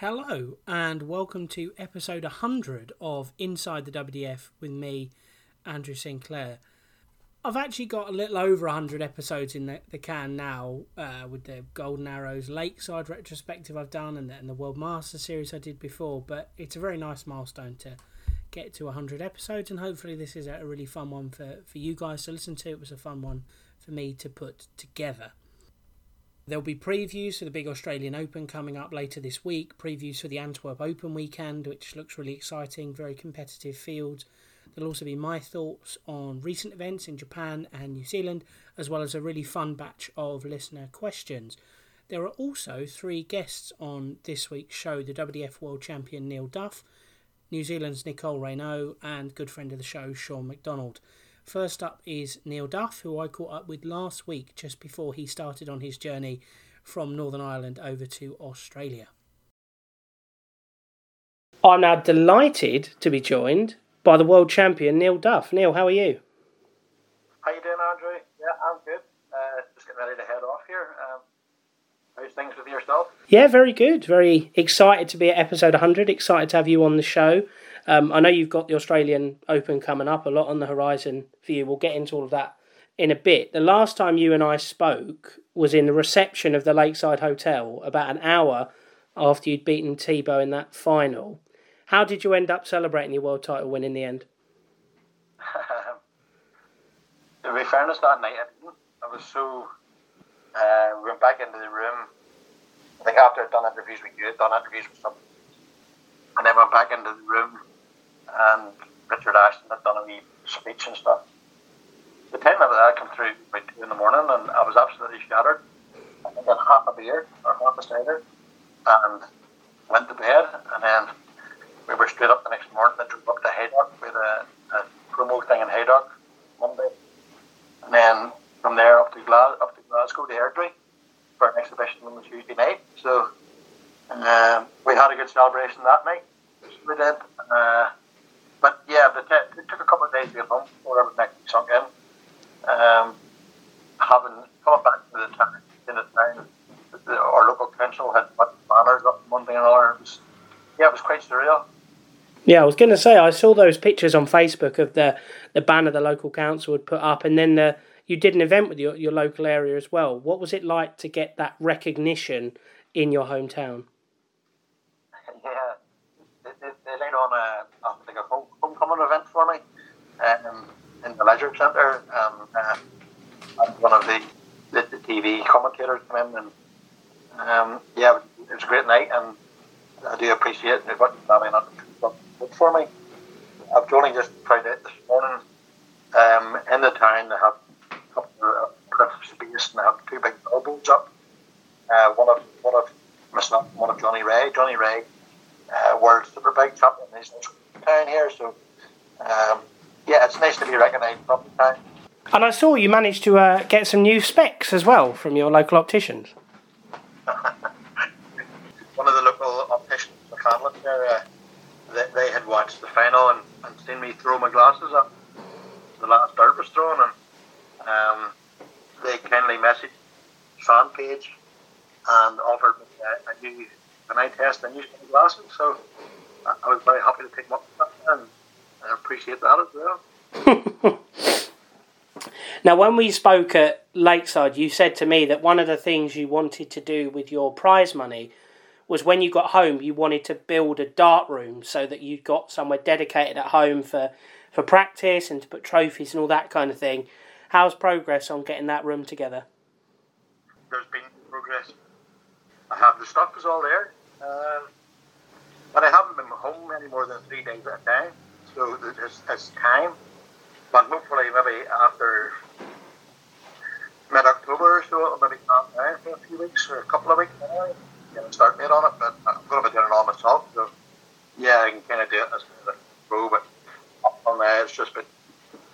[0.00, 5.10] Hello, and welcome to episode 100 of Inside the WDF with me,
[5.66, 6.60] Andrew Sinclair.
[7.44, 11.46] I've actually got a little over 100 episodes in the, the can now uh, with
[11.46, 15.58] the Golden Arrows Lakeside retrospective I've done and the, and the World Master series I
[15.58, 17.96] did before, but it's a very nice milestone to
[18.52, 21.96] get to 100 episodes, and hopefully, this is a really fun one for, for you
[21.96, 22.70] guys to listen to.
[22.70, 23.42] It was a fun one
[23.80, 25.32] for me to put together.
[26.48, 30.28] There'll be previews for the big Australian Open coming up later this week, previews for
[30.28, 34.24] the Antwerp Open weekend, which looks really exciting, very competitive field.
[34.74, 38.44] There'll also be my thoughts on recent events in Japan and New Zealand,
[38.78, 41.58] as well as a really fun batch of listener questions.
[42.08, 46.82] There are also three guests on this week's show the WDF World Champion Neil Duff,
[47.50, 51.00] New Zealand's Nicole Regnaud, and good friend of the show, Sean McDonald.
[51.48, 55.24] First up is Neil Duff, who I caught up with last week just before he
[55.24, 56.42] started on his journey
[56.82, 59.08] from Northern Ireland over to Australia.
[61.64, 65.50] I'm now delighted to be joined by the world champion Neil Duff.
[65.50, 66.20] Neil, how are you?
[67.40, 68.20] How you doing, Andrew?
[68.38, 69.00] Yeah, I'm good.
[69.32, 70.96] Uh, just getting ready to head off here.
[71.00, 71.20] Um,
[72.14, 73.06] how's things with yourself?
[73.26, 74.04] Yeah, very good.
[74.04, 76.10] Very excited to be at episode 100.
[76.10, 77.44] Excited to have you on the show.
[77.88, 81.24] Um, I know you've got the Australian Open coming up, a lot on the horizon
[81.40, 81.64] for you.
[81.64, 82.54] We'll get into all of that
[82.98, 83.54] in a bit.
[83.54, 87.80] The last time you and I spoke was in the reception of the Lakeside Hotel
[87.82, 88.68] about an hour
[89.16, 91.40] after you'd beaten Thibault in that final.
[91.86, 94.26] How did you end up celebrating your world title win in the end?
[97.42, 98.34] to be fairness, that night
[99.02, 99.66] I, was so.
[100.54, 102.06] Uh, we went back into the room.
[103.00, 105.14] I think after I'd done interviews with you, had done interviews with some,
[106.36, 107.60] and then went back into the room
[108.40, 108.72] and
[109.08, 111.20] Richard Ashdown had done a wee speech and stuff.
[112.32, 115.60] The time that I through about two in the morning, and I was absolutely shattered.
[116.24, 118.22] I had half a beer or half a cider,
[118.86, 119.22] and
[119.90, 120.44] went to bed.
[120.74, 121.14] And then
[121.88, 124.84] we were straight up the next morning and drove up to Haydock with a, a
[125.10, 126.12] promo thing in Haydock
[126.60, 126.90] Monday,
[127.84, 128.30] and then
[128.62, 130.70] from there up to Glas- up to Glasgow to Airdrie
[131.38, 132.80] for an exhibition on the Tuesday night.
[133.02, 133.30] So
[134.10, 136.22] um, we had a good celebration that night.
[136.86, 137.16] We did.
[137.50, 137.90] Uh,
[138.60, 141.24] but yeah, the t- it took a couple of days to get home before everything
[141.24, 141.82] actually sunk in.
[142.68, 143.14] Um,
[144.00, 145.56] having coming back to the town
[145.88, 146.46] in the town,
[147.06, 149.94] the, our local council had put banners up one thing and another.
[149.94, 150.20] It was,
[150.78, 151.64] yeah, it was quite surreal.
[152.44, 155.18] Yeah, I was going to say I saw those pictures on Facebook of the
[155.52, 157.76] the banner the local council had put up, and then the
[158.06, 160.18] you did an event with your, your local area as well.
[160.18, 162.56] What was it like to get that recognition
[162.94, 163.84] in your hometown?
[165.44, 165.50] Yeah,
[166.42, 167.66] they, they, they laid on a
[168.28, 169.58] home, homecoming event for me
[170.24, 170.64] um,
[171.04, 172.02] in the leisure centre.
[172.16, 174.22] Um, and one of the,
[174.72, 176.50] the, the TV commentators came in,
[177.38, 178.18] and um, yeah,
[178.48, 179.36] it was a great night, and
[180.08, 180.98] I do appreciate it.
[180.98, 182.86] what Sammy did for me.
[183.76, 185.40] I've only just tried it this morning.
[186.16, 187.54] Um, in the town, they have
[187.90, 191.12] a couple of cliff space, and they have two big billboards up.
[191.92, 192.90] Uh, one of one of
[193.76, 194.50] one of Johnny Rea.
[194.54, 195.02] Johnny Rea,
[195.74, 197.30] uh, world superbike champion, he's
[197.74, 198.54] in town here, so
[199.20, 199.58] um,
[200.08, 201.76] yeah, it's nice to be recognised the.
[202.32, 205.50] And I saw you managed to uh, get some new specs as well from your
[205.50, 206.28] local opticians.
[208.94, 211.20] one of the local opticians, McCandlin, there, uh,
[211.94, 215.12] they, they had watched the final and, and seen me throw my glasses up.
[216.00, 218.30] The last dart was thrown, and um,
[219.04, 219.90] they kindly messaged
[220.58, 221.32] fan page
[222.08, 223.66] and offered me a, a new
[224.10, 225.44] an eye test and new glasses.
[225.56, 225.78] So
[226.46, 228.22] I, I was very happy to pick them up and
[228.84, 231.00] I appreciate that as well.
[232.64, 236.16] Now, when we spoke at Lakeside, you said to me that one of the things
[236.16, 238.32] you wanted to do with your prize money
[238.88, 242.18] was when you got home, you wanted to build a dart room so that you
[242.18, 244.10] got somewhere dedicated at home for,
[244.50, 247.06] for practice and to put trophies and all that kind of thing.
[247.50, 249.44] How's progress on getting that room together?
[250.70, 251.72] There's been progress.
[252.70, 254.68] I have the stuff is all there, um,
[255.72, 258.12] but I haven't been home any more than three days at a time.
[258.58, 259.92] So there's, there's time,
[260.72, 262.32] but hopefully maybe after
[264.12, 267.12] mid October or so, it'll maybe calm down for a few weeks or a couple
[267.12, 267.72] of weeks anyway.
[268.32, 270.48] Start date on it, but I'm going to be doing it all myself.
[270.56, 270.68] So
[271.38, 272.72] yeah, I can kind of do it as a
[273.08, 273.46] pro, but
[274.04, 275.04] up on there it's just been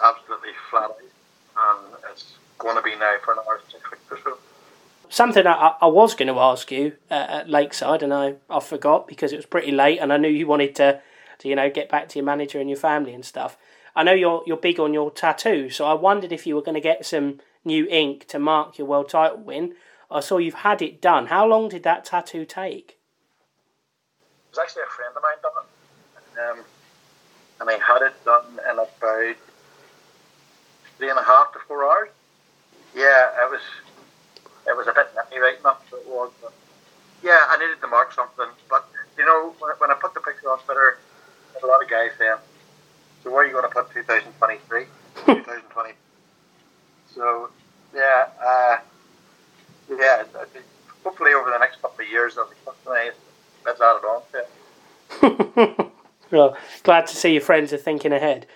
[0.04, 4.38] absolutely flat out, and it's going to be now for another six weeks or so.
[5.08, 9.08] Something I, I was going to ask you uh, at Lakeside, and I, I forgot
[9.08, 11.00] because it was pretty late, and I knew you wanted to,
[11.38, 13.56] to you know get back to your manager and your family and stuff.
[13.96, 16.74] I know you're you're big on your tattoo, so I wondered if you were going
[16.74, 19.74] to get some new ink to mark your world title win.
[20.10, 21.26] I saw you've had it done.
[21.26, 22.98] How long did that tattoo take?
[24.20, 26.64] It was actually a friend of mine done it, um,
[27.60, 29.36] and I had it done in about
[30.98, 32.10] three and a half to four hours.
[32.94, 33.60] Yeah, it was
[34.66, 35.82] it was a bit nippy right enough.
[35.92, 36.52] It was, but
[37.22, 38.46] yeah, I needed to mark something.
[38.68, 38.88] But
[39.18, 40.98] you know, when, when I put the picture on Twitter,
[41.64, 42.36] a lot of guys saying,
[43.22, 44.84] "So where are you going to put 2023,
[45.26, 45.90] 2020?"
[47.14, 47.48] So
[47.94, 48.78] yeah, uh,
[49.88, 50.24] yeah.
[51.04, 53.12] Hopefully, over the next couple of years, there'll be something nice.
[53.64, 54.38] Let's add it on to
[55.78, 55.92] it.
[56.32, 58.46] well, glad to see your friends are thinking ahead.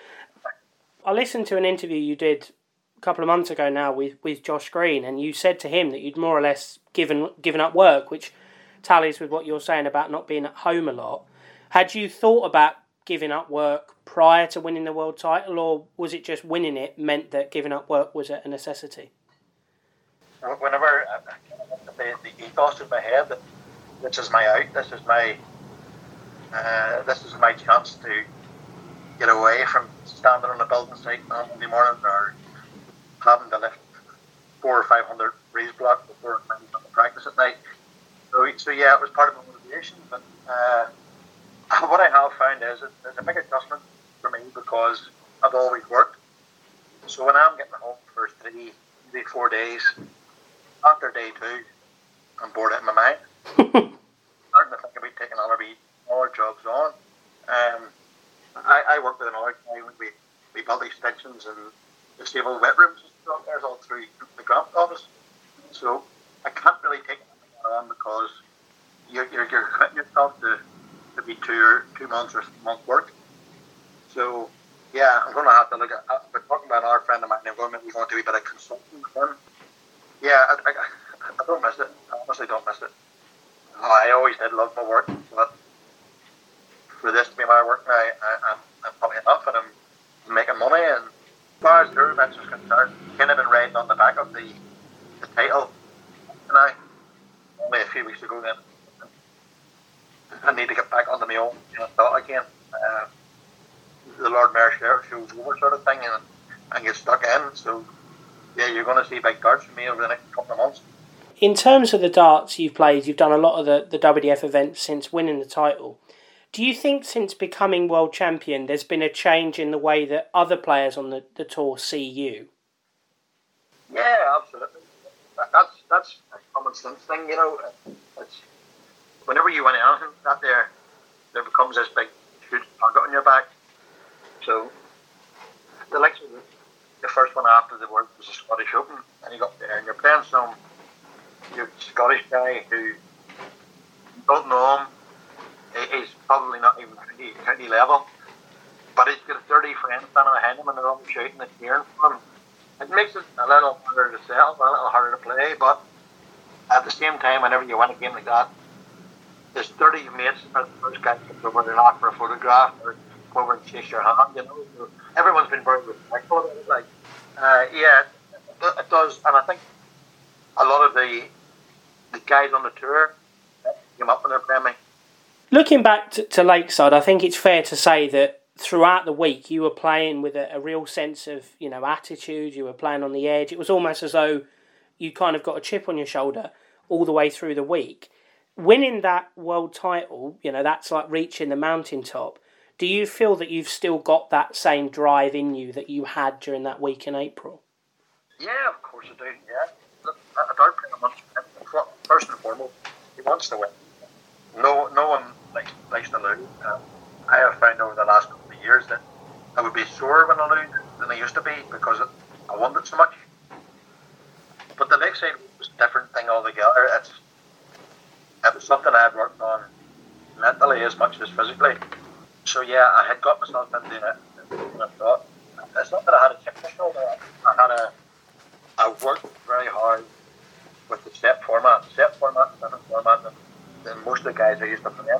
[1.05, 2.51] I listened to an interview you did
[2.97, 5.91] a couple of months ago now with, with Josh Green, and you said to him
[5.91, 8.33] that you'd more or less given given up work, which
[8.83, 11.23] tallies with what you're saying about not being at home a lot.
[11.69, 12.75] Had you thought about
[13.09, 16.95] giving up work prior to winning the world title, or was it just winning it
[16.99, 19.09] meant that giving up work was a necessity?
[20.59, 21.19] Whenever uh,
[21.97, 23.41] the, the ethos in my head that
[24.03, 25.35] this is my out, this is my
[26.53, 28.23] uh, this is my chance to
[29.17, 32.35] get away from standing on a building site on Monday morning or
[33.25, 33.79] having to lift
[34.61, 36.41] four or five hundred raise blocks before
[36.91, 37.57] practice at night.
[38.31, 39.97] So, so yeah, it was part of my motivation.
[40.11, 40.85] But uh,
[41.81, 43.81] what I have found is it, it's a big adjustment
[44.21, 45.09] for me because
[45.43, 46.17] I've always worked.
[47.07, 48.71] So when I'm getting home for three,
[49.13, 49.81] maybe four days,
[50.85, 51.63] after day two,
[52.43, 53.17] I'm bored out of my mind.
[53.55, 55.57] starting to think about taking other,
[56.11, 56.93] other jobs on.
[57.47, 57.87] Um,
[58.55, 59.81] I, I work with another guy.
[59.99, 60.07] We,
[60.53, 61.57] we build extensions and
[62.17, 62.99] disabled wet rooms
[63.45, 64.05] there's all through
[64.37, 65.05] the grant office.
[65.71, 66.03] So
[66.45, 68.29] I can't really take it on because
[69.11, 70.58] you're, you're, you're committing yourself to
[71.29, 73.13] be two two months or month work.
[74.09, 74.49] So
[74.93, 76.01] yeah, I'm to have to look at.
[76.09, 77.45] Uh, we're talking about our friend of mine.
[77.45, 77.79] I'm going to
[78.09, 79.37] do a bit of consulting with him.
[80.23, 80.71] Yeah, I, I,
[81.37, 81.87] I don't miss it.
[82.11, 82.89] I honestly don't miss it.
[83.79, 85.53] I always did love my work, but
[86.99, 88.09] for this to be my work now, I,
[88.51, 90.81] I'm, I'm probably enough and I'm making money.
[90.83, 94.17] And as far as tour events is concerned, kind of been riding on the back
[94.19, 94.51] of the,
[95.21, 95.69] the title.
[96.49, 96.73] And I,
[97.63, 98.57] only a few weeks ago then,
[100.43, 102.43] I need to get back onto my own you know, thought again.
[102.73, 103.05] Uh,
[104.17, 104.71] the Lord Mayor
[105.09, 106.23] shows over sort of thing and,
[106.73, 107.55] and get stuck in.
[107.55, 107.85] So,
[108.57, 110.81] yeah, you're going to see big darts from me over the next couple of months
[111.39, 114.43] in terms of the darts you've played, you've done a lot of the, the WDF
[114.43, 115.99] events since winning the title.
[116.51, 120.29] Do you think since becoming world champion, there's been a change in the way that
[120.33, 122.49] other players on the, the tour see you?
[123.93, 124.81] Yeah, absolutely.
[125.53, 127.59] That's that's a common sense thing, you know.
[128.19, 128.41] It's
[129.29, 130.71] whenever you win anything, that there
[131.33, 132.07] there becomes this big
[132.49, 133.45] huge target on your back.
[134.43, 134.71] So
[135.91, 139.39] the likes of the, first one after the world was the Scottish Open, and you
[139.39, 140.55] got there and you're playing some
[141.55, 142.93] your Scottish guy who
[144.27, 144.87] don't know him.
[145.91, 146.95] He's probably not even
[147.45, 148.05] county level,
[148.95, 152.13] but he's got 30 friends standing behind him and they're all shouting and cheering for
[152.13, 152.19] him.
[152.81, 155.81] It makes it a little harder to sell, a little harder to play, but
[156.71, 158.49] at the same time, whenever you win a game like that,
[159.53, 162.95] there's 30 mates are the first guy comes over to knock for a photograph or
[163.35, 164.87] over and chase your hand, you know.
[165.17, 166.67] Everyone's been very respectful of it.
[166.67, 166.85] Like,
[167.37, 168.03] uh, yeah,
[168.79, 169.59] it, does, and I think
[170.57, 171.23] a lot of the
[172.11, 173.13] the guys on the tour
[173.97, 174.71] came up they're playing me.
[175.51, 179.49] Looking back to, to, Lakeside, I think it's fair to say that throughout the week
[179.51, 182.55] you were playing with a, a, real sense of you know attitude.
[182.55, 183.51] You were playing on the edge.
[183.51, 184.41] It was almost as though
[184.97, 186.51] you kind of got a chip on your shoulder
[186.87, 188.09] all the way through the week.
[188.59, 192.39] Winning that world title, you know, that's like reaching the mountaintop.
[192.77, 196.39] Do you feel that you've still got that same drive in you that you had
[196.39, 197.61] during that week in April?
[198.39, 199.25] Yeah, of course I do.
[199.25, 201.23] Yeah, I don't pretty much
[202.09, 202.73] first and foremost,
[203.15, 203.69] he wants to win.
[204.57, 205.23] No, no one
[205.53, 206.39] likes, likes to lose.
[206.65, 206.81] Um,
[207.29, 208.99] I have found over the last couple of years that
[209.55, 212.01] I would be sore when I lose than I used to be because
[212.49, 213.13] I wanted so much.
[214.77, 216.89] But the Lakeside was a different thing altogether.
[216.97, 217.11] It's
[218.45, 219.63] it was something I had worked on
[220.39, 221.75] mentally as much as physically.
[222.45, 224.15] So yeah, I had got myself into it.
[224.81, 225.25] I thought
[225.77, 226.99] it's not that I had a on my shoulder.
[227.45, 227.91] I had a
[228.77, 230.05] I worked very hard
[230.89, 231.83] with the set format.
[231.95, 233.33] Set format is different format than,
[233.83, 235.13] than most of the guys I used to play.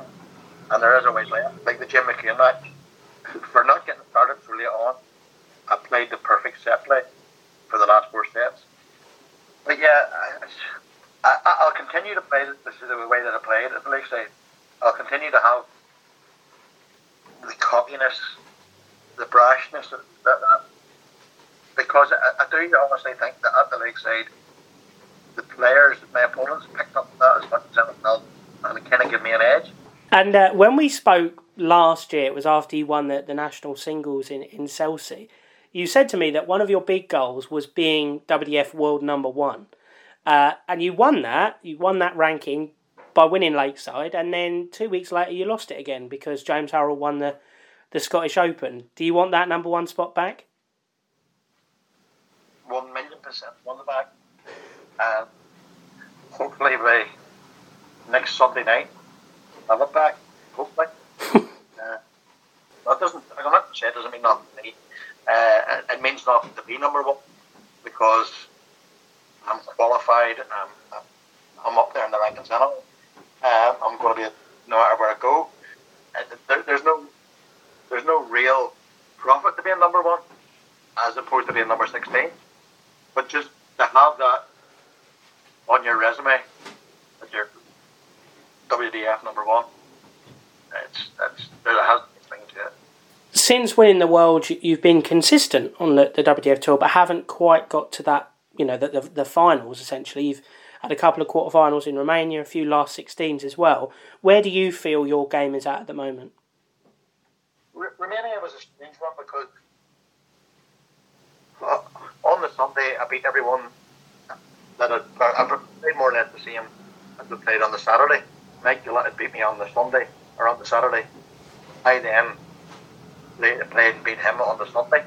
[0.70, 1.64] And there is a way left.
[1.66, 2.64] Like the Jim McKeon match.
[3.52, 4.94] For not getting started so late on,
[5.68, 7.02] I played the perfect set play
[7.68, 8.62] for the last four sets.
[9.64, 10.46] But yeah, I,
[11.22, 14.28] I, will continue to play this is the way that I played at the Lakeside.
[14.82, 15.64] I'll continue to have
[17.42, 18.18] the cockiness,
[19.16, 20.64] the brashness, that, that,
[21.76, 24.26] because I, I do honestly think that at the Lakeside,
[25.36, 28.22] the players, my opponents picked up that as much as anything else,
[28.64, 29.70] and it kind of gave me an edge.
[30.10, 33.76] And uh, when we spoke last year, it was after you won the, the national
[33.76, 35.28] singles in, in Chelsea.
[35.72, 39.28] You said to me that one of your big goals was being WDF world number
[39.28, 39.66] one.
[40.26, 41.58] Uh, and you won that.
[41.62, 42.72] You won that ranking
[43.14, 46.96] by winning Lakeside, and then two weeks later you lost it again because James Hurrell
[46.96, 47.36] won the,
[47.90, 48.84] the Scottish Open.
[48.94, 50.44] Do you want that number one spot back?
[52.66, 54.12] One million percent want it back.
[55.00, 55.26] And
[56.30, 57.06] hopefully by
[58.10, 58.88] next Sunday night,
[59.68, 60.16] I'll have it back.
[60.52, 60.86] Hopefully.
[61.34, 61.96] uh,
[62.86, 64.74] that doesn't, I'm not to say it doesn't mean nothing to me.
[65.26, 67.16] Uh, it means nothing to be number one
[67.84, 68.46] because
[69.46, 70.36] I'm qualified.
[70.40, 71.00] I'm,
[71.64, 72.74] I'm up there in the rankings anyway.
[73.42, 74.28] Um, I'm going to be
[74.68, 75.48] no matter where I go.
[76.48, 77.06] There, there's no
[77.88, 78.72] there's no real
[79.18, 80.20] profit to being number one
[81.06, 82.28] as opposed to being number 16.
[83.14, 84.44] But just to have that
[85.68, 86.38] on your resume
[87.20, 87.48] that you're
[88.68, 89.64] WDF number one,
[90.84, 92.72] it's, that's, there has a thing to it.
[93.32, 97.68] Since winning the world, you've been consistent on the, the WDF tour, but haven't quite
[97.68, 100.26] got to that, you know, the, the, the finals essentially.
[100.26, 100.42] You've
[100.82, 103.92] had a couple of quarterfinals in Romania, a few last 16s as well.
[104.20, 106.32] Where do you feel your game is at at the moment?
[107.74, 109.46] Romania was a strange one because
[111.62, 113.62] uh, on the Sunday I beat everyone
[114.78, 116.62] that had, I played more or less the same
[117.20, 118.22] as I played on the Saturday.
[118.64, 120.06] Mike Gillett beat me on the Sunday
[120.38, 121.06] or on the Saturday.
[121.84, 122.26] I then
[123.70, 125.04] played and beat him on the Sunday.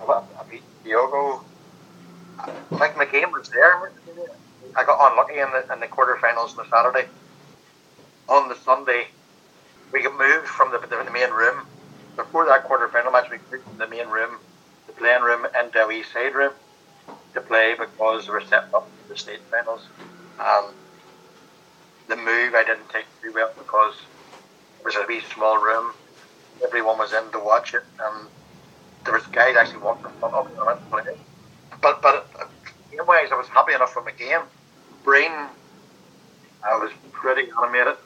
[0.00, 1.44] I beat Diogo.
[2.78, 3.92] Like my game was there.
[4.76, 7.08] I got unlucky in the in the quarterfinals on the Saturday.
[8.28, 9.08] On the Sunday,
[9.92, 11.66] we got moved from the, the, the main room.
[12.16, 14.38] Before that quarterfinal match, we moved from the main room,
[14.86, 16.52] the playing room, and the east side room
[17.34, 19.90] to play because we were setting up the state finals.
[20.38, 20.74] And
[22.08, 23.94] the move I didn't take too well because
[24.80, 25.92] it was a wee small room.
[26.64, 28.30] Everyone was in to watch it, and
[29.04, 30.46] there was guys actually walking in front of
[31.06, 31.27] me.
[31.80, 32.44] But but uh,
[32.90, 34.40] game wise, I was happy enough with my game
[35.08, 35.32] brain,
[36.62, 37.96] I was pretty animated.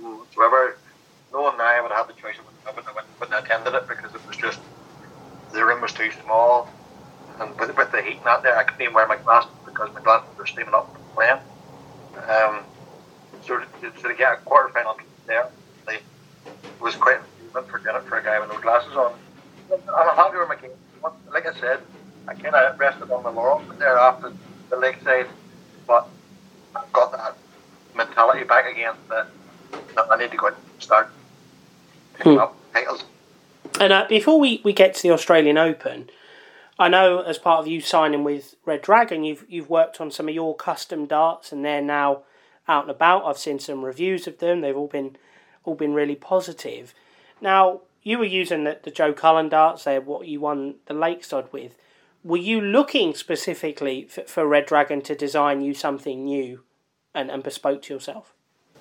[0.00, 0.76] Whatsoever,
[1.32, 2.34] knowing now I would have the choice,
[2.66, 4.58] I wouldn't, I wouldn't, attended it because it was just
[5.52, 6.68] the room was too small,
[7.38, 10.00] and with, with the heat not there, I couldn't even wear my glasses because my
[10.00, 11.38] glasses were steaming up playing.
[12.28, 12.64] Um,
[13.46, 13.66] so to,
[14.00, 14.96] so to get a quarter final
[15.28, 15.48] there,
[15.86, 15.98] they,
[16.80, 17.20] was quite
[17.52, 19.14] for for a guy with no glasses on.
[19.70, 20.72] I'm happy with my game.
[21.32, 21.80] Like I said,
[22.28, 24.32] I kind of rested on my laurels there after
[24.70, 25.26] the lakeside
[25.86, 26.08] but
[26.74, 27.36] I've got that
[27.94, 29.26] mentality back again that,
[29.94, 31.10] that I need to go and start
[32.14, 32.38] picking hmm.
[32.38, 33.04] up titles.
[33.80, 36.08] And uh, before we, we get to the Australian Open,
[36.78, 40.28] I know as part of you signing with Red Dragon, you've you've worked on some
[40.28, 42.22] of your custom darts, and they're now
[42.66, 43.24] out and about.
[43.24, 45.16] I've seen some reviews of them; they've all been
[45.64, 46.94] all been really positive.
[47.40, 51.52] Now, you were using the, the Joe Cullen darts; they're what you won the Lakeside
[51.52, 51.74] with
[52.24, 56.60] were you looking specifically for, for, Red Dragon to design you something new
[57.14, 58.32] and, and bespoke to yourself?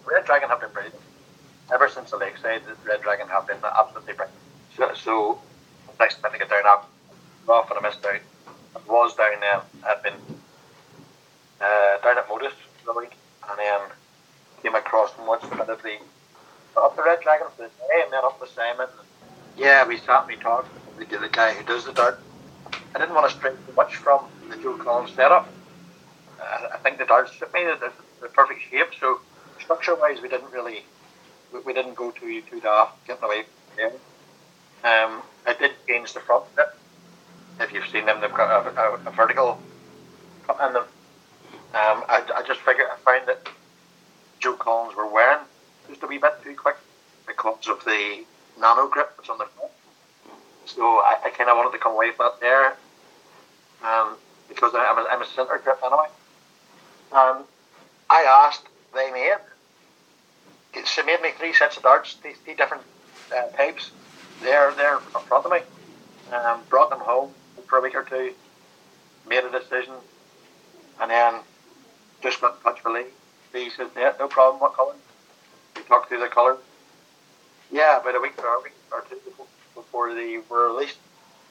[0.06, 0.96] Red Dragon have been brilliant.
[1.74, 4.40] Ever since the Lakeside, Red Dragon have been absolutely brilliant.
[4.76, 5.42] So, so
[6.00, 8.22] next time to get down, I'm off and I missed out.
[8.76, 10.14] I was down there, I'd been
[11.60, 12.54] uh, down at Modus
[12.86, 13.14] the week,
[13.50, 13.82] and then
[14.62, 15.98] came across and watched a bit of the
[16.78, 18.88] up the Red Dragon for the day, and then up the Simon.
[19.58, 20.70] Yeah, we sat and we talked.
[20.98, 22.22] We did the guy who does the dart
[22.94, 25.48] I didn't want to stray too much from the Joe Cullen setup.
[26.40, 28.88] Uh, I think the darts fit me, the, the perfect shape.
[29.00, 29.20] So
[29.60, 30.84] structure wise, we didn't really,
[31.54, 33.92] we, we didn't go too too daft getting away from them.
[34.84, 36.68] Um, I did change the front bit.
[37.60, 39.62] If you've seen them, they've got a, a, a vertical
[40.48, 40.86] cut in them.
[41.74, 43.48] Um, I, I just figured I found that
[44.40, 45.46] Joe Cullens were wearing
[45.88, 46.76] just a wee bit too quick
[47.28, 48.26] because of the
[48.60, 49.71] nano grip that's on the front.
[50.66, 52.76] So I, I kind of wanted to come away from there,
[53.84, 54.16] um,
[54.48, 56.08] because I, am a, I'm a centre grip anyway.
[57.12, 57.44] Um,
[58.10, 59.36] I asked, they made.
[60.86, 62.84] She made me three sets of darts, three, three different
[63.36, 63.92] uh, types.
[64.42, 65.60] They're there in front of me.
[66.32, 67.32] Um, brought them home
[67.68, 68.34] for a week or two,
[69.28, 69.94] made a decision,
[71.02, 71.36] and then
[72.22, 73.06] just went in touch with Lee.
[73.54, 74.62] Lee said, "Yeah, no problem.
[74.62, 74.96] What colour?
[75.76, 76.58] We talked through the colour.
[77.72, 79.21] Yeah, about a week or a week or two
[79.92, 80.98] before they were released.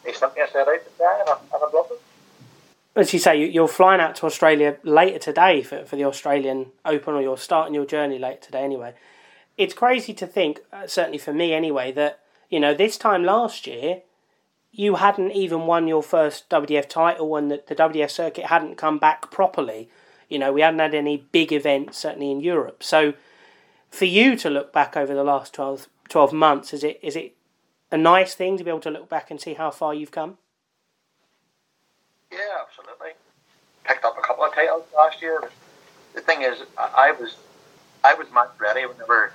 [0.03, 2.01] They sent me a set out today and I, and I loved it.
[2.97, 7.15] As you say, you're flying out to Australia later today for, for the Australian Open,
[7.15, 8.95] or you're starting your journey later today anyway.
[9.59, 13.67] It's crazy to think, uh, certainly for me anyway, that, you know, this time last
[13.67, 14.03] year,
[14.73, 18.99] you hadn't even won your first WDF title and the, the WDF circuit hadn't come
[18.99, 19.91] back properly.
[20.29, 22.83] You know, we hadn't had any big events, certainly in Europe.
[22.83, 23.13] So
[23.91, 27.35] for you to look back over the last 12, 12 months, is it is it
[27.91, 30.39] a nice thing to be able to look back and see how far you've come?
[32.31, 33.11] Yeah, absolutely.
[33.85, 35.51] Picked up a couple of titles last year.
[36.15, 37.37] The thing is, I was
[38.05, 39.33] I was match ready whenever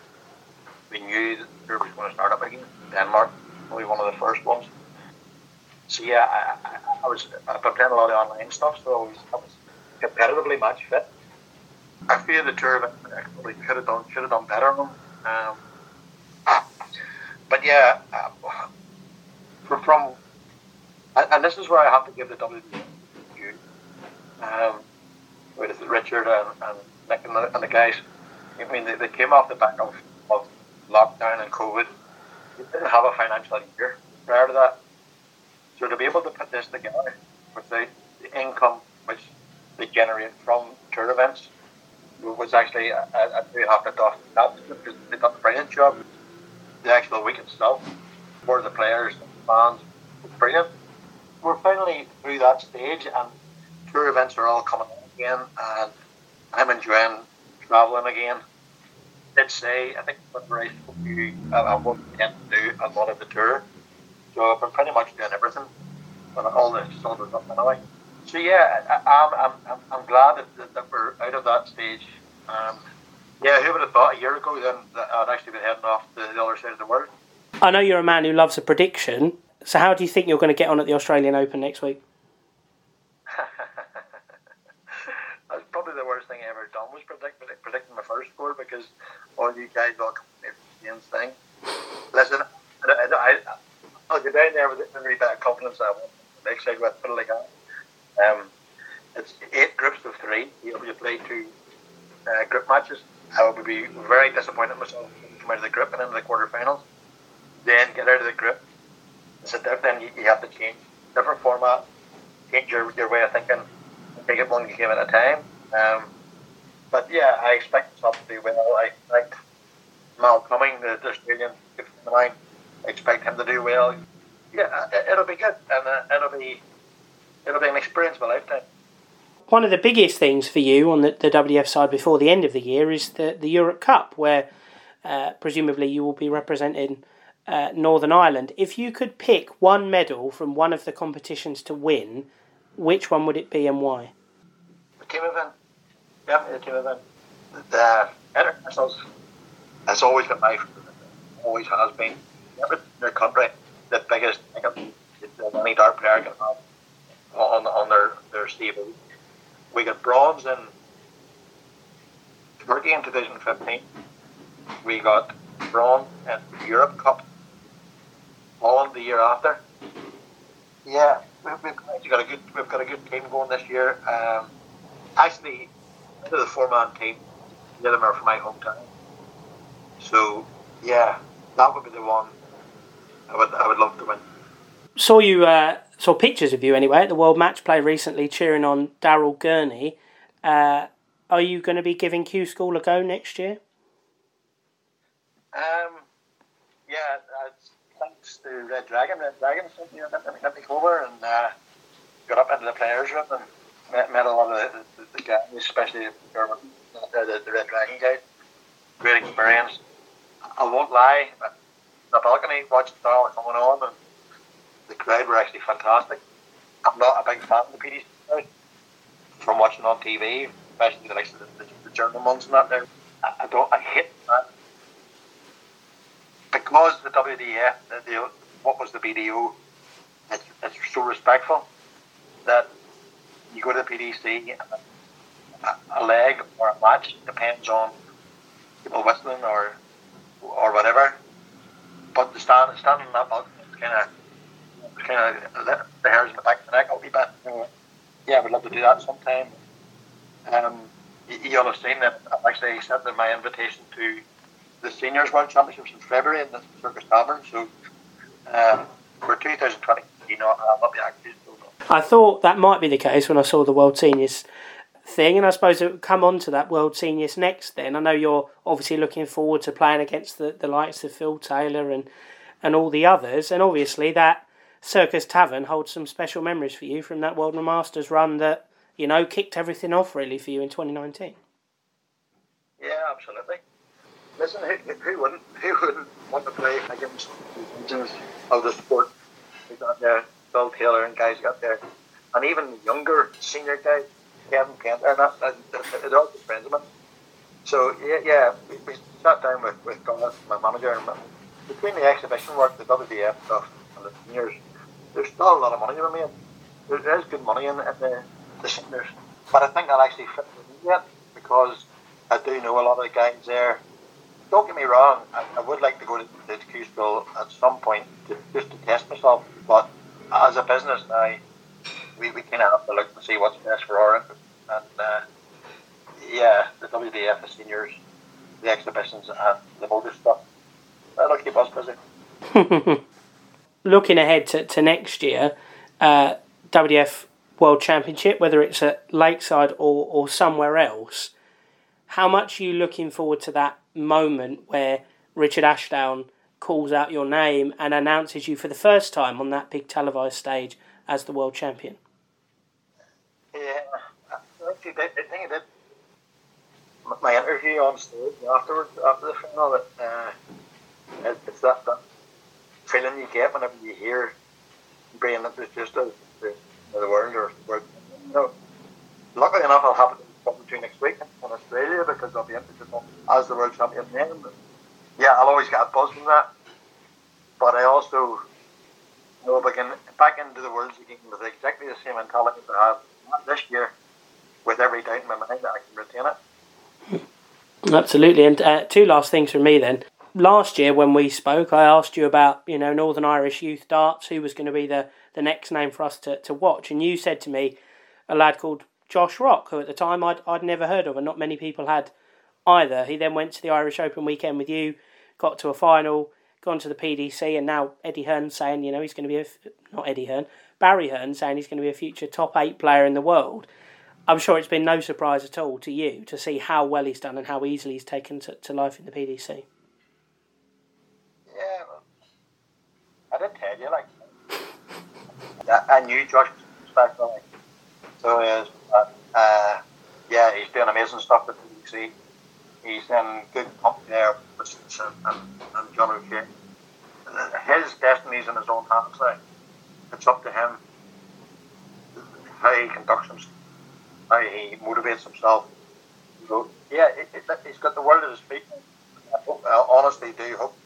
[0.92, 2.64] we knew that we was going to start up again.
[2.92, 3.32] Denmark,
[3.68, 4.66] probably one of the first ones.
[5.88, 9.04] So yeah, I, I, I was I've been playing a lot of online stuff, so
[9.04, 9.52] I was, I was
[10.02, 11.06] competitively match fit.
[12.10, 12.92] I feel the tour
[13.34, 14.90] probably could have done should have done better on
[15.26, 15.58] um,
[17.50, 18.30] but yeah, uh,
[19.66, 20.14] from, from
[21.16, 23.54] and this is where I have to give the due.
[24.42, 24.80] Um,
[25.58, 26.78] with Richard and, and
[27.10, 27.96] Nick and the, and the guys.
[28.60, 29.96] I mean, they, they came off the back of,
[30.30, 30.48] of
[30.90, 31.86] lockdown and COVID.
[32.58, 34.80] They didn't have a financial year prior to that.
[35.80, 37.16] So to be able to put this together
[37.56, 37.88] with the,
[38.22, 39.20] the income which
[39.78, 41.50] they generate from tour events
[42.22, 45.98] was actually, I, I do have to doff that because they done a brilliant job.
[46.86, 47.84] The actual week itself
[48.46, 49.82] for the players and fans
[50.22, 50.68] was brilliant.
[51.42, 53.28] We're finally through that stage and
[53.92, 55.92] tour events are all coming again and
[56.54, 57.22] I'm enjoying
[57.66, 58.38] travelling again.
[59.36, 60.70] Did say I think what to
[61.10, 63.64] you, I, I was to do a lot of the tour,
[64.36, 65.64] so I've been pretty much doing everything,
[66.36, 67.80] but all the soldiers up anyway.
[68.28, 72.06] So yeah, I, am I'm, I'm, I'm glad that, that, we're out of that stage.
[72.48, 72.78] Um,
[73.46, 76.12] yeah, who would have thought a year ago then that I'd actually been heading off
[76.16, 77.10] to the other side of the world?
[77.62, 79.34] I know you're a man who loves a prediction.
[79.64, 81.84] So how do you think you're going to get on at the Australian Open next
[81.84, 82.02] week?
[85.48, 87.04] That's probably the worst thing ever done was
[87.62, 88.86] predicting my first score because
[89.38, 90.50] all you guys all come the
[90.84, 91.30] same thing.
[92.16, 92.42] Listen,
[92.84, 93.38] I, I,
[94.10, 95.80] I'll go down there with a very bad confidence.
[95.80, 96.10] I want
[96.48, 97.48] Lakeside with put it like that.
[98.28, 98.48] Um,
[99.16, 100.48] it's eight groups of three.
[100.64, 101.46] You, you play two
[102.28, 103.00] uh, group matches.
[103.38, 105.10] I would be very disappointed myself
[105.46, 106.82] come out of the group and into the quarterfinals.
[107.66, 108.60] Then get out of the group.
[109.44, 110.76] So then you, you have to change
[111.14, 111.86] different format,
[112.52, 113.60] change your, your way of thinking,
[114.28, 115.40] take it one game at a time.
[115.74, 116.04] Um,
[116.92, 118.58] but yeah, I expect myself to do well.
[118.80, 119.36] I expect
[120.20, 121.52] Mal Cumming, the, Australian
[122.04, 122.32] the line,
[122.86, 123.96] I expect him to do well.
[124.54, 126.62] Yeah, it, will be good, and uh, it'll be
[127.46, 128.62] it'll be an experience of a lifetime.
[129.48, 132.46] One of the biggest things for you on the, the WF side before the end
[132.46, 134.50] of the year is the, the Europe Cup, where
[135.04, 137.04] uh, presumably you will be representing
[137.48, 138.54] uh, Northern Ireland.
[138.58, 142.26] If you could pick one medal from one of the competitions to win,
[142.76, 144.14] which one would it be and why?
[145.00, 145.50] The team event.
[146.28, 147.00] Yeah, the team event.
[147.70, 149.00] The internationals
[149.88, 150.58] has always been my
[151.44, 152.16] always has been.
[152.64, 153.48] Every their country,
[153.92, 156.58] the biggest thing that any dart player can have
[157.36, 158.74] on on their their CV.
[159.76, 160.58] We got bronze in
[162.66, 163.82] Turkey in 2015.
[164.86, 165.36] We got
[165.70, 167.28] bronze in Europe Cup.
[168.62, 169.60] Holland the year after.
[170.86, 173.98] Yeah, we've, we've got a good we've got a good team going this year.
[174.08, 174.50] Um,
[175.18, 175.68] actually,
[176.32, 177.18] the four man team.
[177.82, 178.78] The other are from my hometown.
[180.00, 180.48] So
[180.84, 181.20] yeah,
[181.58, 182.28] that would be the one
[183.30, 184.20] I would I would love to win.
[184.96, 188.66] Saw you uh, saw pictures of you anyway at the World Match Play recently, cheering
[188.66, 189.98] on Daryl Gurney.
[190.44, 190.88] Uh,
[191.30, 193.58] are you going to be giving Q School a go next year?
[195.54, 196.02] Um,
[196.90, 196.96] yeah,
[197.46, 197.50] uh,
[198.00, 199.20] thanks to Red Dragon.
[199.20, 201.50] Red Dragon sent me, let me over and uh,
[202.28, 203.44] got up into the players' room and
[203.92, 206.02] met, met a lot of the, the, the guys, especially
[206.34, 206.58] the,
[207.14, 208.20] the, the Red Dragon guys.
[209.00, 209.80] Great experience.
[210.58, 211.30] I won't lie,
[212.12, 213.96] the balcony watched all coming on, and
[214.88, 216.20] the crowd were actually fantastic.
[216.86, 218.46] I'm not a big fan of the PDC crowd
[219.40, 222.70] from watching on TV, especially the the, the, the German ones and that.
[222.70, 222.86] There,
[223.24, 223.72] I, I don't.
[223.74, 224.50] I hate that
[226.52, 228.30] because the WDF, the, the,
[228.64, 229.54] what was the BDO,
[230.32, 231.68] it's, it's so respectful
[232.46, 232.70] that
[233.54, 234.56] you go to the PDC,
[235.64, 237.92] a, a leg or a match depends on
[238.84, 239.76] people whistling or
[240.42, 241.16] or whatever.
[242.14, 244.10] But the stand standing box kind of
[244.98, 247.68] kind of the hairs in the back of the neck a wee bit.
[248.28, 249.48] Yeah, I would love to do that sometime.
[250.52, 250.80] Um,
[251.30, 254.20] you, you'll have seen that I've actually accepted my invitation to
[254.82, 257.42] the Seniors World Championships in February in the Circus Tavern.
[257.50, 257.62] So
[258.54, 258.86] um,
[259.20, 261.34] for 2020, you know, I'll be active.
[261.90, 264.44] I thought that might be the case when I saw the World Seniors
[265.06, 267.76] thing, and I suppose it would come on to that World Seniors next.
[267.76, 271.38] Then I know you're obviously looking forward to playing against the, the likes of Phil
[271.38, 272.06] Taylor and
[272.64, 274.45] and all the others, and obviously that
[274.86, 279.08] Circus Tavern holds some special memories for you from that World Masters run that you
[279.08, 281.34] know kicked everything off really for you in 2019.
[282.80, 283.56] Yeah, absolutely.
[284.38, 287.30] listen, who, who wouldn't who wouldn't want to play against
[288.52, 289.10] of the sport?
[289.72, 291.80] We got there, Phil Taylor and guys got there,
[292.36, 294.04] and even younger senior guys,
[294.52, 296.82] Kevin Kent, and that, that, that, all friends of mine.
[297.64, 298.94] So yeah, yeah, we, we
[299.24, 301.16] sat down with with Gareth, my manager, and uh,
[301.68, 303.68] between the exhibition work, the WDF stuff,
[303.98, 304.54] and the seniors,
[305.16, 307.04] there's still a lot of money to be made.
[307.04, 308.22] There is good money in, in the,
[308.62, 309.08] the seniors,
[309.52, 311.86] but I think that actually fits in yet because
[312.30, 313.80] I do know a lot of the guys there.
[314.52, 317.52] Don't get me wrong, I, I would like to go to the Q school at
[317.52, 319.90] some point to, just to test myself, but
[320.32, 321.36] as a business now,
[322.20, 324.42] we, we kind of have to look and see what's best for our interest.
[324.70, 325.22] And uh,
[326.32, 327.92] yeah, the WDF, the seniors,
[328.62, 330.40] the exhibitions, and the motor stuff.
[331.18, 333.02] That'll keep us busy.
[333.86, 335.56] Looking ahead to, to next year,
[336.02, 336.36] uh,
[336.72, 337.26] WDF
[337.60, 341.30] World Championship, whether it's at Lakeside or, or somewhere else,
[342.08, 345.02] how much are you looking forward to that moment where
[345.36, 346.26] Richard Ashdown
[346.60, 350.36] calls out your name and announces you for the first time on that big televised
[350.36, 351.98] stage as the world champion?
[353.54, 353.82] Yeah,
[354.32, 355.62] I think it did.
[357.22, 360.32] My interview on stage afterwards, after the final, uh,
[361.24, 362.00] it's that, that
[362.96, 364.34] feeling you get whenever you hear
[365.22, 366.54] being that there's just a, the,
[366.94, 367.84] world or world.
[368.28, 368.52] You know,
[369.36, 372.88] luckily enough, I'll have it between next week in Australia because I'll be interested
[373.30, 374.30] as the world champion then.
[374.42, 374.54] But
[375.20, 376.50] yeah, I'll always get a buzz from that.
[377.60, 378.40] But I also
[379.46, 382.74] know if I can back into the world again with exactly the same mentality that
[382.74, 382.96] I
[383.32, 383.92] have this year,
[384.66, 387.94] with every doubt in my mind that I can retain it.
[387.94, 388.46] Absolutely.
[388.46, 390.04] And uh, two last things from me then.
[390.38, 394.28] Last year when we spoke, I asked you about you know Northern Irish youth darts,
[394.28, 397.02] who was going to be the the next name for us to, to watch, and
[397.02, 397.78] you said to me
[398.28, 401.24] a lad called Josh Rock, who at the time I'd, I'd never heard of and
[401.24, 402.12] not many people had
[402.68, 403.06] either.
[403.06, 404.96] He then went to the Irish Open weekend with you,
[405.38, 409.02] got to a final, gone to the PDC, and now Eddie Hearn saying, you know,
[409.02, 409.46] he's going to be a,
[409.94, 410.48] not Eddie Hearn,
[410.80, 413.68] Barry Hearn saying he's going to be a future top eight player in the world.
[414.28, 417.22] I'm sure it's been no surprise at all to you to see how well he's
[417.22, 419.64] done and how easily he's taken to, to life in the PDC.
[421.56, 421.84] Yeah,
[423.36, 424.06] I did tell you, like,
[425.90, 426.48] I, knew Josh
[426.96, 427.28] back then.
[428.22, 428.66] So.
[428.90, 429.82] But, uh,
[430.32, 432.12] yeah, he's doing amazing stuff at the PDC.
[432.86, 435.38] He's in good company there with and,
[435.76, 436.46] and John O'Shea.
[437.66, 439.36] His destiny's in his own hands now.
[440.14, 440.78] It's up to him
[442.60, 443.54] how he conducts himself,
[444.30, 445.68] how he motivates himself.
[446.48, 448.64] So, yeah, it, it, he's got the world at his feet.
[449.34, 450.78] I, hope, I honestly do hope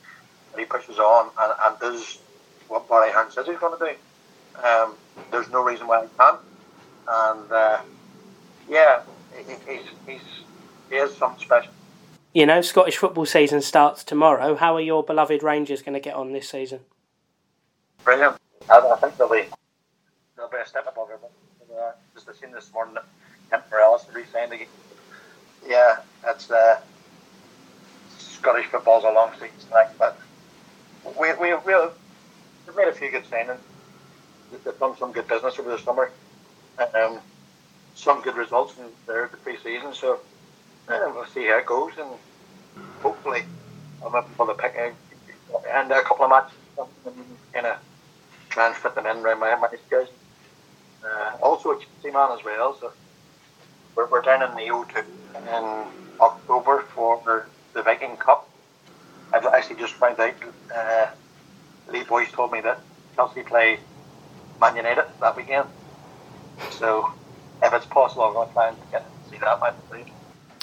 [0.58, 2.20] he pushes on and, and does
[2.70, 4.66] what Barry Hearn says he's going to do.
[4.66, 4.96] Um,
[5.32, 6.40] there's no reason why he can't
[7.10, 7.82] and uh,
[8.70, 9.02] yeah,
[9.36, 10.22] he, he's, he's,
[10.90, 11.72] he is something special.
[12.34, 14.56] You know, Scottish football season starts tomorrow.
[14.56, 16.82] How are your beloved Rangers going to get on this season?
[18.04, 18.38] Brilliant.
[18.70, 19.46] I, I think they'll be
[20.38, 21.32] they'll be a step above everyone.
[21.72, 23.06] Uh, just the seen this morning that
[23.50, 24.68] Kent Morelos re-signed again.
[25.68, 26.80] Yeah, that's uh,
[28.18, 30.20] Scottish football's a long season, like, but
[31.20, 31.74] we we we
[32.70, 33.58] we've made a few good signings.
[34.52, 36.12] They've done some good business over the summer
[36.96, 37.20] um,
[37.96, 39.94] some good results in there the pre-season.
[39.94, 40.20] So
[40.88, 42.10] we'll see how it goes, and
[43.02, 43.42] hopefully
[44.06, 46.58] I'm up for the pick and a couple of matches
[47.54, 47.78] kind of
[48.50, 50.08] try and fit them in around my my.
[51.04, 52.92] Uh, also a Chelsea man as well, so
[53.96, 55.04] we're, we're down in the O2
[55.36, 55.88] in
[56.20, 58.50] October for the Viking Cup.
[59.34, 60.34] I've actually just found out.
[60.76, 61.08] Uh,
[61.92, 62.80] Lee Boyce told me that
[63.16, 63.80] Chelsea play
[64.60, 65.68] Man United that weekend.
[66.72, 67.12] So
[67.64, 70.06] if it's possible, I'm going to try and get to see that match, please.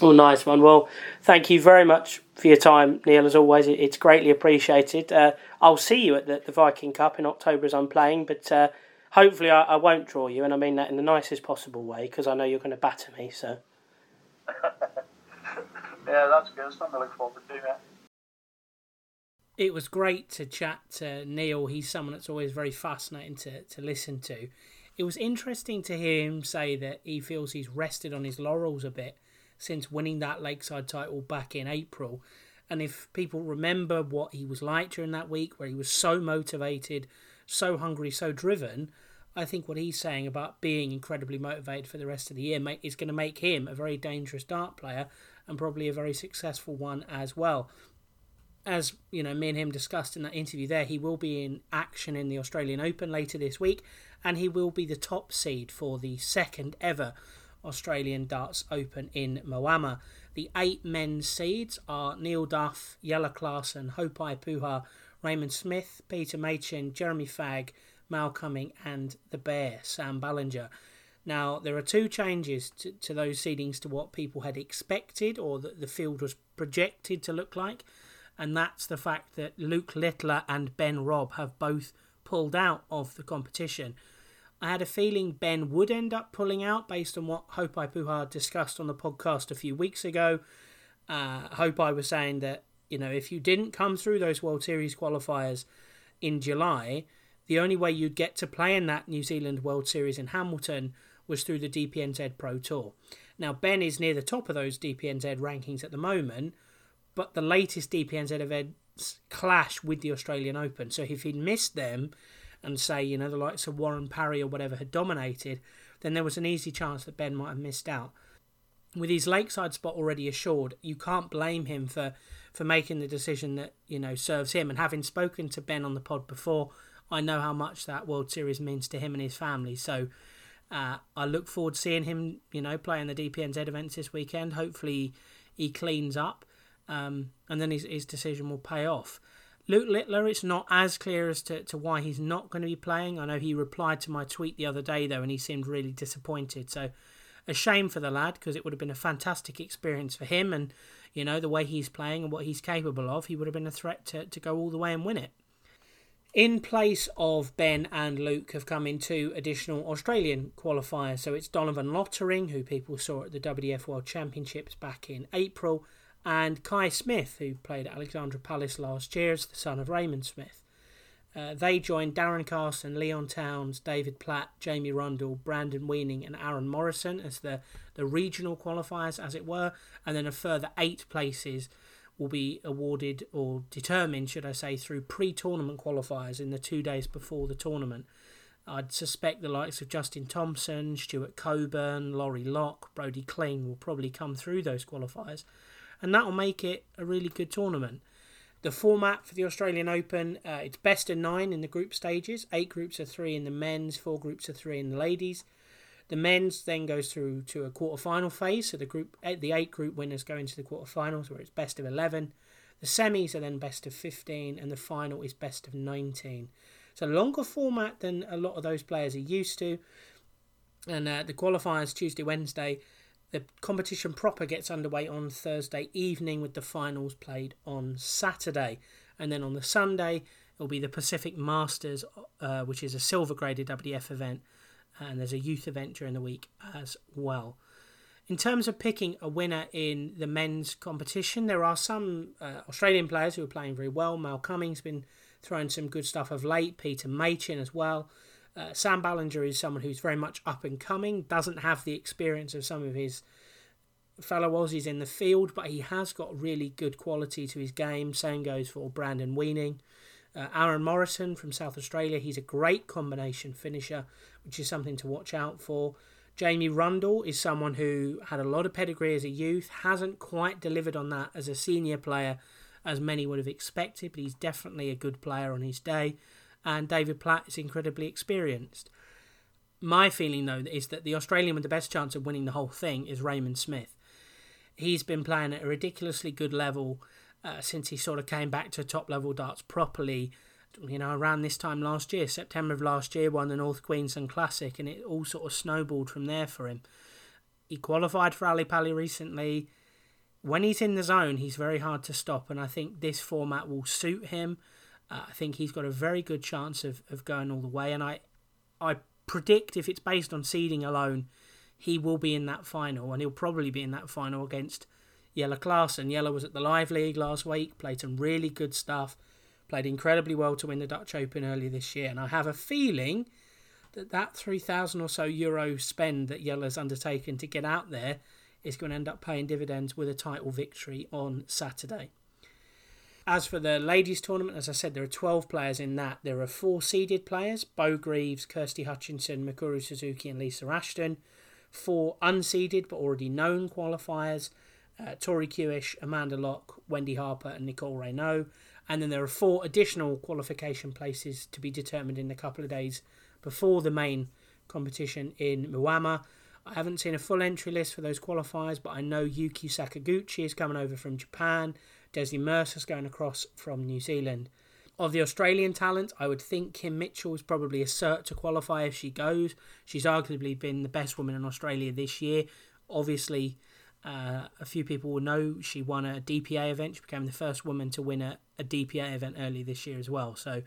[0.03, 0.61] Oh, nice one.
[0.61, 0.89] Well,
[1.23, 3.25] thank you very much for your time, Neil.
[3.25, 5.11] As always, it's greatly appreciated.
[5.11, 8.53] Uh, I'll see you at the, the, Viking Cup in October as I'm playing, but
[8.53, 8.69] uh,
[9.13, 12.03] hopefully I, I, won't draw you, and I mean that in the nicest possible way
[12.03, 13.31] because I know you're going to batter me.
[13.31, 13.59] So.
[16.07, 16.73] yeah, that's good.
[16.75, 17.77] Something to look forward to, man.
[19.57, 21.67] It was great to chat to Neil.
[21.67, 24.49] He's someone that's always very fascinating to, to listen to
[24.97, 28.85] it was interesting to hear him say that he feels he's rested on his laurels
[28.85, 29.19] a bit
[29.59, 32.23] since winning that Lakeside title back in April.
[32.71, 36.19] And if people remember what he was like during that week, where he was so
[36.19, 37.07] motivated,
[37.47, 38.91] so hungry, so driven,
[39.37, 42.61] I think what he's saying about being incredibly motivated for the rest of the year
[42.83, 45.09] is going to make him a very dangerous dart player
[45.47, 47.71] and probably a very successful one as well.
[48.67, 51.61] As you know, me and him discussed in that interview there, he will be in
[51.73, 53.83] action in the Australian Open later this week,
[54.25, 57.15] and he will be the top seed for the second ever
[57.65, 60.01] Australian Darts Open in Moama.
[60.35, 64.83] The eight men's seeds are Neil Duff, Jelle Klaasen, Haupai Puha,
[65.23, 67.73] Raymond Smith, Peter Machin, Jeremy Fagg,
[68.09, 70.69] Mal Cumming, and the Bear, Sam Ballinger.
[71.25, 75.59] Now, there are two changes to, to those seedings to what people had expected or
[75.59, 77.85] that the field was projected to look like,
[78.39, 81.93] and that's the fact that Luke Littler and Ben Robb have both
[82.25, 83.95] pulled out of the competition.
[84.61, 88.29] I had a feeling Ben would end up pulling out based on what Haupai Puha
[88.29, 90.41] discussed on the podcast a few weeks ago.
[91.09, 94.95] Uh, Haupai was saying that, you know, if you didn't come through those World Series
[94.95, 95.67] qualifiers
[96.21, 97.05] in July,
[97.47, 100.95] the only way you'd get to play in that New Zealand World Series in Hamilton
[101.27, 102.93] was through the DPNZ Pro Tour.
[103.39, 106.55] Now, Ben is near the top of those DPNZ rankings at the moment,
[107.17, 110.93] but the latest DPNZ events clash with the Australian Open.
[110.93, 112.13] So if he'd missed them
[112.63, 115.61] and say, you know, the likes of Warren Parry or whatever had dominated,
[116.01, 118.13] then there was an easy chance that Ben might have missed out.
[118.95, 122.15] With his lakeside spot already assured, you can't blame him for,
[122.53, 124.71] for making the decision that, you know, serves him.
[124.71, 126.71] And having spoken to Ben on the pod before,
[127.11, 129.77] I know how much that World Series means to him and his family.
[129.77, 130.09] So
[130.71, 134.55] uh, I look forward to seeing him, you know, playing the DPNZ events this weekend.
[134.55, 135.15] Hopefully,
[135.55, 136.45] he cleans up,
[136.89, 139.21] um, and then his, his decision will pay off.
[139.69, 142.77] Luke Littler, it's not as clear as to, to why he's not going to be
[142.77, 143.19] playing.
[143.19, 145.91] I know he replied to my tweet the other day, though, and he seemed really
[145.91, 146.71] disappointed.
[146.71, 146.91] So,
[147.49, 150.53] a shame for the lad because it would have been a fantastic experience for him
[150.53, 150.73] and,
[151.15, 153.27] you know, the way he's playing and what he's capable of.
[153.27, 155.31] He would have been a threat to, to go all the way and win it.
[156.35, 161.21] In place of Ben and Luke have come in two additional Australian qualifiers.
[161.21, 165.85] So it's Donovan Lottering, who people saw at the WDF World Championships back in April,
[166.27, 170.27] and Kai Smith, who played at Alexandra Palace last year as the son of Raymond
[170.27, 170.65] Smith.
[171.37, 176.69] Uh, they joined Darren Carson, Leon Towns, David Platt, Jamie Rundle, Brandon Weening, and Aaron
[176.69, 177.61] Morrison as the,
[177.95, 179.73] the regional qualifiers, as it were,
[180.05, 181.69] and then a further eight places
[182.19, 186.83] will be awarded or determined, should I say, through pre tournament qualifiers in the two
[186.83, 188.05] days before the tournament.
[188.67, 194.11] I'd suspect the likes of Justin Thompson, Stuart Coburn, Laurie Locke, Brody Kling will probably
[194.11, 195.45] come through those qualifiers,
[196.01, 198.01] and that will make it a really good tournament.
[198.63, 202.47] The format for the Australian Open, uh, it's best of nine in the group stages,
[202.53, 205.45] eight groups of three in the men's, four groups of three in the ladies.
[206.09, 209.71] The men's then goes through to a quarter-final phase, so the group eh, the eight
[209.71, 212.33] group winners go into the quarter-finals where it's best of eleven.
[212.81, 216.49] The semis are then best of fifteen, and the final is best of nineteen.
[216.93, 219.79] It's a longer format than a lot of those players are used to.
[220.89, 222.79] And uh, the qualifiers Tuesday, Wednesday.
[223.33, 228.79] The competition proper gets underway on Thursday evening with the finals played on Saturday.
[229.19, 230.23] And then on the Sunday,
[230.57, 232.05] it'll be the Pacific Masters,
[232.41, 234.43] uh, which is a silver graded WDF event
[234.99, 237.57] and there's a youth event during the week as well.
[238.29, 243.07] In terms of picking a winner in the men's competition, there are some uh, Australian
[243.07, 244.17] players who are playing very well.
[244.17, 245.05] Mal Cumming's been
[245.43, 248.11] throwing some good stuff of late, Peter Machin as well.
[248.57, 252.55] Uh, Sam Ballinger is someone who's very much up and coming, doesn't have the experience
[252.55, 253.23] of some of his
[254.21, 258.15] fellow Aussies in the field, but he has got really good quality to his game.
[258.15, 259.81] Same goes for Brandon Weening.
[260.35, 264.07] Uh, Aaron Morrison from South Australia, he's a great combination finisher,
[264.45, 265.95] which is something to watch out for.
[266.37, 270.61] Jamie Rundle is someone who had a lot of pedigree as a youth, hasn't quite
[270.61, 272.39] delivered on that as a senior player
[272.85, 276.17] as many would have expected, but he's definitely a good player on his day.
[276.67, 278.91] And David Platt is incredibly experienced.
[279.81, 282.69] My feeling, though, is that the Australian with the best chance of winning the whole
[282.69, 283.97] thing is Raymond Smith.
[284.75, 287.01] He's been playing at a ridiculously good level
[287.45, 290.33] uh, since he sort of came back to top level darts properly.
[290.83, 294.29] You know, around this time last year, September of last year, won the North Queensland
[294.29, 296.83] Classic, and it all sort of snowballed from there for him.
[297.69, 299.69] He qualified for Ali Pali recently.
[300.43, 303.69] When he's in the zone, he's very hard to stop, and I think this format
[303.69, 304.59] will suit him.
[305.11, 307.93] Uh, I think he's got a very good chance of, of going all the way,
[307.93, 308.21] and I,
[308.81, 311.27] I predict if it's based on seeding alone,
[311.79, 314.87] he will be in that final, and he'll probably be in that final against
[315.37, 316.11] Jelle Klaasen.
[316.11, 319.17] Jelle was at the Live League last week, played some really good stuff,
[319.69, 322.09] played incredibly well to win the Dutch Open earlier this year.
[322.09, 323.27] And I have a feeling
[323.93, 328.19] that that 3,000 or so euro spend that Jelle's undertaken to get out there
[328.63, 332.11] is going to end up paying dividends with a title victory on Saturday.
[333.29, 336.19] As for the ladies' tournament, as I said, there are 12 players in that.
[336.23, 341.17] There are four seeded players Beau Greaves, Kirsty Hutchinson, Mikuru Suzuki, and Lisa Ashton.
[341.71, 344.51] Four unseeded but already known qualifiers
[344.99, 348.47] uh, Tori Kewish, Amanda Locke, Wendy Harper, and Nicole Regnaud.
[348.89, 352.71] And then there are four additional qualification places to be determined in a couple of
[352.71, 353.03] days
[353.43, 354.29] before the main
[354.69, 356.23] competition in Moama.
[356.65, 360.45] I haven't seen a full entry list for those qualifiers, but I know Yuki Sakaguchi
[360.45, 361.75] is coming over from Japan.
[362.17, 364.49] Desi Mercer's going across from New Zealand.
[364.99, 368.85] Of the Australian talent, I would think Kim Mitchell is probably a cert to qualify
[368.85, 369.55] if she goes.
[369.85, 372.45] She's arguably been the best woman in Australia this year.
[372.89, 373.59] Obviously,
[374.03, 376.95] uh, a few people will know she won a DPA event.
[376.95, 380.09] She became the first woman to win a, a DPA event early this year as
[380.09, 380.35] well.
[380.35, 380.63] So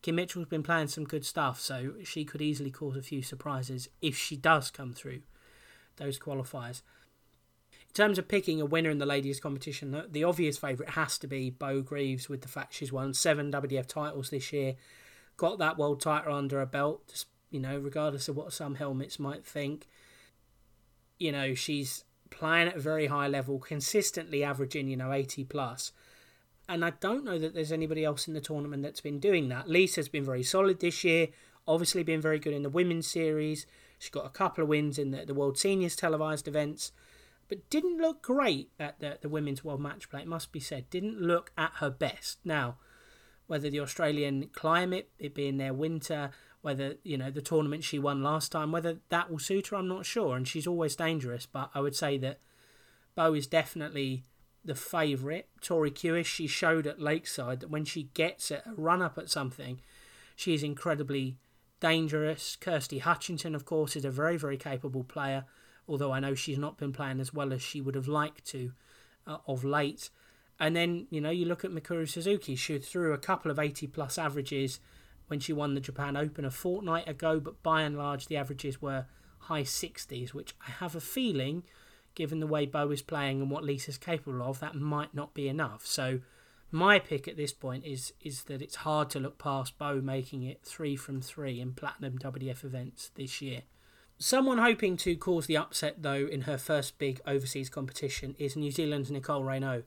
[0.00, 3.90] Kim Mitchell's been playing some good stuff, so she could easily cause a few surprises
[4.00, 5.20] if she does come through
[5.96, 6.80] those qualifiers.
[7.88, 11.18] In terms of picking a winner in the ladies' competition, the, the obvious favourite has
[11.18, 14.74] to be Beau Greaves with the fact she's won seven WDF titles this year,
[15.36, 19.18] got that world title under her belt, just, you know, regardless of what some helmets
[19.18, 19.88] might think.
[21.18, 25.92] You know, she's playing at a very high level, consistently averaging, you know, 80 plus
[26.68, 29.68] and I don't know that there's anybody else in the tournament that's been doing that.
[29.68, 31.28] Lisa's been very solid this year,
[31.66, 33.66] obviously been very good in the women's series.
[33.98, 36.92] She's got a couple of wins in the, the World Seniors televised events,
[37.48, 40.90] but didn't look great at the, the Women's World Match Play, it must be said.
[40.90, 42.38] Didn't look at her best.
[42.44, 42.76] Now,
[43.46, 46.30] whether the Australian climate, it being their winter,
[46.60, 49.88] whether, you know, the tournament she won last time, whether that will suit her, I'm
[49.88, 50.36] not sure.
[50.36, 52.40] And she's always dangerous, but I would say that
[53.14, 54.24] Beau is definitely
[54.64, 59.16] the favourite, Tori Kewish, she showed at Lakeside that when she gets a run up
[59.16, 59.80] at something,
[60.36, 61.38] she is incredibly
[61.80, 62.56] dangerous.
[62.60, 65.44] Kirsty Hutchinson, of course, is a very, very capable player,
[65.88, 68.72] although I know she's not been playing as well as she would have liked to
[69.26, 70.10] uh, of late.
[70.60, 73.86] And then, you know, you look at Mikuru Suzuki, she threw a couple of 80
[73.88, 74.80] plus averages
[75.28, 78.82] when she won the Japan Open a fortnight ago, but by and large, the averages
[78.82, 79.06] were
[79.40, 81.62] high 60s, which I have a feeling
[82.14, 85.46] given the way Beau is playing and what Lisa's capable of, that might not be
[85.46, 85.86] enough.
[85.86, 86.18] So
[86.70, 90.42] my pick at this point is is that it's hard to look past Beau making
[90.42, 93.62] it three from three in platinum WDF events this year.
[94.20, 98.72] Someone hoping to cause the upset though in her first big overseas competition is New
[98.72, 99.84] Zealand's Nicole Regnaud.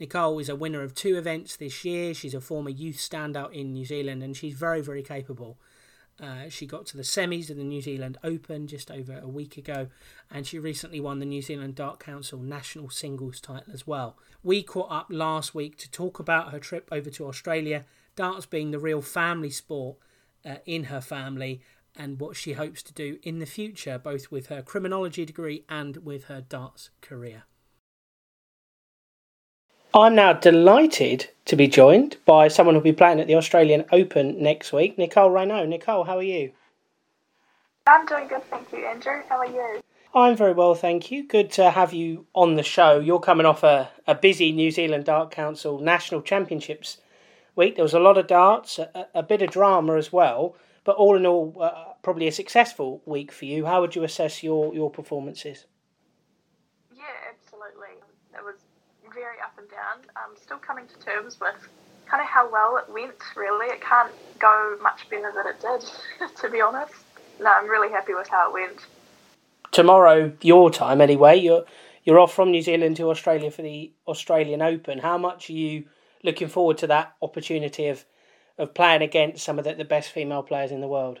[0.00, 2.12] Nicole is a winner of two events this year.
[2.12, 5.56] She's a former youth standout in New Zealand and she's very, very capable.
[6.20, 9.56] Uh, she got to the semis of the New Zealand Open just over a week
[9.56, 9.86] ago,
[10.30, 14.18] and she recently won the New Zealand Dart Council national singles title as well.
[14.42, 18.70] We caught up last week to talk about her trip over to Australia, darts being
[18.70, 19.96] the real family sport
[20.44, 21.62] uh, in her family,
[22.00, 25.98] and what she hopes to do in the future, both with her criminology degree and
[25.98, 27.44] with her darts career.
[29.92, 34.42] I'm now delighted to be joined by someone who'll be playing at the Australian Open
[34.42, 35.68] next week, Nicole Regnaud.
[35.68, 36.52] Nicole, how are you?
[37.86, 39.22] I'm doing good, thank you, Andrew.
[39.28, 39.80] How are you?
[40.14, 41.26] I'm very well, thank you.
[41.26, 42.98] Good to have you on the show.
[42.98, 46.98] You're coming off a, a busy New Zealand Dart Council National Championships
[47.56, 47.76] week.
[47.76, 51.16] There was a lot of darts, a, a bit of drama as well, but all
[51.16, 53.66] in all, uh, probably a successful week for you.
[53.66, 55.66] How would you assess your, your performances?
[56.94, 58.02] Yeah, absolutely.
[58.34, 58.56] It was
[59.12, 59.98] very up and down.
[60.16, 61.68] I'm still coming to terms with
[62.06, 63.66] kind of how well it went, really.
[63.66, 66.94] It can't go much better than it did, to be honest.
[67.40, 68.80] No, I'm really happy with how it went.
[69.70, 71.64] Tomorrow, your time anyway, you're,
[72.04, 74.98] you're off from New Zealand to Australia for the Australian Open.
[74.98, 75.84] How much are you
[76.24, 78.04] looking forward to that opportunity of,
[78.58, 81.20] of playing against some of the, the best female players in the world?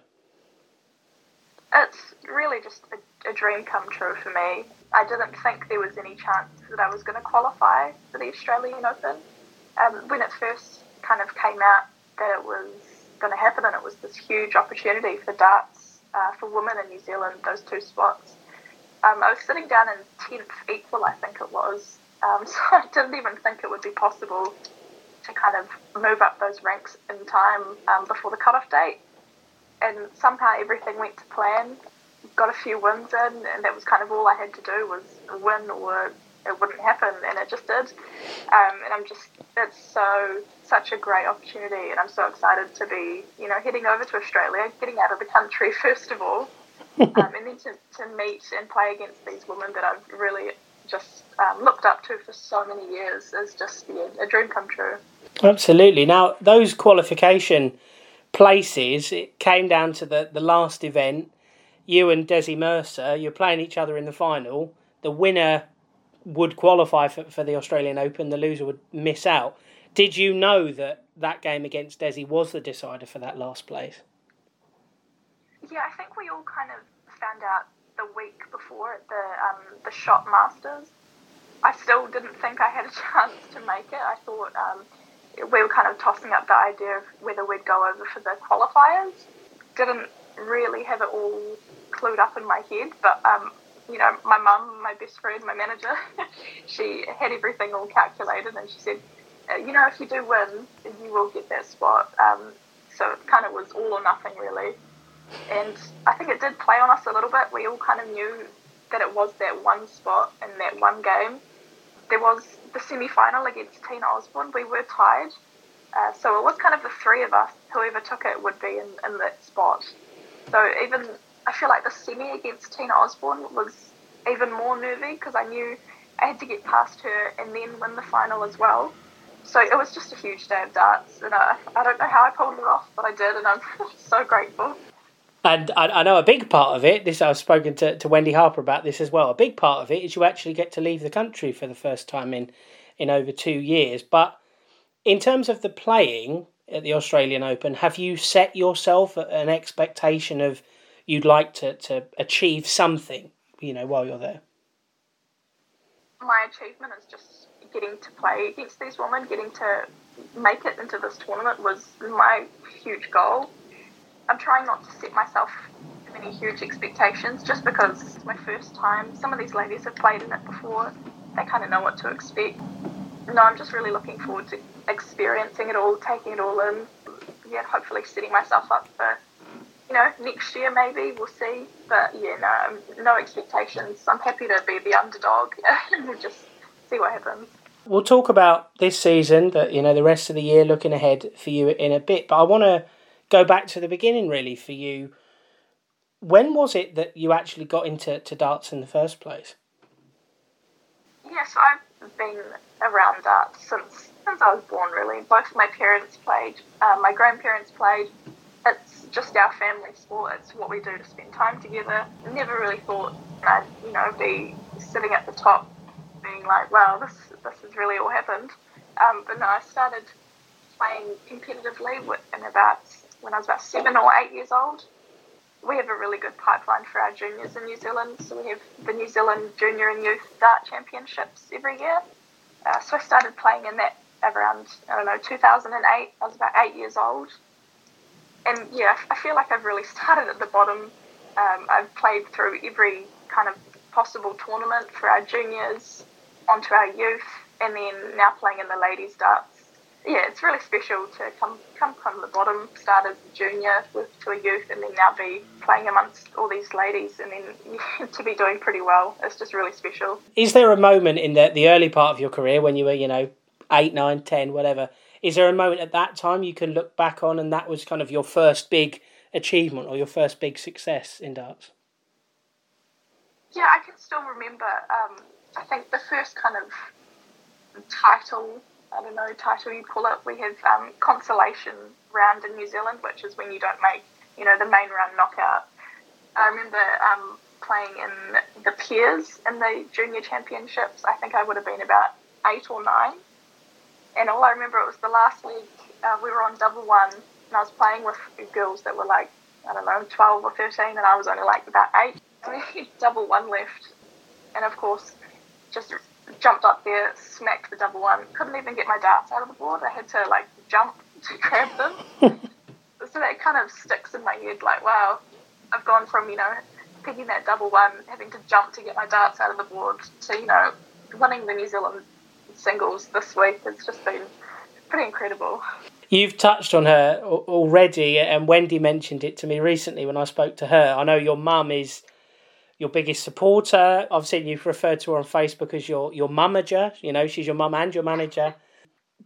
[1.74, 4.64] It's really just a, a dream come true for me.
[4.92, 8.28] I didn't think there was any chance that I was going to qualify for the
[8.28, 9.16] Australian Open.
[9.78, 11.84] Um, when it first kind of came out
[12.18, 12.68] that it was
[13.20, 16.90] going to happen and it was this huge opportunity for darts uh, for women in
[16.90, 18.34] New Zealand, those two spots,
[19.04, 21.98] um, I was sitting down in 10th equal, I think it was.
[22.22, 24.52] Um, so I didn't even think it would be possible
[25.24, 28.98] to kind of move up those ranks in time um, before the cutoff date.
[29.82, 31.76] And somehow everything went to plan
[32.36, 34.88] got a few wins in, and that was kind of all I had to do
[34.88, 35.02] was
[35.42, 36.12] win or
[36.46, 37.86] it wouldn't happen, and it just did.
[38.52, 42.86] Um, and I'm just, it's so, such a great opportunity, and I'm so excited to
[42.86, 46.48] be, you know, heading over to Australia, getting out of the country first of all,
[46.98, 50.52] um, and then to, to meet and play against these women that I've really
[50.86, 54.66] just um, looked up to for so many years is just yeah, a dream come
[54.66, 54.96] true.
[55.42, 56.04] Absolutely.
[56.04, 57.78] Now, those qualification
[58.32, 61.30] places, it came down to the, the last event
[61.90, 64.72] you and Desi Mercer, you're playing each other in the final.
[65.02, 65.64] The winner
[66.24, 69.58] would qualify for, for the Australian Open, the loser would miss out.
[69.94, 74.02] Did you know that that game against Desi was the decider for that last place?
[75.70, 77.66] Yeah, I think we all kind of found out
[77.96, 80.88] the week before at the um, the Shot Masters.
[81.64, 84.00] I still didn't think I had a chance to make it.
[84.00, 84.84] I thought um,
[85.38, 88.36] we were kind of tossing up the idea of whether we'd go over for the
[88.50, 89.26] qualifiers.
[89.76, 91.56] Didn't really have it all
[91.92, 93.52] clued up in my head, but um,
[93.90, 95.94] you know, my mum, my best friend, my manager,
[96.66, 98.96] she had everything all calculated, and she said,
[99.52, 100.66] uh, you know, if you do win,
[101.02, 102.10] you will get that spot.
[102.22, 102.52] Um,
[102.96, 104.74] so it kind of was all or nothing, really.
[105.50, 105.76] And
[106.06, 107.48] I think it did play on us a little bit.
[107.52, 108.46] We all kind of knew
[108.92, 111.40] that it was that one spot in that one game.
[112.10, 114.52] There was the semi final against Tina Osborne.
[114.54, 115.30] We were tied.
[115.96, 118.78] Uh, so it was kind of the three of us, whoever took it would be
[118.78, 119.84] in, in that spot.
[120.50, 121.06] So even,
[121.46, 123.74] I feel like the semi against Tina Osborne was
[124.30, 125.76] even more nervy because I knew
[126.20, 128.92] I had to get past her and then win the final as well.
[129.44, 132.24] So it was just a huge day of darts, and I, I don't know how
[132.24, 133.60] I pulled it off, but I did, and I'm
[133.96, 134.76] so grateful.
[135.42, 138.32] And I, I know a big part of it, this I've spoken to, to Wendy
[138.32, 139.30] Harper about this as well.
[139.30, 141.74] A big part of it is you actually get to leave the country for the
[141.74, 142.50] first time in,
[142.98, 144.02] in over two years.
[144.02, 144.38] But
[145.04, 150.40] in terms of the playing at the Australian Open, have you set yourself an expectation
[150.40, 150.62] of
[151.06, 153.30] you'd like to, to achieve something,
[153.60, 154.40] you know, while you're there?
[156.20, 159.86] My achievement is just getting to play against these women, getting to
[160.36, 162.44] make it into this tournament was my
[162.82, 163.48] huge goal.
[164.28, 165.50] I'm trying not to set myself
[166.16, 169.14] any huge expectations just because it's my first time.
[169.16, 170.92] Some of these ladies have played in it before,
[171.36, 172.58] they kind of know what to expect.
[173.26, 174.58] No, I'm just really looking forward to
[174.88, 176.86] experiencing it all, taking it all in.
[177.48, 179.18] Yeah, hopefully setting myself up for,
[179.88, 181.64] you know, next year maybe, we'll see.
[181.88, 184.00] But yeah, no, um, no expectations.
[184.08, 185.54] I'm happy to be the underdog
[185.92, 186.38] and we'll just
[186.88, 187.48] see what happens.
[187.86, 191.30] We'll talk about this season, that you know, the rest of the year looking ahead
[191.36, 192.28] for you in a bit.
[192.28, 192.84] But I want to
[193.30, 195.12] go back to the beginning really for you.
[196.20, 199.54] When was it that you actually got into to darts in the first place?
[201.24, 202.42] Yes, I've been
[202.82, 204.92] around darts since since I was born.
[204.92, 208.08] Really, both my parents played, uh, my grandparents played.
[208.66, 210.34] It's just our family sport.
[210.38, 212.04] It's what we do to spend time together.
[212.34, 215.72] Never really thought I'd you know be sitting at the top,
[216.22, 218.50] being like, wow, this this has really all happened.
[219.00, 220.04] Um, but no, I started
[220.76, 222.02] playing competitively
[222.36, 222.80] in about
[223.20, 224.84] when I was about seven or eight years old.
[225.66, 228.16] We have a really good pipeline for our juniors in New Zealand.
[228.20, 232.00] So we have the New Zealand Junior and Youth Dart Championships every year.
[232.64, 235.84] Uh, so I started playing in that around, I don't know, 2008.
[235.86, 237.28] I was about eight years old.
[238.46, 240.90] And yeah, I feel like I've really started at the bottom.
[241.36, 243.54] Um, I've played through every kind of
[243.92, 246.04] possible tournament for our juniors,
[246.48, 247.22] onto our youth,
[247.60, 249.59] and then now playing in the ladies' darts
[250.06, 254.08] yeah, it's really special to come come from the bottom, start as a junior with
[254.20, 258.22] to a youth, and then now be playing amongst all these ladies, and then to
[258.22, 259.16] be doing pretty well.
[259.22, 260.20] It's just really special.
[260.36, 262.94] Is there a moment in the the early part of your career when you were,
[262.94, 263.30] you know,
[263.70, 264.88] eight, nine, ten, whatever?
[265.22, 267.84] Is there a moment at that time you can look back on, and that was
[267.84, 269.02] kind of your first big
[269.34, 271.70] achievement or your first big success in darts?
[273.52, 274.64] Yeah, I can still remember.
[274.64, 275.16] Um,
[275.56, 278.62] I think the first kind of title
[278.92, 280.18] I don't know, title you call it.
[280.24, 281.74] We have um, consolation
[282.12, 284.02] round in New Zealand, which is when you don't make,
[284.36, 285.66] you know, the main round knockout.
[286.36, 291.04] I remember um, playing in the peers in the junior championships.
[291.04, 292.10] I think I would have been about
[292.52, 293.14] eight or nine.
[294.18, 295.70] And all I remember it was the last week
[296.02, 298.16] uh, we were on double one, and I was playing with
[298.52, 299.30] girls that were like,
[299.68, 302.16] I don't know, 12 or 13, and I was only like about eight.
[302.44, 303.92] So we had double one left.
[304.56, 305.12] And of course,
[305.70, 305.92] just
[306.38, 308.20] jumped up there, smacked the double one.
[308.34, 309.82] Couldn't even get my darts out of the board.
[309.82, 310.94] I had to like jump
[311.28, 312.40] to grab them.
[313.12, 314.62] so that kind of sticks in my head.
[314.62, 315.18] Like, wow,
[315.72, 316.52] I've gone from you know
[317.02, 319.96] picking that double one, having to jump to get my darts out of the board,
[320.22, 320.72] to you know
[321.18, 322.04] winning the New Zealand
[322.54, 323.60] singles this week.
[323.66, 324.22] It's just been
[324.88, 325.62] pretty incredible.
[326.08, 330.56] You've touched on her already, and Wendy mentioned it to me recently when I spoke
[330.56, 330.96] to her.
[330.98, 332.02] I know your mum is
[332.80, 334.08] your biggest supporter.
[334.10, 336.92] I've seen you referred to her on Facebook as your your mummager.
[337.02, 338.54] You know, she's your mum and your manager.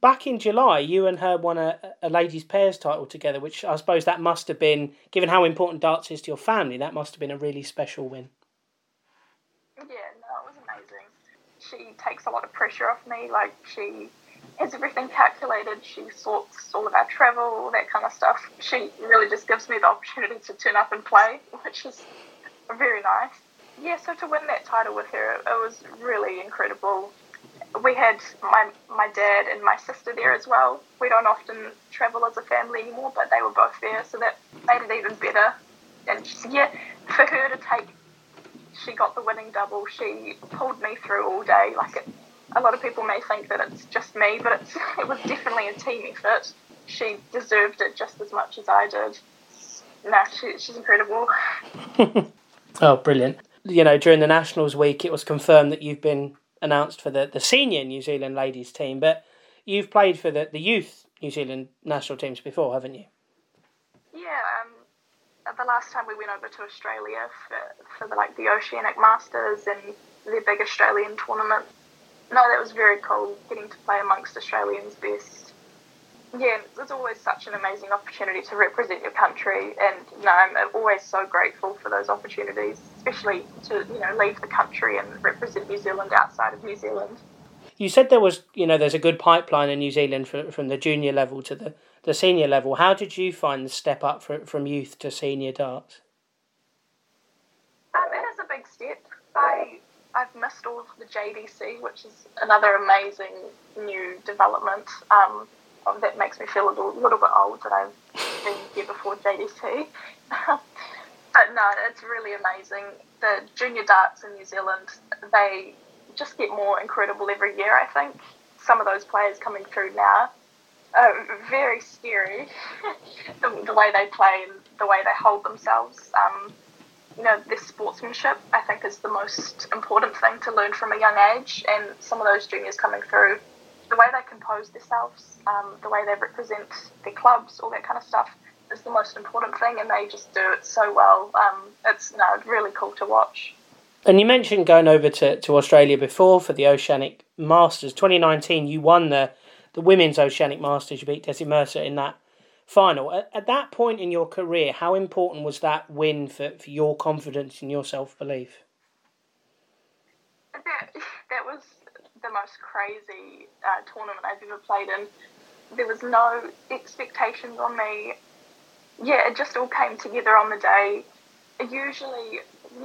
[0.00, 3.76] Back in July, you and her won a, a ladies' pairs title together, which I
[3.76, 7.14] suppose that must have been, given how important darts is to your family, that must
[7.14, 8.28] have been a really special win.
[9.78, 11.06] Yeah, no, it was amazing.
[11.60, 13.30] She takes a lot of pressure off me.
[13.30, 14.08] Like she
[14.56, 15.84] has everything calculated.
[15.84, 18.50] She sorts all of our travel, all that kind of stuff.
[18.58, 22.02] She really just gives me the opportunity to turn up and play, which is
[22.76, 23.43] very nice
[23.82, 27.10] yeah, so to win that title with her, it was really incredible.
[27.82, 30.80] We had my my dad and my sister there as well.
[31.00, 31.56] We don't often
[31.90, 35.16] travel as a family anymore, but they were both there, so that made it even
[35.16, 35.54] better.
[36.06, 36.70] And yeah,
[37.06, 37.88] for her to take,
[38.84, 39.86] she got the winning double.
[39.86, 41.72] She pulled me through all day.
[41.76, 42.08] Like it,
[42.56, 45.68] a lot of people may think that it's just me, but it's, it was definitely
[45.68, 46.52] a team effort.
[46.86, 49.18] She deserved it just as much as I did.
[50.06, 51.26] No, she, she's incredible.
[52.82, 53.38] oh, brilliant.
[53.64, 57.28] You know, during the Nationals week, it was confirmed that you've been announced for the,
[57.32, 59.24] the senior New Zealand ladies team, but
[59.64, 63.04] you've played for the, the youth New Zealand national teams before, haven't you?
[64.14, 64.72] Yeah, um,
[65.56, 69.66] the last time we went over to Australia for, for the, like the Oceanic Masters
[69.66, 69.94] and
[70.24, 71.64] the big Australian tournament.
[72.32, 75.43] No, that was very cool getting to play amongst Australians' best.
[76.38, 81.02] Yeah, it's always such an amazing opportunity to represent your country, and no, I'm always
[81.02, 85.78] so grateful for those opportunities, especially to you know leave the country and represent New
[85.78, 87.18] Zealand outside of New Zealand.
[87.76, 90.68] You said there was, you know, there's a good pipeline in New Zealand for, from
[90.68, 91.74] the junior level to the,
[92.04, 92.76] the senior level.
[92.76, 96.00] How did you find the step up for, from youth to senior darts?
[97.94, 99.02] Um, it is a big step.
[99.34, 99.78] I
[100.14, 103.34] I've missed all of the JDC, which is another amazing
[103.76, 104.86] new development.
[105.10, 105.48] Um,
[106.00, 107.92] that makes me feel a little, little bit old that I've
[108.44, 109.86] been here before JDC.
[110.46, 112.84] but no, it's really amazing.
[113.20, 114.86] The junior darts in New Zealand,
[115.32, 115.74] they
[116.16, 118.16] just get more incredible every year, I think.
[118.58, 120.30] Some of those players coming through now
[120.96, 122.48] are very scary,
[123.42, 126.10] the, the, way they play and the way they hold themselves.
[126.14, 126.52] Um,
[127.16, 130.98] you know, this sportsmanship, I think, is the most important thing to learn from a
[130.98, 131.64] young age.
[131.68, 133.38] And some of those juniors coming through,
[133.90, 136.68] the way they compose themselves, um, the way they represent
[137.04, 138.30] their clubs, all that kind of stuff,
[138.72, 139.76] is the most important thing.
[139.78, 141.30] And they just do it so well.
[141.34, 143.54] Um, it's no, really cool to watch.
[144.06, 147.92] And you mentioned going over to, to Australia before for the Oceanic Masters.
[147.92, 149.30] 2019, you won the,
[149.72, 151.00] the Women's Oceanic Masters.
[151.00, 152.16] You beat Desi Mercer in that
[152.66, 153.12] final.
[153.12, 156.96] At, at that point in your career, how important was that win for, for your
[156.96, 158.58] confidence and your self belief?
[160.52, 161.62] That, that was
[162.34, 165.06] most crazy uh, tournament I've ever played in.
[165.76, 168.14] There was no expectations on me.
[169.02, 171.04] Yeah, it just all came together on the day.
[171.60, 172.40] Usually,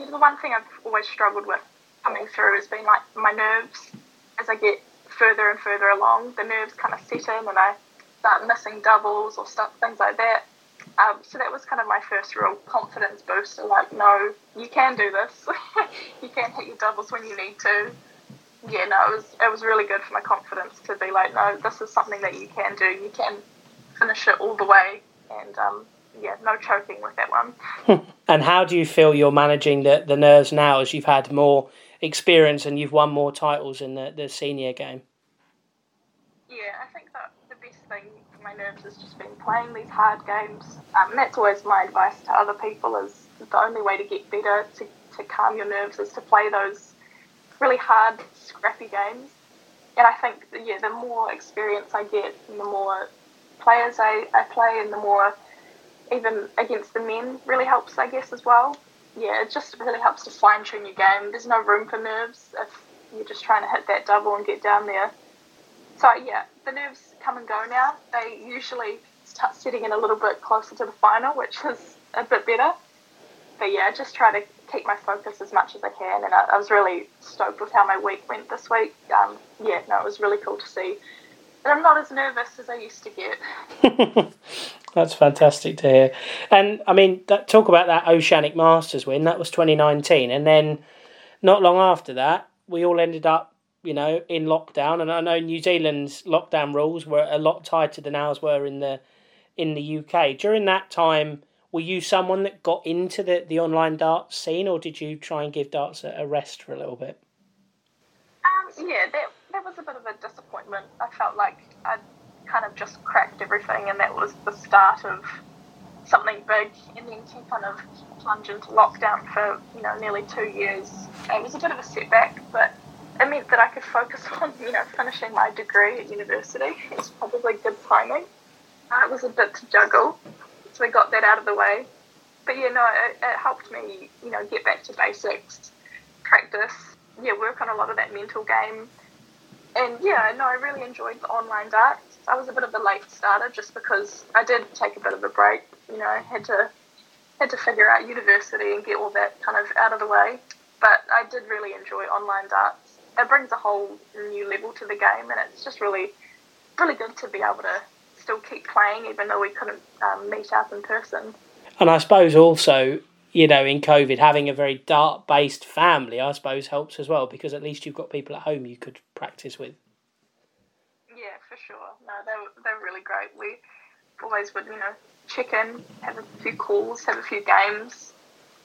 [0.09, 1.61] the one thing I've always struggled with
[2.03, 3.91] coming through has been like my nerves.
[4.39, 7.75] As I get further and further along, the nerves kind of set in, and I
[8.19, 10.43] start missing doubles or stuff, things like that.
[10.97, 13.65] Um, so that was kind of my first real confidence booster.
[13.65, 15.47] Like, no, you can do this.
[16.21, 17.91] you can hit your doubles when you need to.
[18.67, 21.57] Yeah, no, it was it was really good for my confidence to be like, no,
[21.63, 22.85] this is something that you can do.
[22.85, 23.37] You can
[23.97, 25.01] finish it all the way,
[25.31, 25.85] and um,
[26.21, 27.53] yeah, no choking with that one.
[28.27, 31.69] and how do you feel you're managing the, the nerves now as you've had more
[32.01, 35.01] experience and you've won more titles in the, the senior game?
[36.49, 39.89] Yeah, I think that the best thing for my nerves has just been playing these
[39.89, 40.65] hard games.
[40.95, 44.65] Um, that's always my advice to other people is the only way to get better,
[44.75, 44.87] to,
[45.17, 46.93] to calm your nerves, is to play those
[47.59, 49.29] really hard, scrappy games.
[49.97, 53.09] And I think, yeah, the more experience I get and the more
[53.59, 55.35] players I, I play and the more
[56.11, 58.77] even against the men really helps, I guess, as well.
[59.17, 61.31] Yeah, it just really helps to fine tune your game.
[61.31, 62.69] There's no room for nerves if
[63.13, 65.11] you're just trying to hit that double and get down there.
[65.97, 67.95] So yeah, the nerves come and go now.
[68.13, 72.23] They usually start setting in a little bit closer to the final, which is a
[72.23, 72.71] bit better.
[73.59, 76.23] But yeah, just try to keep my focus as much as I can.
[76.23, 78.95] And I, I was really stoked with how my week went this week.
[79.11, 80.97] Um, yeah, no, it was really cool to see
[81.63, 84.33] and I'm not as nervous as I used to get.
[84.93, 86.11] That's fantastic to hear.
[86.49, 89.25] And I mean, that, talk about that Oceanic Masters win.
[89.25, 90.79] That was 2019, and then
[91.41, 93.53] not long after that, we all ended up,
[93.83, 95.01] you know, in lockdown.
[95.01, 98.79] And I know New Zealand's lockdown rules were a lot tighter than ours were in
[98.79, 98.99] the
[99.57, 100.37] in the UK.
[100.37, 104.79] During that time, were you someone that got into the, the online darts scene, or
[104.79, 107.19] did you try and give darts a, a rest for a little bit?
[108.43, 110.85] Um, yeah, that that was a bit of a disappointment.
[110.99, 111.99] I felt like I'd
[112.45, 115.25] kind of just cracked everything, and that was the start of
[116.05, 116.71] something big.
[116.97, 117.79] And then to kind of
[118.19, 120.89] plunge into lockdown for you know nearly two years,
[121.29, 122.73] it was a bit of a setback, but
[123.19, 126.73] it meant that I could focus on you know finishing my degree at university.
[126.91, 128.25] It's probably good timing.
[128.91, 130.17] Uh, it was a bit to juggle,
[130.79, 131.85] we got that out of the way.
[132.45, 135.71] But yeah, no, it, it helped me you know get back to basics,
[136.23, 136.73] practice,
[137.21, 138.87] yeah, work on a lot of that mental game
[139.75, 142.17] and yeah, no, I really enjoyed the online darts.
[142.27, 145.13] I was a bit of a late starter just because I did take a bit
[145.13, 145.61] of a break.
[145.89, 146.69] You know, had to
[147.39, 150.39] had to figure out university and get all that kind of out of the way.
[150.81, 152.97] But I did really enjoy online darts.
[153.17, 156.09] It brings a whole new level to the game, and it's just really,
[156.79, 157.81] really good to be able to
[158.29, 161.33] still keep playing even though we couldn't um, meet up in person.
[161.79, 162.99] And I suppose also
[163.31, 167.27] you know, in COVID, having a very dart based family, I suppose, helps as well
[167.27, 169.75] because at least you've got people at home you could practice with.
[171.09, 171.77] Yeah, for sure.
[172.07, 173.29] No, they're, they're really great.
[173.37, 173.57] We
[174.23, 174.93] always would, you know,
[175.27, 178.13] check in, have a few calls, have a few games.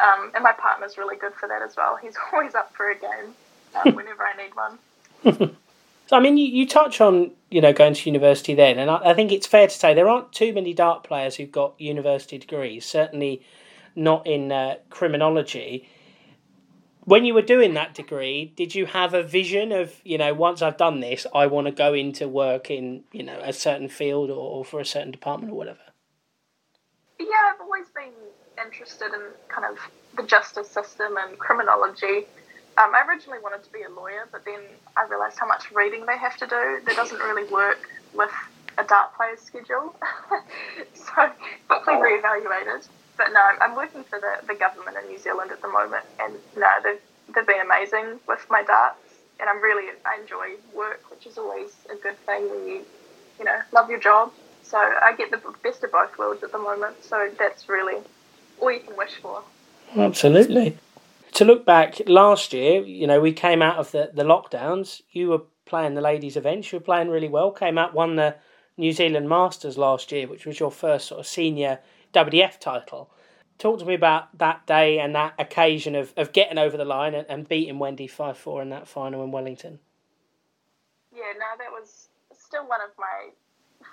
[0.00, 1.96] Um, and my partner's really good for that as well.
[1.96, 3.34] He's always up for a game
[3.74, 5.56] um, whenever I need one.
[6.14, 9.14] I mean, you, you touch on, you know, going to university then, and I, I
[9.14, 12.84] think it's fair to say there aren't too many dart players who've got university degrees,
[12.84, 13.42] certainly
[13.96, 15.88] not in uh, criminology.
[17.04, 20.62] When you were doing that degree, did you have a vision of, you know, once
[20.62, 24.30] I've done this, I want to go into work in, you know, a certain field
[24.30, 25.80] or, or for a certain department or whatever?
[27.20, 28.12] Yeah, I've always been
[28.64, 29.78] interested in kind of
[30.16, 32.26] the justice system and criminology.
[32.76, 34.60] Um, I originally wanted to be a lawyer, but then
[34.96, 36.80] I realised how much reading they have to do.
[36.84, 38.30] That doesn't really work with
[38.78, 39.94] a dart player's schedule.
[40.94, 41.30] so
[41.68, 42.88] quickly reevaluated.
[43.16, 46.34] But no, I'm working for the, the government in New Zealand at the moment, and
[46.56, 47.00] no, they've,
[47.32, 48.98] they've been amazing with my darts,
[49.38, 52.84] and I'm really I enjoy work, which is always a good thing when you
[53.38, 54.32] you know love your job.
[54.64, 57.04] So I get the best of both worlds at the moment.
[57.04, 58.02] So that's really
[58.60, 59.44] all you can wish for.
[59.96, 60.76] Absolutely.
[61.34, 65.02] To look back last year, you know, we came out of the, the lockdowns.
[65.10, 66.70] You were playing the ladies' events.
[66.70, 67.50] You were playing really well.
[67.50, 68.36] Came out, won the
[68.76, 71.80] New Zealand Masters last year, which was your first sort of senior
[72.12, 73.10] WDF title.
[73.58, 77.14] Talk to me about that day and that occasion of, of getting over the line
[77.14, 79.80] and, and beating Wendy 5 4 in that final in Wellington.
[81.12, 83.30] Yeah, no, that was still one of my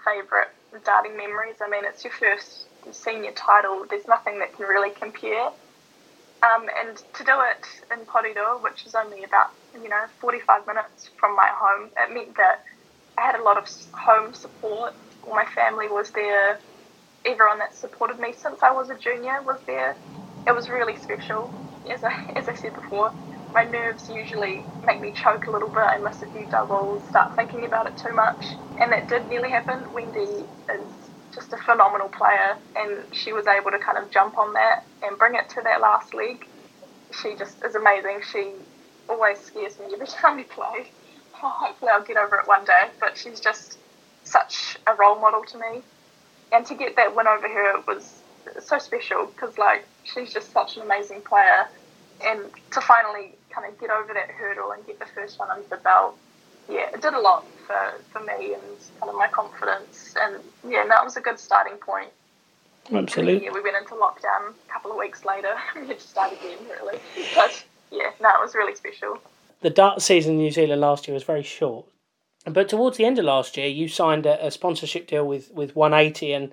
[0.06, 0.50] favourite
[0.84, 1.56] darting memories.
[1.60, 3.86] I mean, it's your first senior title.
[3.90, 5.50] There's nothing that can really compare.
[6.44, 11.10] Um, and to do it in Porirua, which is only about you know 45 minutes
[11.20, 12.60] from my home, it meant that
[13.18, 14.94] I had a lot of home support.
[15.24, 16.62] All my family was there.
[17.26, 19.98] Everyone that supported me since I was a junior was there.
[20.48, 21.56] It was really special.
[21.92, 23.14] As I, as I said before,
[23.54, 25.84] my nerves usually make me choke a little bit.
[25.84, 28.58] I miss a few doubles, start thinking about it too much.
[28.80, 29.94] And that did nearly happen.
[29.94, 31.01] Wendy is
[31.34, 35.18] just a phenomenal player, and she was able to kind of jump on that and
[35.18, 36.46] bring it to that last leg.
[37.22, 38.22] She just is amazing.
[38.32, 38.54] She
[39.10, 40.88] always scares me every time we play.
[41.44, 42.90] Oh, hopefully, I'll get over it one day.
[43.00, 43.78] But she's just
[44.24, 45.82] such a role model to me,
[46.52, 48.22] and to get that win over her was
[48.60, 51.68] so special because like she's just such an amazing player,
[52.24, 52.40] and
[52.72, 55.78] to finally kind of get over that hurdle and get the first one under the
[55.78, 56.18] belt
[56.72, 58.64] yeah, it did a lot for, for me and
[59.00, 60.16] kind of my confidence.
[60.20, 62.10] And yeah, that was a good starting point.
[62.92, 63.46] Absolutely.
[63.46, 65.54] Yeah, we went into lockdown a couple of weeks later.
[65.76, 67.00] we had to start again, really.
[67.36, 69.20] But yeah, no, it was really special.
[69.62, 71.86] The dart season in New Zealand last year was very short.
[72.46, 75.76] But towards the end of last year, you signed a, a sponsorship deal with, with
[75.76, 76.52] 180 and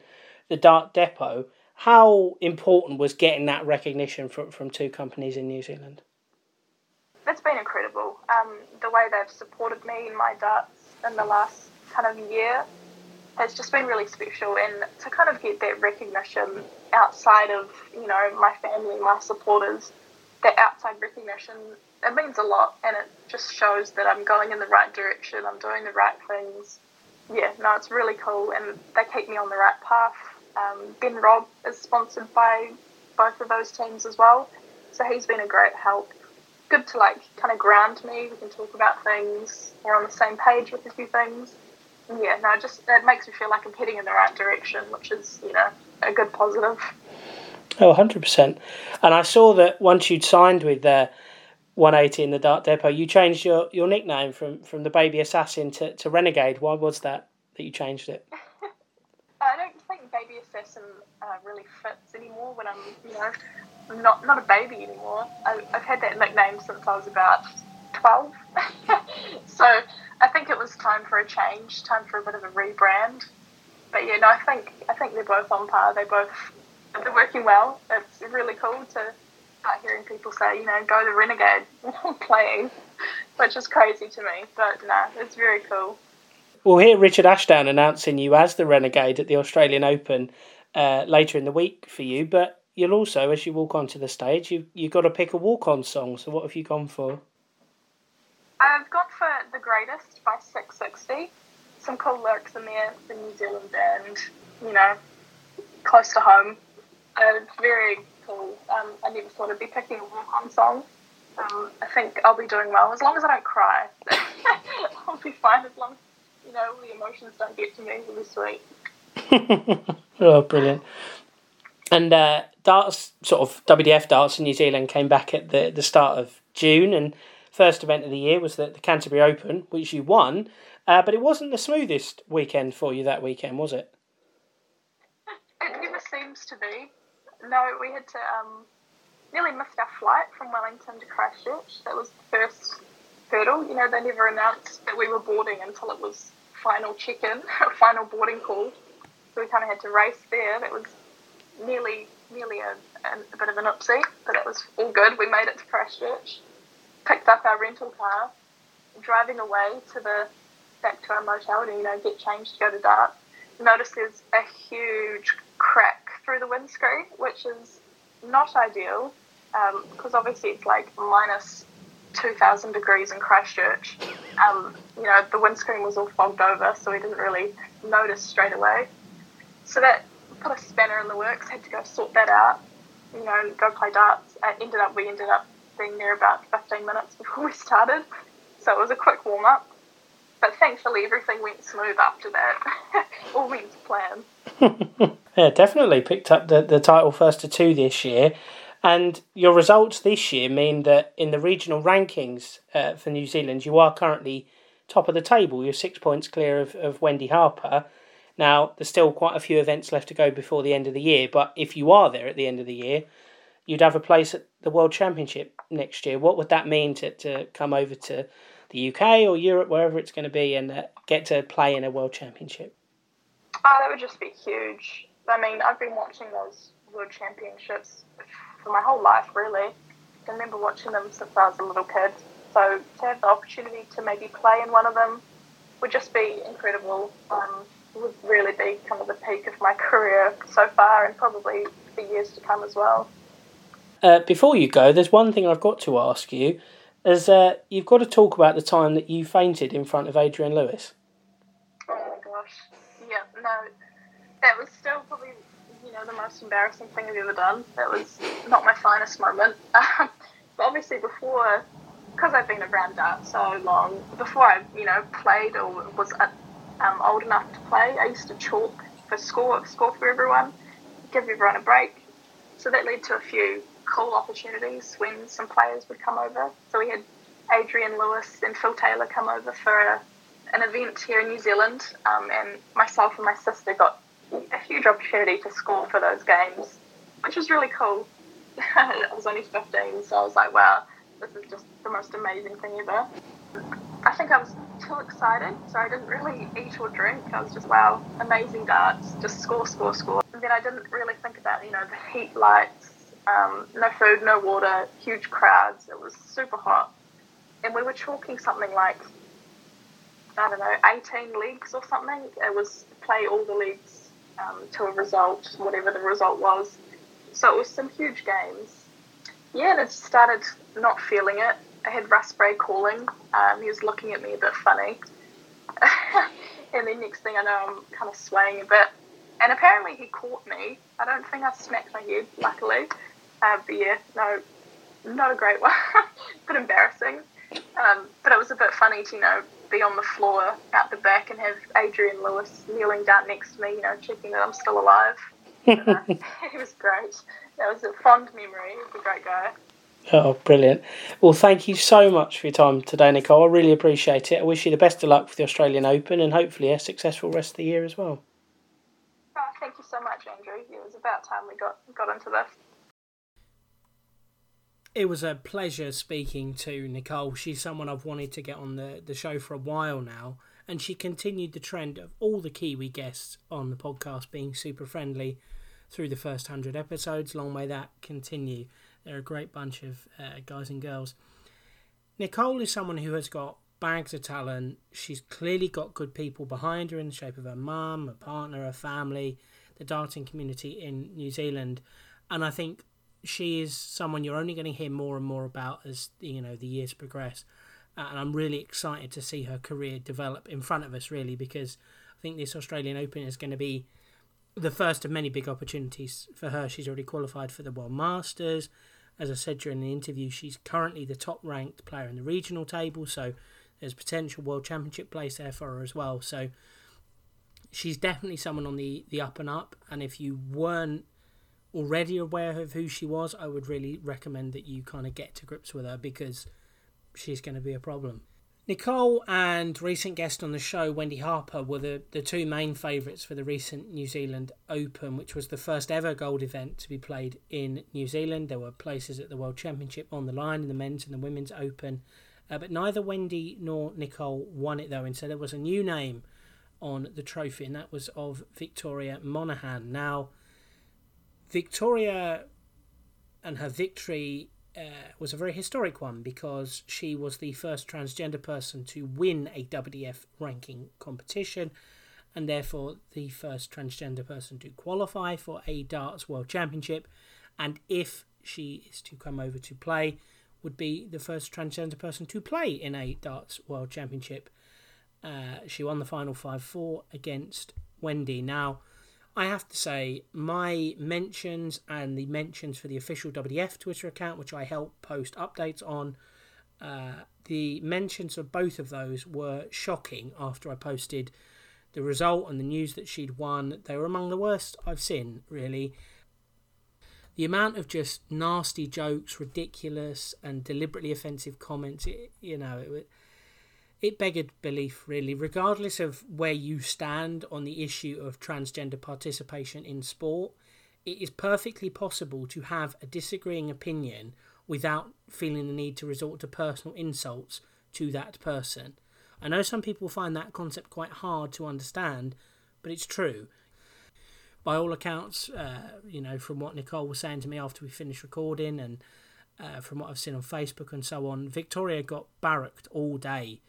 [0.49, 1.47] the Dart Depot.
[1.75, 6.03] How important was getting that recognition from, from two companies in New Zealand?
[7.29, 8.19] it's been incredible.
[8.29, 12.65] Um, the way they've supported me in my darts in the last kind of year
[13.37, 14.57] has just been really special.
[14.57, 19.93] And to kind of get that recognition outside of, you know, my family, my supporters,
[20.43, 21.55] that outside recognition,
[22.05, 22.77] it means a lot.
[22.85, 26.17] And it just shows that I'm going in the right direction, I'm doing the right
[26.27, 26.79] things.
[27.33, 28.53] Yeah, no, it's really cool.
[28.53, 30.15] And they keep me on the right path.
[30.57, 32.71] Um, ben Robb is sponsored by
[33.17, 34.49] both of those teams as well.
[34.93, 36.11] So he's been a great help
[36.69, 38.29] good to like kind of ground me.
[38.31, 39.73] We can talk about things.
[39.85, 41.55] We're on the same page with a few things.
[42.09, 44.85] And yeah, no, just it makes me feel like I'm heading in the right direction,
[44.91, 45.69] which is you know
[46.03, 46.79] a good positive.
[47.81, 48.59] Oh, 100%.
[49.03, 51.11] And I saw that once you'd signed with the
[51.77, 55.71] 180 in the Dart Depot, you changed your, your nickname from, from the Baby Assassin
[55.73, 56.61] to, to Renegade.
[56.61, 58.27] Why was that that you changed it?
[59.41, 60.83] I don't think Baby Assassin
[61.23, 63.31] uh, really fits anymore when I'm, you know,
[63.95, 65.27] not not a baby anymore.
[65.47, 67.45] I, I've had that nickname since I was about
[67.93, 68.35] twelve.
[69.47, 69.65] so
[70.21, 73.27] I think it was time for a change, time for a bit of a rebrand.
[73.91, 75.95] But yeah, no, I think I think they're both on par.
[75.95, 76.31] They both
[76.95, 77.81] they're working well.
[77.91, 79.13] It's really cool to
[79.61, 81.67] start hearing people say, you know, go the renegade
[82.21, 82.71] playing,
[83.37, 84.45] which is crazy to me.
[84.57, 85.99] But no, it's very cool.
[86.65, 90.31] We'll hear Richard Ashdown announcing you as the renegade at the Australian Open
[90.75, 92.27] uh, later in the week for you.
[92.27, 95.37] But you'll also, as you walk onto the stage, you you've got to pick a
[95.37, 96.17] walk-on song.
[96.17, 97.21] So what have you gone for?
[98.61, 101.29] I've gone for "The Greatest" by Six60.
[101.81, 102.95] Some cool lyrics in there.
[103.09, 104.19] The New Zealand band,
[104.65, 104.95] you know,
[105.83, 106.57] close to home.
[107.17, 108.57] Uh, very cool.
[108.71, 110.85] Um, I never thought I'd be picking a walk-on song.
[111.37, 113.89] Um, I think I'll be doing well as long as I don't cry.
[115.09, 115.99] I'll be fine as long as
[116.47, 118.03] you know the emotions don't get to me.
[118.03, 118.61] It'll be sweet.
[120.21, 120.83] oh, brilliant!
[121.91, 125.83] And uh, darts, sort of WDF darts in New Zealand came back at the, the
[125.83, 127.15] start of June, and
[127.51, 130.49] first event of the year was the, the Canterbury Open, which you won.
[130.87, 133.93] Uh, but it wasn't the smoothest weekend for you that weekend, was it?
[135.61, 136.91] It never seems to be.
[137.49, 138.65] No, we had to um,
[139.33, 141.85] nearly missed our flight from Wellington to Christchurch.
[141.85, 142.81] That was the first
[143.31, 143.67] hurdle.
[143.67, 146.31] You know, they never announced that we were boarding until it was
[146.63, 147.43] final check-in,
[147.79, 148.73] final boarding call.
[149.35, 150.59] So we kind of had to race there.
[150.61, 150.87] That was
[151.65, 152.73] nearly nearly a,
[153.09, 155.19] a, a bit of an oopsie, but it was all good.
[155.19, 156.41] We made it to Christchurch,
[157.07, 158.31] picked up our rental car,
[159.01, 160.27] driving away to the
[160.83, 163.13] back to our motel to you know get changed to go to Dart.
[163.61, 167.81] Notice there's a huge crack through the windscreen, which is
[168.27, 169.13] not ideal
[169.93, 171.65] because um, obviously it's like minus
[172.15, 173.97] 2,000 degrees in Christchurch.
[174.49, 177.53] Um, you know, the windscreen was all fogged over, so we didn't really
[177.87, 178.89] notice straight away.
[179.65, 180.05] So that
[180.41, 182.61] put a spanner in the works, had to go sort that out,
[183.15, 184.37] you know, go play darts.
[184.37, 185.47] It ended up, we ended up
[185.79, 188.05] being there about 15 minutes before we started.
[188.61, 189.69] So it was a quick warm up.
[190.41, 193.07] But thankfully, everything went smooth after that.
[193.35, 195.17] all went to plan.
[195.37, 198.35] yeah, definitely picked up the, the title first to two this year.
[198.83, 203.67] And your results this year mean that in the regional rankings uh, for New Zealand,
[203.67, 204.47] you are currently
[204.87, 205.65] top of the table.
[205.65, 207.85] You're six points clear of, of Wendy Harper.
[208.39, 211.03] Now, there's still quite a few events left to go before the end of the
[211.03, 213.05] year, but if you are there at the end of the year,
[213.67, 216.19] you'd have a place at the World Championship next year.
[216.19, 218.27] What would that mean to, to come over to
[218.71, 221.83] the UK or Europe, wherever it's going to be, and uh, get to play in
[221.83, 222.77] a World Championship?
[223.65, 225.09] Oh, that would just be huge.
[225.29, 228.05] I mean, I've been watching those World Championships
[228.63, 229.73] for my whole life, really.
[230.29, 232.13] I remember watching them since I was a little kid.
[232.55, 235.23] So to have the opportunity to maybe play in one of them
[235.81, 237.13] would just be incredible.
[237.31, 237.65] Um,
[237.95, 241.65] would really be kind of the peak of my career so far, and probably
[241.95, 243.09] for years to come as well.
[244.03, 246.61] Uh, before you go, there's one thing I've got to ask you.
[247.05, 250.17] Is uh, you've got to talk about the time that you fainted in front of
[250.17, 250.93] Adrian Lewis.
[251.89, 252.53] Oh my gosh!
[253.09, 253.51] Yeah, no,
[254.43, 255.29] that was still probably
[255.85, 257.65] you know the most embarrassing thing I've ever done.
[257.77, 258.19] That was
[258.49, 259.57] not my finest moment.
[259.73, 260.11] but
[260.59, 261.65] obviously, before
[262.13, 266.13] because I've been around that so long, before I you know played or was
[266.81, 270.53] um, old enough to play, I used to chalk for score score for everyone,
[271.13, 271.95] give everyone a break.
[272.59, 276.51] So that led to a few cool opportunities when some players would come over.
[276.71, 277.03] So we had
[277.59, 280.01] Adrian Lewis and Phil Taylor come over for a,
[280.53, 284.01] an event here in New Zealand, um, and myself and my sister got
[284.33, 286.79] a huge opportunity to score for those games,
[287.25, 288.07] which was really cool.
[288.77, 290.83] I was only 15, so I was like, wow,
[291.21, 293.07] this is just the most amazing thing ever.
[294.09, 297.25] I think I was too excited, so I didn't really eat or drink.
[297.35, 300.23] I was just, wow, amazing darts, just score, score, score.
[300.33, 304.21] And then I didn't really think about, you know, the heat lights, um, no food,
[304.25, 305.91] no water, huge crowds.
[305.91, 306.91] It was super hot.
[307.63, 308.97] And we were chalking something like,
[310.39, 310.75] I don't know,
[311.21, 312.31] 18 leagues or something.
[312.43, 316.79] It was play all the leagues um, to a result, whatever the result was.
[317.35, 318.71] So it was some huge games.
[319.53, 320.47] Yeah, and it started
[320.81, 321.57] not feeling it.
[321.87, 323.07] I had Russ Bray calling.
[323.35, 324.99] Um, he was looking at me a bit funny.
[326.75, 328.89] and then next thing I know, I'm kind of swaying a bit.
[329.41, 330.79] And apparently he caught me.
[330.99, 332.87] I don't think I smacked my head, luckily.
[333.41, 334.41] Uh, but yeah, no,
[335.07, 335.71] not a great one.
[336.47, 337.21] bit embarrassing.
[337.53, 340.91] Um, but it was a bit funny to, you know, be on the floor out
[340.91, 344.41] the back and have Adrian Lewis kneeling down next to me, you know, checking that
[344.43, 345.17] I'm still alive.
[345.67, 347.15] uh, he was great.
[347.59, 348.71] That was a fond memory.
[348.73, 349.51] He was a great guy.
[350.13, 350.83] Oh, brilliant.
[351.21, 353.45] Well, thank you so much for your time today, Nicole.
[353.45, 354.41] I really appreciate it.
[354.41, 357.31] I wish you the best of luck for the Australian Open and hopefully a successful
[357.31, 358.23] rest of the year as well.
[359.37, 360.63] Oh, thank you so much, Andrew.
[360.71, 362.57] It was about time we got, got into this.
[364.95, 367.35] It was a pleasure speaking to Nicole.
[367.35, 370.81] She's someone I've wanted to get on the, the show for a while now, and
[370.81, 375.39] she continued the trend of all the Kiwi guests on the podcast being super friendly
[375.91, 377.35] through the first 100 episodes.
[377.35, 378.67] Long may that continue.
[379.09, 381.15] They're a great bunch of uh, guys and girls.
[382.19, 384.77] Nicole is someone who has got bags of talent.
[384.93, 388.65] She's clearly got good people behind her in the shape of her mum, her partner,
[388.67, 389.39] her family,
[389.79, 391.81] the darting community in New Zealand.
[392.31, 392.85] And I think
[393.25, 396.55] she is someone you're only going to hear more and more about as you know
[396.55, 397.47] the years progress.
[397.97, 401.79] And I'm really excited to see her career develop in front of us, really, because
[402.19, 403.87] I think this Australian Open is going to be
[404.55, 406.69] the first of many big opportunities for her.
[406.69, 408.69] She's already qualified for the World Masters.
[409.19, 412.65] As I said during the interview, she's currently the top ranked player in the regional
[412.65, 413.35] table, so
[413.81, 416.21] there's potential world championship place there for her as well.
[416.21, 416.51] So
[417.71, 419.77] she's definitely someone on the, the up and up.
[419.91, 421.05] And if you weren't
[421.75, 425.35] already aware of who she was, I would really recommend that you kind of get
[425.37, 426.47] to grips with her because
[427.15, 428.23] she's going to be a problem.
[428.69, 433.25] Nicole and recent guest on the show, Wendy Harper, were the, the two main favourites
[433.25, 436.99] for the recent New Zealand Open, which was the first ever gold event to be
[436.99, 438.51] played in New Zealand.
[438.51, 441.19] There were places at the World Championship on the line in the men's and the
[441.19, 442.03] women's Open,
[442.51, 445.07] uh, but neither Wendy nor Nicole won it though.
[445.07, 446.23] Instead, there was a new name
[446.83, 449.91] on the trophy, and that was of Victoria Monaghan.
[449.91, 450.29] Now,
[451.49, 452.45] Victoria
[453.43, 458.41] and her victory uh, was a very historic one because she was the first transgender
[458.41, 461.71] person to win a WDF ranking competition
[462.35, 467.09] and therefore the first transgender person to qualify for a darts world championship.
[467.59, 470.19] And if she is to come over to play
[470.63, 474.51] would be the first transgender person to play in a darts world championship.
[475.23, 478.41] Uh, she won the final 5-4 against wendy.
[478.43, 478.81] Now
[479.39, 484.37] I have to say, my mentions and the mentions for the official WDF Twitter account,
[484.37, 486.17] which I help post updates on,
[486.81, 487.13] uh,
[487.45, 491.31] the mentions of both of those were shocking after I posted
[491.93, 493.81] the result and the news that she'd won.
[493.85, 495.95] They were among the worst I've seen, really.
[497.37, 503.09] The amount of just nasty jokes, ridiculous and deliberately offensive comments, it, you know, it,
[504.01, 509.85] it begged belief, really, regardless of where you stand on the issue of transgender participation
[509.85, 510.53] in sport.
[511.05, 514.35] It is perfectly possible to have a disagreeing opinion
[514.69, 517.61] without feeling the need to resort to personal insults
[517.95, 518.99] to that person.
[519.41, 522.37] I know some people find that concept quite hard to understand,
[522.83, 523.49] but it's true.
[524.63, 527.91] By all accounts, uh, you know, from what Nicole was saying to me after we
[527.91, 529.03] finished recording and
[529.59, 533.61] uh, from what I've seen on Facebook and so on, Victoria got barracked all day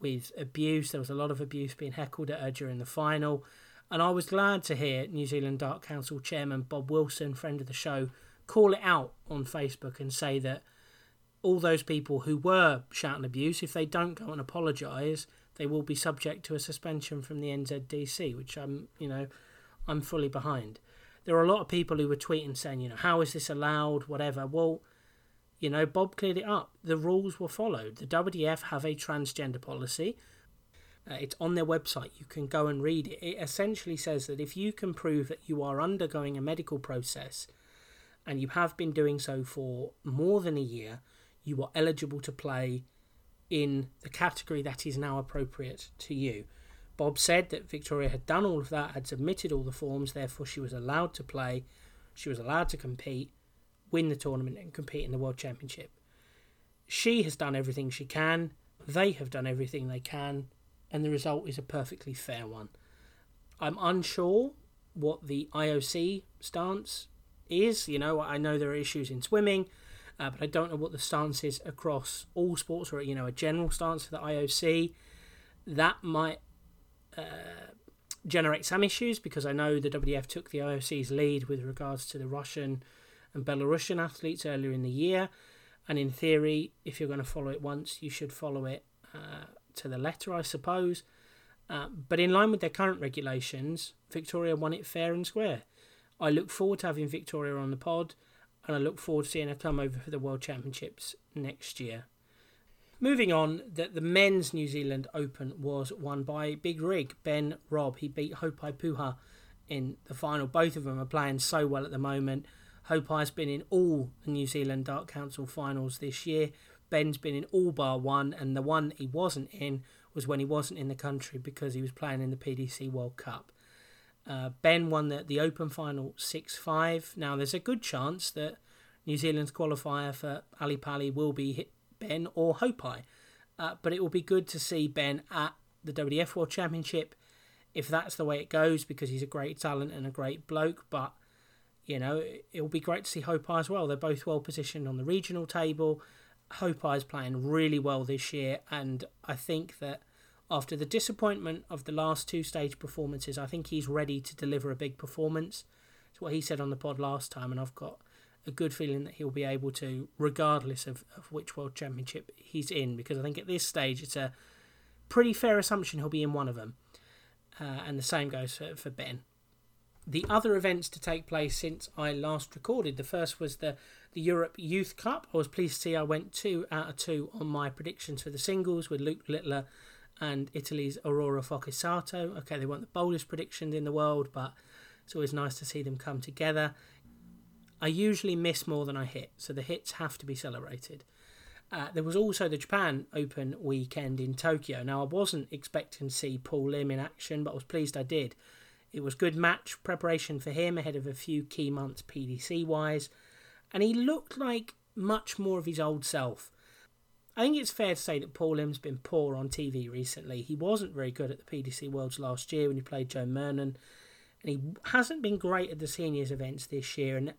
[0.00, 0.92] with abuse.
[0.92, 3.44] There was a lot of abuse being heckled at her during the final.
[3.90, 7.66] And I was glad to hear New Zealand Dart Council Chairman Bob Wilson, friend of
[7.66, 8.10] the show,
[8.46, 10.62] call it out on Facebook and say that
[11.42, 15.82] all those people who were shouting abuse, if they don't go and apologise, they will
[15.82, 19.26] be subject to a suspension from the NZDC, which I'm, you know,
[19.86, 20.80] I'm fully behind.
[21.24, 23.50] There are a lot of people who were tweeting saying, you know, how is this
[23.50, 24.46] allowed, whatever.
[24.46, 24.80] Well,
[25.58, 26.70] you know, Bob cleared it up.
[26.84, 27.96] The rules were followed.
[27.96, 30.16] The WDF have a transgender policy.
[31.10, 32.10] Uh, it's on their website.
[32.18, 33.24] You can go and read it.
[33.24, 37.46] It essentially says that if you can prove that you are undergoing a medical process
[38.26, 41.00] and you have been doing so for more than a year,
[41.44, 42.84] you are eligible to play
[43.48, 46.44] in the category that is now appropriate to you.
[46.96, 50.46] Bob said that Victoria had done all of that, had submitted all the forms, therefore
[50.46, 51.64] she was allowed to play,
[52.14, 53.30] she was allowed to compete,
[53.90, 55.90] win the tournament and compete in the World Championship.
[56.86, 58.52] She has done everything she can,
[58.86, 60.46] they have done everything they can,
[60.90, 62.68] and the result is a perfectly fair one.
[63.60, 64.52] I'm unsure
[64.94, 67.08] what the IOC stance
[67.48, 67.88] is.
[67.88, 69.66] You know, I know there are issues in swimming,
[70.18, 73.26] uh, but I don't know what the stance is across all sports or, you know,
[73.26, 74.92] a general stance for the IOC.
[75.66, 76.38] That might
[77.16, 77.22] uh,
[78.26, 82.18] generate some issues because I know the WDF took the IOC's lead with regards to
[82.18, 82.82] the Russian
[83.36, 85.28] and Belarusian athletes earlier in the year.
[85.88, 88.84] And in theory, if you're going to follow it once, you should follow it
[89.14, 89.44] uh,
[89.76, 91.04] to the letter, I suppose.
[91.70, 95.62] Uh, but in line with their current regulations, Victoria won it fair and square.
[96.18, 98.14] I look forward to having Victoria on the pod,
[98.66, 102.06] and I look forward to seeing her come over for the World Championships next year.
[102.98, 107.98] Moving on, that the men's New Zealand Open was won by Big Rig Ben Robb.
[107.98, 109.16] He beat Haupai Puha
[109.68, 110.46] in the final.
[110.46, 112.46] Both of them are playing so well at the moment.
[112.88, 116.50] Haupai has been in all the New Zealand Dart Council finals this year.
[116.88, 119.82] Ben's been in all bar one, and the one he wasn't in
[120.14, 123.16] was when he wasn't in the country because he was playing in the PDC World
[123.16, 123.50] Cup.
[124.26, 127.14] Uh, ben won the, the Open final 6 5.
[127.16, 128.56] Now, there's a good chance that
[129.04, 131.68] New Zealand's qualifier for Ali Pali will be
[131.98, 133.02] Ben or Haupai.
[133.58, 137.14] Uh, but it will be good to see Ben at the WDF World Championship
[137.72, 140.86] if that's the way it goes because he's a great talent and a great bloke.
[140.90, 141.12] But
[141.86, 142.22] you know,
[142.52, 143.86] it'll be great to see Haupai as well.
[143.86, 146.02] They're both well positioned on the regional table.
[146.54, 150.02] Haupai is playing really well this year, and I think that
[150.50, 154.70] after the disappointment of the last two stage performances, I think he's ready to deliver
[154.70, 155.64] a big performance.
[156.10, 157.98] It's what he said on the pod last time, and I've got
[158.46, 162.70] a good feeling that he'll be able to, regardless of, of which World Championship he's
[162.70, 164.32] in, because I think at this stage it's a
[165.08, 166.74] pretty fair assumption he'll be in one of them.
[167.60, 169.20] Uh, and the same goes for, for Ben
[170.06, 172.96] the other events to take place since I last recorded.
[172.96, 173.76] The first was the,
[174.12, 175.26] the Europe Youth Cup.
[175.34, 178.30] I was pleased to see I went two out of two on my predictions for
[178.30, 179.64] the singles with Luke Littler
[180.20, 182.36] and Italy's Aurora Fochesato.
[182.38, 184.52] Okay, they weren't the boldest predictions in the world, but
[185.04, 186.74] it's always nice to see them come together.
[187.82, 191.04] I usually miss more than I hit, so the hits have to be celebrated.
[191.70, 194.82] Uh, there was also the Japan Open weekend in Tokyo.
[194.82, 198.04] Now, I wasn't expecting to see Paul Lim in action, but I was pleased I
[198.04, 198.36] did.
[198.92, 203.08] It was good match preparation for him ahead of a few key months PDC wise,
[203.72, 206.50] and he looked like much more of his old self.
[207.36, 210.40] I think it's fair to say that Paul Lim's been poor on TV recently.
[210.40, 213.60] He wasn't very good at the PDC Worlds last year when he played Joe Murnan,
[213.60, 213.78] and
[214.42, 217.18] he hasn't been great at the seniors events this year.
[217.18, 217.34] And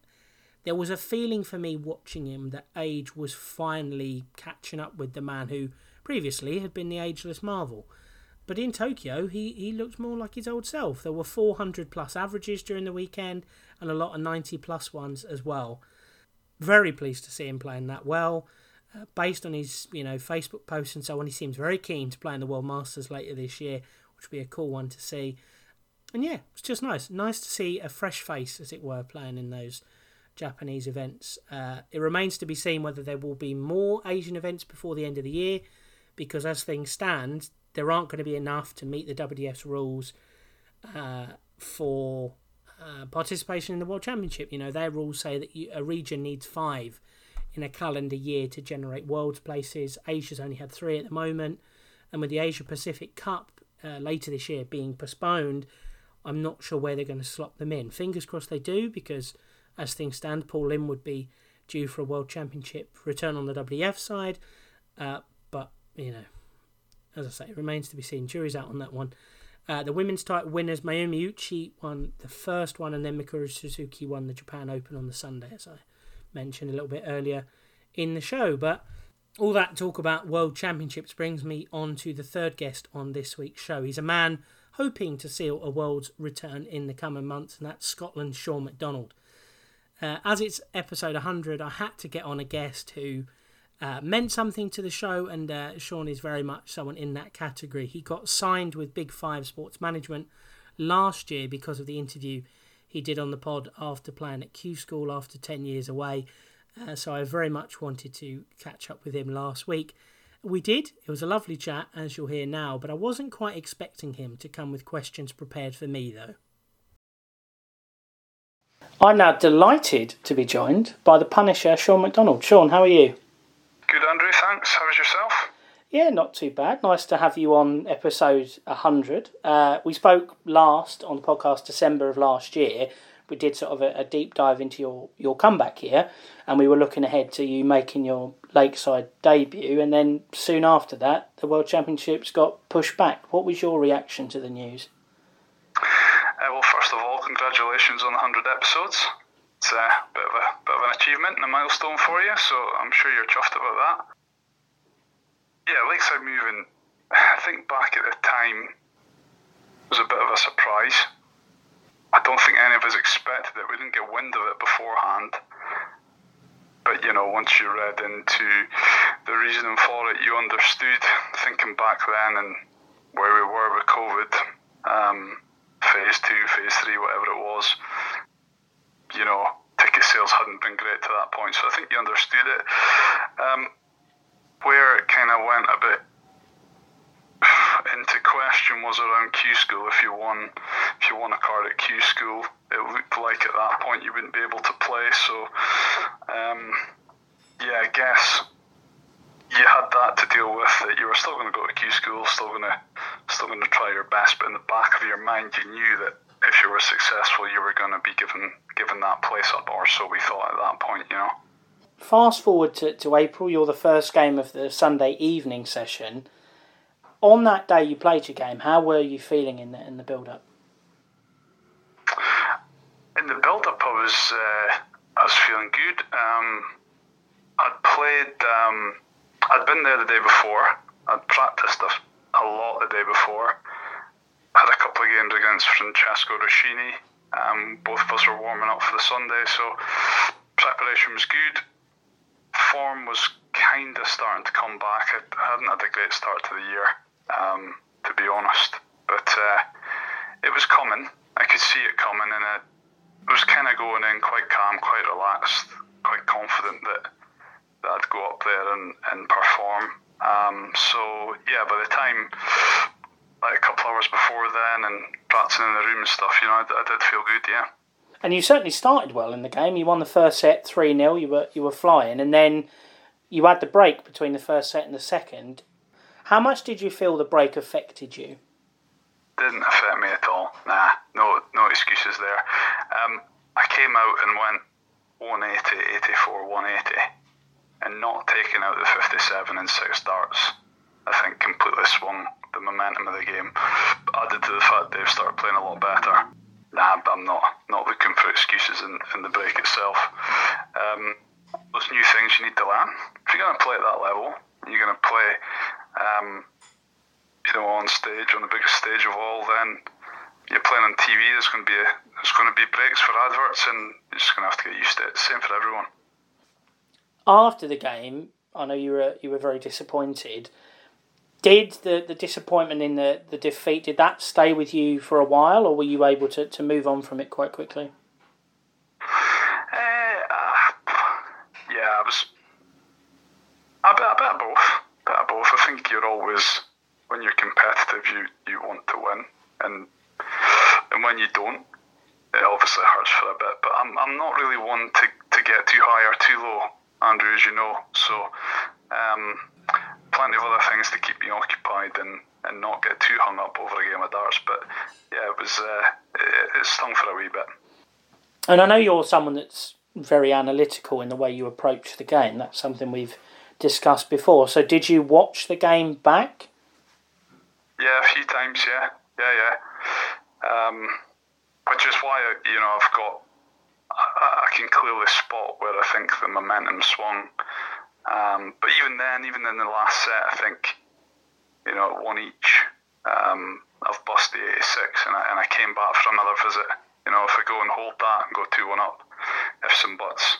[0.65, 5.13] there was a feeling for me watching him that age was finally catching up with
[5.13, 5.69] the man who
[6.03, 7.87] previously had been the ageless marvel.
[8.47, 11.03] But in Tokyo, he, he looked more like his old self.
[11.03, 13.45] There were 400 plus averages during the weekend
[13.81, 15.81] and a lot of 90 plus ones as well.
[16.59, 18.47] Very pleased to see him playing that well.
[18.95, 22.09] Uh, based on his you know Facebook posts and so on, he seems very keen
[22.09, 23.81] to play in the World Masters later this year,
[24.15, 25.37] which would be a cool one to see.
[26.13, 27.09] And yeah, it's just nice.
[27.09, 29.81] Nice to see a fresh face, as it were, playing in those
[30.37, 31.37] Japanese events.
[31.51, 35.05] Uh, it remains to be seen whether there will be more Asian events before the
[35.05, 35.59] end of the year,
[36.15, 40.11] because as things stand, there aren't going to be enough to meet the WDF's rules
[40.95, 41.27] uh,
[41.59, 42.33] for
[42.81, 44.51] uh, participation in the World Championship.
[44.51, 46.99] You know, their rules say that you, a region needs five
[47.53, 49.99] in a calendar year to generate world places.
[50.07, 51.59] Asia's only had three at the moment,
[52.11, 53.51] and with the Asia Pacific Cup
[53.83, 55.67] uh, later this year being postponed,
[56.25, 57.91] I'm not sure where they're going to slot them in.
[57.91, 59.35] Fingers crossed they do, because
[59.77, 61.29] as things stand, Paul Lim would be
[61.67, 64.39] due for a World Championship return on the WDF side.
[64.97, 65.19] Uh,
[65.51, 66.25] but, you know,
[67.17, 68.27] as I say, it remains to be seen.
[68.27, 69.13] Jury's out on that one.
[69.67, 74.05] Uh, the women's title winners, Mayumi Uchi won the first one, and then Mikuru Suzuki
[74.05, 75.79] won the Japan Open on the Sunday, as I
[76.33, 77.45] mentioned a little bit earlier
[77.93, 78.55] in the show.
[78.55, 78.85] But
[79.37, 83.37] all that talk about World Championships brings me on to the third guest on this
[83.37, 83.83] week's show.
[83.83, 84.39] He's a man
[84.73, 89.13] hoping to seal a world's return in the coming months, and that's Scotland's Sean McDonald.
[90.01, 93.23] Uh, as it's episode 100, I had to get on a guest who
[93.79, 97.33] uh, meant something to the show, and uh, Sean is very much someone in that
[97.33, 97.85] category.
[97.85, 100.27] He got signed with Big Five Sports Management
[100.77, 102.41] last year because of the interview
[102.87, 106.25] he did on the pod after playing at Q School after 10 years away.
[106.79, 109.95] Uh, so I very much wanted to catch up with him last week.
[110.43, 110.91] We did.
[111.05, 114.37] It was a lovely chat, as you'll hear now, but I wasn't quite expecting him
[114.37, 116.35] to come with questions prepared for me, though.
[119.01, 122.43] I'm now delighted to be joined by the Punisher, Sean McDonald.
[122.43, 123.15] Sean, how are you?
[123.87, 124.31] Good, Andrew.
[124.33, 124.75] Thanks.
[124.75, 125.49] How is yourself?
[125.89, 126.83] Yeah, not too bad.
[126.83, 129.29] Nice to have you on episode 100.
[129.45, 132.89] Uh, we spoke last on the podcast December of last year.
[133.29, 136.09] We did sort of a, a, deep dive into your, your comeback here,
[136.45, 139.79] and we were looking ahead to you making your Lakeside debut.
[139.79, 143.31] And then soon after that, the World Championships got pushed back.
[143.31, 144.89] What was your reaction to the news?
[145.77, 149.05] Uh, well, first of all, congratulations on the 100 episodes.
[149.57, 152.55] It's a bit of, a bit of an achievement and a milestone for you, so
[152.79, 153.97] I'm sure you're chuffed about that.
[155.67, 156.65] Yeah, Lakeside moving,
[157.11, 158.69] I think back at the time,
[159.89, 160.95] was a bit of a surprise.
[162.13, 163.67] I don't think any of us expected it.
[163.69, 165.33] We didn't get wind of it beforehand.
[166.85, 168.47] But, you know, once you read into
[169.25, 171.03] the reasoning for it, you understood,
[171.43, 172.55] thinking back then and
[173.11, 174.31] where we were with COVID.
[174.87, 175.41] Um,
[175.83, 177.75] phase two, phase three, whatever it was,
[179.15, 179.45] you know,
[179.79, 181.55] ticket sales hadn't been great to that point.
[181.55, 182.61] So I think you understood it.
[183.39, 183.67] Um,
[184.63, 186.01] where it kind of went a bit
[187.93, 189.87] into question was around Q school.
[189.87, 190.49] If you won,
[191.01, 194.13] if you won a card at Q school, it looked like at that point you
[194.13, 195.07] wouldn't be able to play.
[195.27, 195.35] So,
[196.27, 196.73] um,
[197.61, 198.43] yeah, I guess
[199.51, 200.69] you had that to deal with.
[200.81, 202.75] That you were still going to go to Q school, still going to
[203.29, 205.97] still going to try your best, but in the back of your mind, you knew
[206.03, 209.69] that if you were successful, you were going to be given given that place up,
[209.73, 211.29] or so we thought at that point, you know.
[211.97, 216.27] Fast forward to, to April, you're the first game of the Sunday evening session.
[217.21, 220.03] On that day you played your game, how were you feeling in the in the
[220.03, 220.43] build up?
[223.17, 224.77] In the build up, I was uh,
[225.17, 226.03] I was feeling good.
[226.13, 226.63] Um,
[227.57, 228.33] I'd played.
[228.45, 228.95] Um,
[229.49, 230.77] I'd been there the day before.
[231.07, 233.57] I'd practiced a, a lot the day before.
[234.57, 236.97] Had a couple of games against Francesco Roschini.
[237.37, 239.77] Um, both of us were warming up for the Sunday, so
[240.57, 241.61] preparation was good.
[242.73, 243.21] Form was
[243.53, 245.13] kind of starting to come back.
[245.13, 245.21] I
[245.53, 246.87] hadn't had a great start to the year,
[247.29, 247.75] um,
[248.09, 249.59] to be honest, but uh,
[250.41, 251.05] it was coming.
[251.37, 255.05] I could see it coming, and it was kind of going in quite calm, quite
[255.05, 255.69] relaxed,
[256.01, 257.13] quite confident that
[257.83, 259.85] that I'd go up there and, and perform.
[260.17, 262.29] Um, so yeah, by the time
[263.47, 266.55] like a couple hours before then and practicing in the room and stuff, you know,
[266.55, 267.49] I, I did feel good.
[267.49, 267.65] Yeah.
[268.21, 269.77] And you certainly started well in the game.
[269.77, 272.65] You won the first set three 0 You were you were flying, and then
[273.29, 275.63] you had the break between the first set and the second.
[276.25, 278.37] How much did you feel the break affected you?
[279.37, 280.51] Didn't affect me at all.
[280.65, 282.41] Nah, no, no excuses there.
[282.91, 283.21] Um,
[283.55, 284.61] I came out and went
[285.19, 286.95] 180, 84, 180,
[287.83, 290.53] and not taking out the 57 and six darts.
[291.05, 293.51] I think completely swung the momentum of the game.
[294.13, 296.15] Added to the fact they've started playing a lot better.
[296.73, 299.97] Nah, I'm not not looking for excuses in, in the break itself.
[300.75, 301.15] Um,
[301.73, 302.89] those new things you need to learn.
[303.23, 304.35] If you're going to play at that level,
[304.67, 305.29] you're going to play,
[305.95, 306.43] um,
[307.47, 309.47] you know, on stage on the biggest stage of all.
[309.47, 309.79] Then
[310.51, 311.23] you're playing on TV.
[311.31, 311.87] There's going to be a,
[312.19, 314.77] there's going to be breaks for adverts, and you're just going to have to get
[314.77, 315.17] used to it.
[315.17, 315.87] Same for everyone.
[317.25, 320.49] After the game, I know you were you were very disappointed
[321.41, 325.23] did the, the disappointment in the, the defeat did that stay with you for a
[325.23, 327.91] while or were you able to, to move on from it quite quickly?
[329.01, 329.77] Uh,
[331.71, 332.25] yeah I was
[333.83, 334.65] a bit, a bit of both
[335.05, 335.47] a bit of both.
[335.53, 336.61] I think you're always
[337.07, 339.25] when you're competitive you, you want to win
[339.61, 339.87] and
[340.91, 341.61] and when you don't
[342.33, 345.67] it obviously hurts for a bit but I'm, I'm not really one to, to get
[345.67, 348.13] too high or too low Andrew as you know so
[348.91, 349.37] um,
[350.17, 353.55] plenty of other things to keep me occupied and, and not get too hung up
[353.61, 354.39] over a game of darts.
[354.45, 354.65] But
[355.13, 355.83] yeah, it was uh,
[356.15, 357.45] it, it stung for a wee bit.
[358.49, 362.37] And I know you're someone that's very analytical in the way you approach the game.
[362.37, 363.17] That's something we've
[363.59, 364.47] discussed before.
[364.47, 366.47] So did you watch the game back?
[367.79, 368.59] Yeah, a few times.
[368.65, 368.89] Yeah,
[369.19, 369.55] yeah, yeah.
[370.49, 370.87] Um,
[371.69, 373.21] which is why you know I've got
[373.91, 377.29] I, I can clearly spot where I think the momentum swung
[378.07, 380.79] um, but even then, even in the last set, I think,
[381.67, 382.49] you know, one each,
[383.03, 384.63] um, I've bust the 86
[385.07, 386.67] and I, and I came back for another visit.
[387.05, 389.03] You know, if I go and hold that and go 2 1 up,
[389.63, 390.39] if some buts,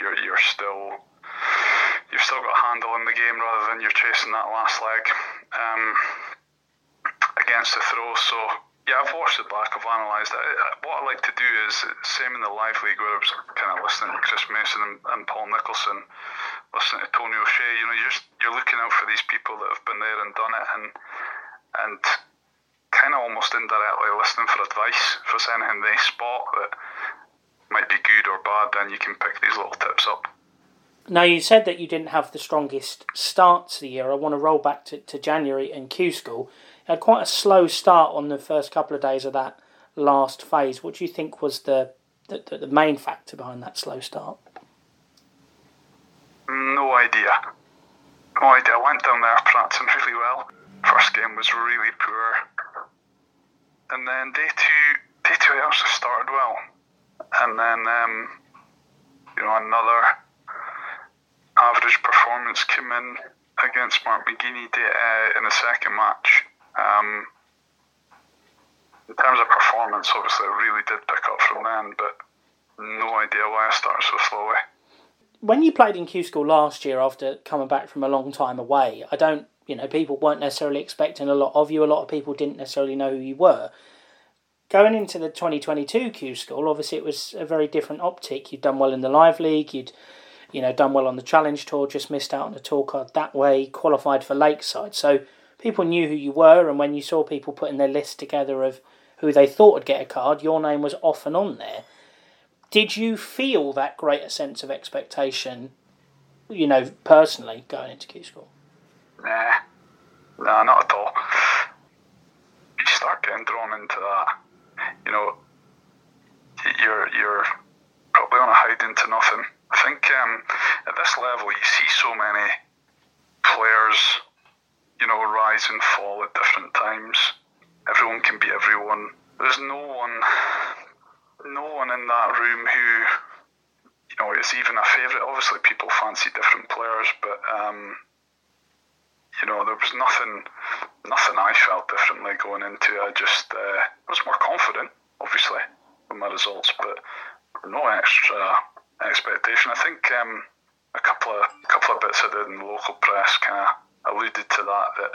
[0.00, 1.04] you're, you're still.
[2.12, 5.04] You've still got a handle in the game rather than you're chasing that last leg
[5.56, 5.84] um,
[7.40, 8.12] against the throw.
[8.20, 8.36] So
[8.84, 9.72] yeah, I've watched it back.
[9.72, 10.44] I've analysed it.
[10.84, 11.72] What I like to do is
[12.04, 14.96] same in the live league where I was kind of listening to Chris Mason and,
[15.16, 16.04] and Paul Nicholson
[16.74, 19.84] listening to Tony O'Shea, you know, you're you're looking out for these people that have
[19.84, 20.86] been there and done it, and
[21.84, 22.00] and
[22.92, 26.72] kind of almost indirectly listening for advice for anything they spot that
[27.70, 28.68] might be good or bad.
[28.72, 30.28] Then you can pick these little tips up.
[31.08, 34.12] Now you said that you didn't have the strongest starts of the year.
[34.12, 36.50] I want to roll back to, to January and Q School.
[36.86, 39.58] You had quite a slow start on the first couple of days of that
[39.96, 40.82] last phase.
[40.82, 41.92] What do you think was the
[42.28, 44.38] the, the main factor behind that slow start?
[46.48, 47.30] No idea.
[48.40, 48.74] No idea.
[48.74, 50.48] I went down there practicing really well.
[50.84, 52.30] First game was really poor.
[53.90, 54.84] And then day two,
[55.24, 56.56] day two I actually started well.
[57.42, 58.28] And then, um,
[59.36, 60.00] you know, another
[61.56, 63.16] average performance came in
[63.62, 66.44] against Mark McGeady uh, in the second match.
[66.74, 67.26] Um,
[69.08, 72.16] in terms of performance, obviously, I really did pick up from then, but
[72.80, 74.56] no idea why I started so slowly
[75.42, 78.60] when you played in Q School last year after coming back from a long time
[78.60, 81.82] away, I don't, you know, people weren't necessarily expecting a lot of you.
[81.82, 83.70] A lot of people didn't necessarily know who you were.
[84.68, 88.52] Going into the 2022 Q School, obviously it was a very different optic.
[88.52, 89.90] You'd done well in the Live League, you'd,
[90.52, 93.10] you know, done well on the Challenge Tour, just missed out on the tour card
[93.14, 94.94] that way, qualified for Lakeside.
[94.94, 95.24] So
[95.58, 98.80] people knew who you were, and when you saw people putting their list together of
[99.18, 101.82] who they thought would get a card, your name was often on there.
[102.72, 105.72] Did you feel that greater sense of expectation,
[106.48, 108.48] you know, personally going into Q school?
[109.22, 109.60] Nah,
[110.38, 111.12] nah, not at all.
[112.78, 114.26] You start getting drawn into that,
[115.04, 115.34] you know,
[116.82, 117.44] you're you're
[118.14, 119.44] probably on a hide into nothing.
[119.70, 120.42] I think um,
[120.88, 122.48] at this level, you see so many
[123.44, 124.00] players,
[124.98, 127.18] you know, rise and fall at different times.
[127.86, 129.10] Everyone can be everyone.
[129.38, 130.20] There's no one
[131.46, 132.88] no one in that room who,
[134.10, 135.24] you know, is even a favourite.
[135.26, 137.96] Obviously, people fancy different players, but um,
[139.40, 140.44] you know, there was nothing,
[141.08, 143.00] nothing I felt differently going into.
[143.00, 144.90] I just uh, was more confident,
[145.20, 145.64] obviously,
[146.10, 147.00] with my results, but
[147.66, 148.36] no extra
[149.08, 149.72] expectation.
[149.72, 150.42] I think um,
[150.94, 153.70] a couple of couple of bits I did in the local press kind of
[154.12, 155.12] alluded to that that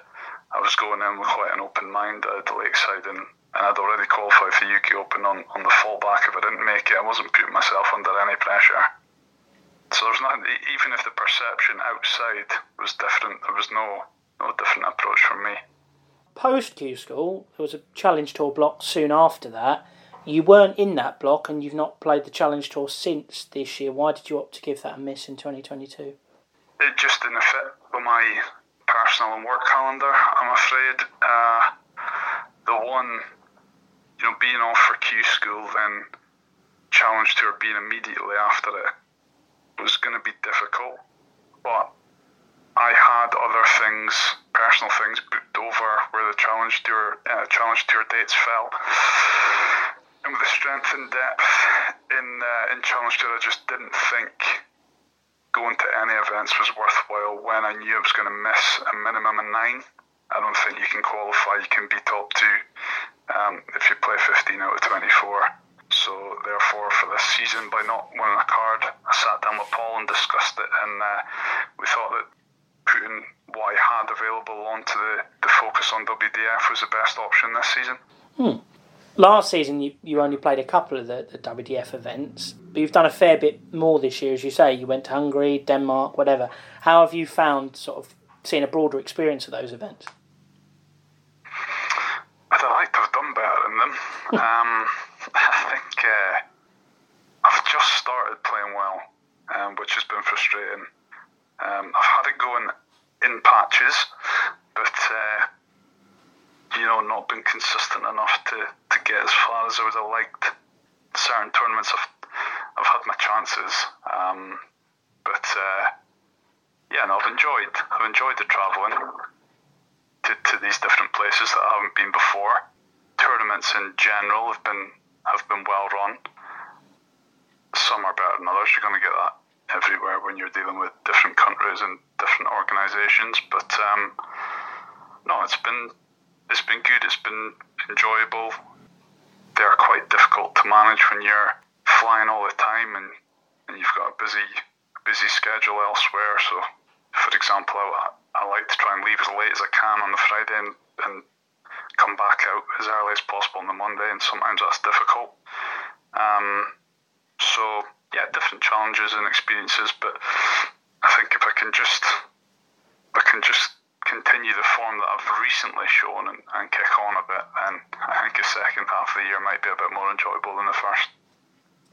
[0.56, 3.22] I was going in with quite an open mind at Lakeside and
[3.56, 6.66] and I'd already qualified for the UK Open on, on the fallback if I didn't
[6.66, 6.98] make it.
[7.00, 8.84] I wasn't putting myself under any pressure.
[9.94, 10.44] So there's nothing,
[10.74, 14.04] even if the perception outside was different, there was no,
[14.40, 15.56] no different approach from me.
[16.36, 19.88] Post Q School, there was a Challenge Tour block soon after that.
[20.26, 23.92] You weren't in that block and you've not played the Challenge Tour since this year.
[23.92, 26.14] Why did you opt to give that a miss in 2022?
[26.80, 28.42] it just didn't fit with my
[28.88, 30.12] personal and work calendar.
[30.14, 30.98] I'm afraid.
[31.22, 31.62] Uh,
[32.66, 33.20] the one,
[34.20, 36.06] you know, being off for Q school, then
[36.92, 38.94] challenge tour being immediately after it
[39.82, 40.98] was going to be difficult.
[41.64, 41.92] But
[42.78, 44.14] I had other things,
[44.54, 48.70] personal things booked over where the challenge tour, uh, challenge tour dates fell.
[50.26, 51.50] And with the strength and depth
[52.12, 54.34] in uh, in challenge tour, I just didn't think
[55.54, 58.94] going to any events was worthwhile when I knew I was going to miss a
[59.02, 59.82] minimum of nine.
[60.32, 61.64] I don't think you can qualify.
[61.64, 62.58] You can be top two
[63.32, 65.08] um, if you play 15 out of 24.
[65.90, 66.12] So
[66.44, 70.08] therefore, for this season, by not winning a card, I sat down with Paul and
[70.08, 71.22] discussed it, and uh,
[71.80, 72.28] we thought that
[72.84, 73.24] putting
[73.56, 77.72] what I had available onto the, the focus on WDF was the best option this
[77.72, 77.98] season.
[78.36, 78.60] Hmm
[79.18, 82.92] last season you, you only played a couple of the, the WDF events, but you've
[82.92, 84.74] done a fair bit more this year, as you say.
[84.74, 86.50] You went to Hungary, Denmark, whatever.
[86.82, 90.06] How have you found sort of seeing a broader experience of those events?
[92.64, 93.94] I'd like to have done better in them.
[94.42, 94.72] um,
[95.36, 96.34] I think uh,
[97.46, 98.98] I've just started playing well,
[99.54, 100.86] um, which has been frustrating.
[101.62, 102.68] Um, I've had it going
[103.26, 103.96] in patches,
[104.74, 105.40] but uh,
[106.80, 110.10] you know, not been consistent enough to, to get as far as I would have
[110.10, 110.58] liked.
[111.16, 112.30] Certain tournaments, I've,
[112.78, 113.74] I've had my chances,
[114.06, 114.60] um,
[115.26, 115.84] but uh,
[116.94, 117.74] yeah, no, I've enjoyed.
[117.90, 118.94] I've enjoyed the travelling
[120.28, 122.68] to, to these different places that I haven't been before.
[123.18, 124.92] Tournaments in general have been
[125.26, 126.20] have been well run.
[127.76, 128.70] Some are better than others.
[128.76, 129.36] You're going to get that
[129.76, 133.40] everywhere when you're dealing with different countries and different organisations.
[133.52, 134.12] But um,
[135.28, 135.92] no, it's been
[136.50, 137.04] it's been good.
[137.04, 137.54] It's been
[137.90, 138.52] enjoyable.
[139.56, 141.56] They're quite difficult to manage when you're
[142.00, 143.10] flying all the time and,
[143.68, 144.46] and you've got a busy
[145.08, 146.36] busy schedule elsewhere.
[146.52, 146.56] So,
[147.18, 150.12] for example, I, I like to try and leave as late as I can on
[150.14, 150.72] the Friday and,
[151.06, 151.16] and
[151.98, 155.34] come back out as early as possible on the Monday, and sometimes that's difficult.
[156.14, 156.70] Um,
[157.42, 157.84] so,
[158.14, 160.18] yeah, different challenges and experiences, but
[161.02, 162.06] I think if I can just,
[163.18, 167.26] I can just continue the form that I've recently shown and, and kick on a
[167.28, 170.08] bit, then I think the second half of the year might be a bit more
[170.10, 171.17] enjoyable than the first.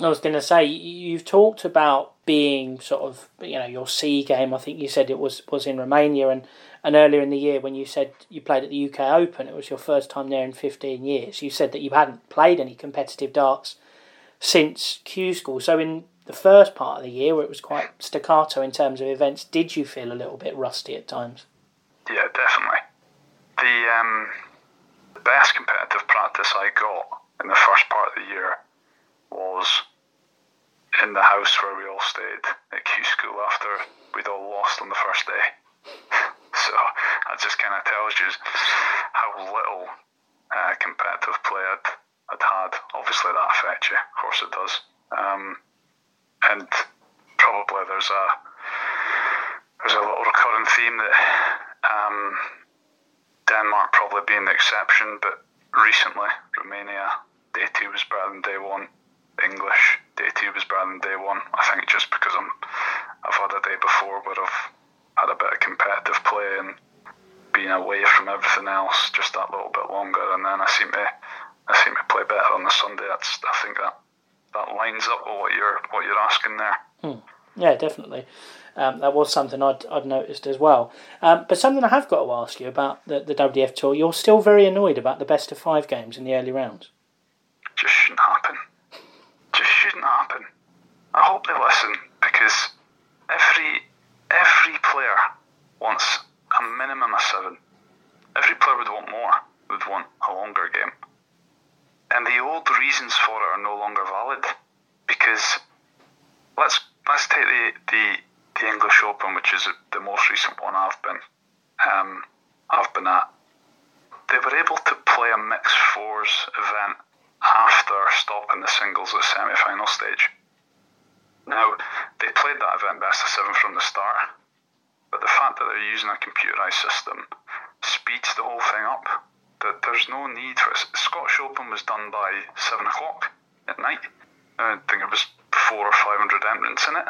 [0.01, 4.25] I was going to say you've talked about being sort of you know your C
[4.25, 4.53] game.
[4.53, 6.47] I think you said it was was in Romania and
[6.83, 9.55] and earlier in the year when you said you played at the UK Open, it
[9.55, 11.43] was your first time there in fifteen years.
[11.43, 13.77] You said that you hadn't played any competitive darts
[14.41, 15.61] since Q School.
[15.61, 19.01] So in the first part of the year, where it was quite staccato in terms
[19.01, 21.45] of events, did you feel a little bit rusty at times?
[22.09, 22.81] Yeah, definitely.
[23.59, 24.29] The um,
[25.15, 28.57] the best competitive practice I got in the first part of the year
[29.35, 29.67] was
[31.03, 33.69] in the house where we all stayed at Q School after
[34.15, 35.45] we'd all lost on the first day.
[36.55, 36.73] so
[37.27, 38.31] that just kind of tells you
[39.13, 39.91] how little
[40.55, 41.89] uh, competitive play I'd,
[42.31, 42.73] I'd had.
[42.95, 43.99] Obviously, that affects you.
[43.99, 44.73] Of course, it does.
[45.11, 45.57] Um,
[46.51, 46.69] and
[47.39, 48.25] probably there's a
[49.83, 51.15] there's a little recurring theme that
[51.85, 52.39] um,
[53.49, 55.45] Denmark probably being the exception, but
[55.77, 57.21] recently Romania
[57.53, 58.89] day two was better than day one.
[59.43, 61.41] English day two was better than day one.
[61.55, 62.51] I think just because I'm
[63.25, 64.61] I've had a day before where I've
[65.17, 66.75] had a bit of competitive play and
[67.53, 71.07] being away from everything else just that little bit longer, and then I seem to
[71.69, 73.07] I seem to play better on the Sunday.
[73.09, 73.99] That's I think that
[74.55, 76.77] that lines up with what you're what you're asking there.
[77.03, 77.21] Hmm.
[77.57, 78.27] Yeah, definitely.
[78.77, 80.93] Um, that was something I'd, I'd noticed as well.
[81.23, 84.13] Um, but something I have got to ask you about the, the WDF Tour, you're
[84.13, 86.91] still very annoyed about the best of five games in the early rounds.
[87.77, 88.57] Just shouldn't happen.
[89.55, 90.45] Just shouldn't happen.
[91.15, 92.69] I hope they listen because
[93.31, 93.83] every
[94.31, 95.17] every player
[95.81, 96.19] wants
[96.59, 97.57] a minimum of seven.
[98.37, 99.33] Every player would want more,
[99.71, 100.91] would want a longer game.
[102.11, 104.45] And the old reasons for it are no longer valid
[105.07, 105.59] because
[106.59, 108.05] let's let's take the, the
[108.61, 111.19] the English Open, which is the most recent one I've been
[111.83, 112.23] um,
[112.71, 113.29] I've been at,
[114.31, 116.99] they were able to play a mixed fours event
[117.45, 120.31] after stopping the singles at semi-final stage.
[121.47, 121.77] Now
[122.21, 124.33] they played that event best of seven from the start,
[125.13, 127.29] but the fact that they're using a computerized system
[127.85, 129.05] speeds the whole thing up.
[129.61, 130.85] That there's no need for it.
[130.93, 133.33] Scottish Open was done by seven o'clock
[133.69, 134.05] at night.
[134.59, 137.09] I think it was four or five hundred entrants in it.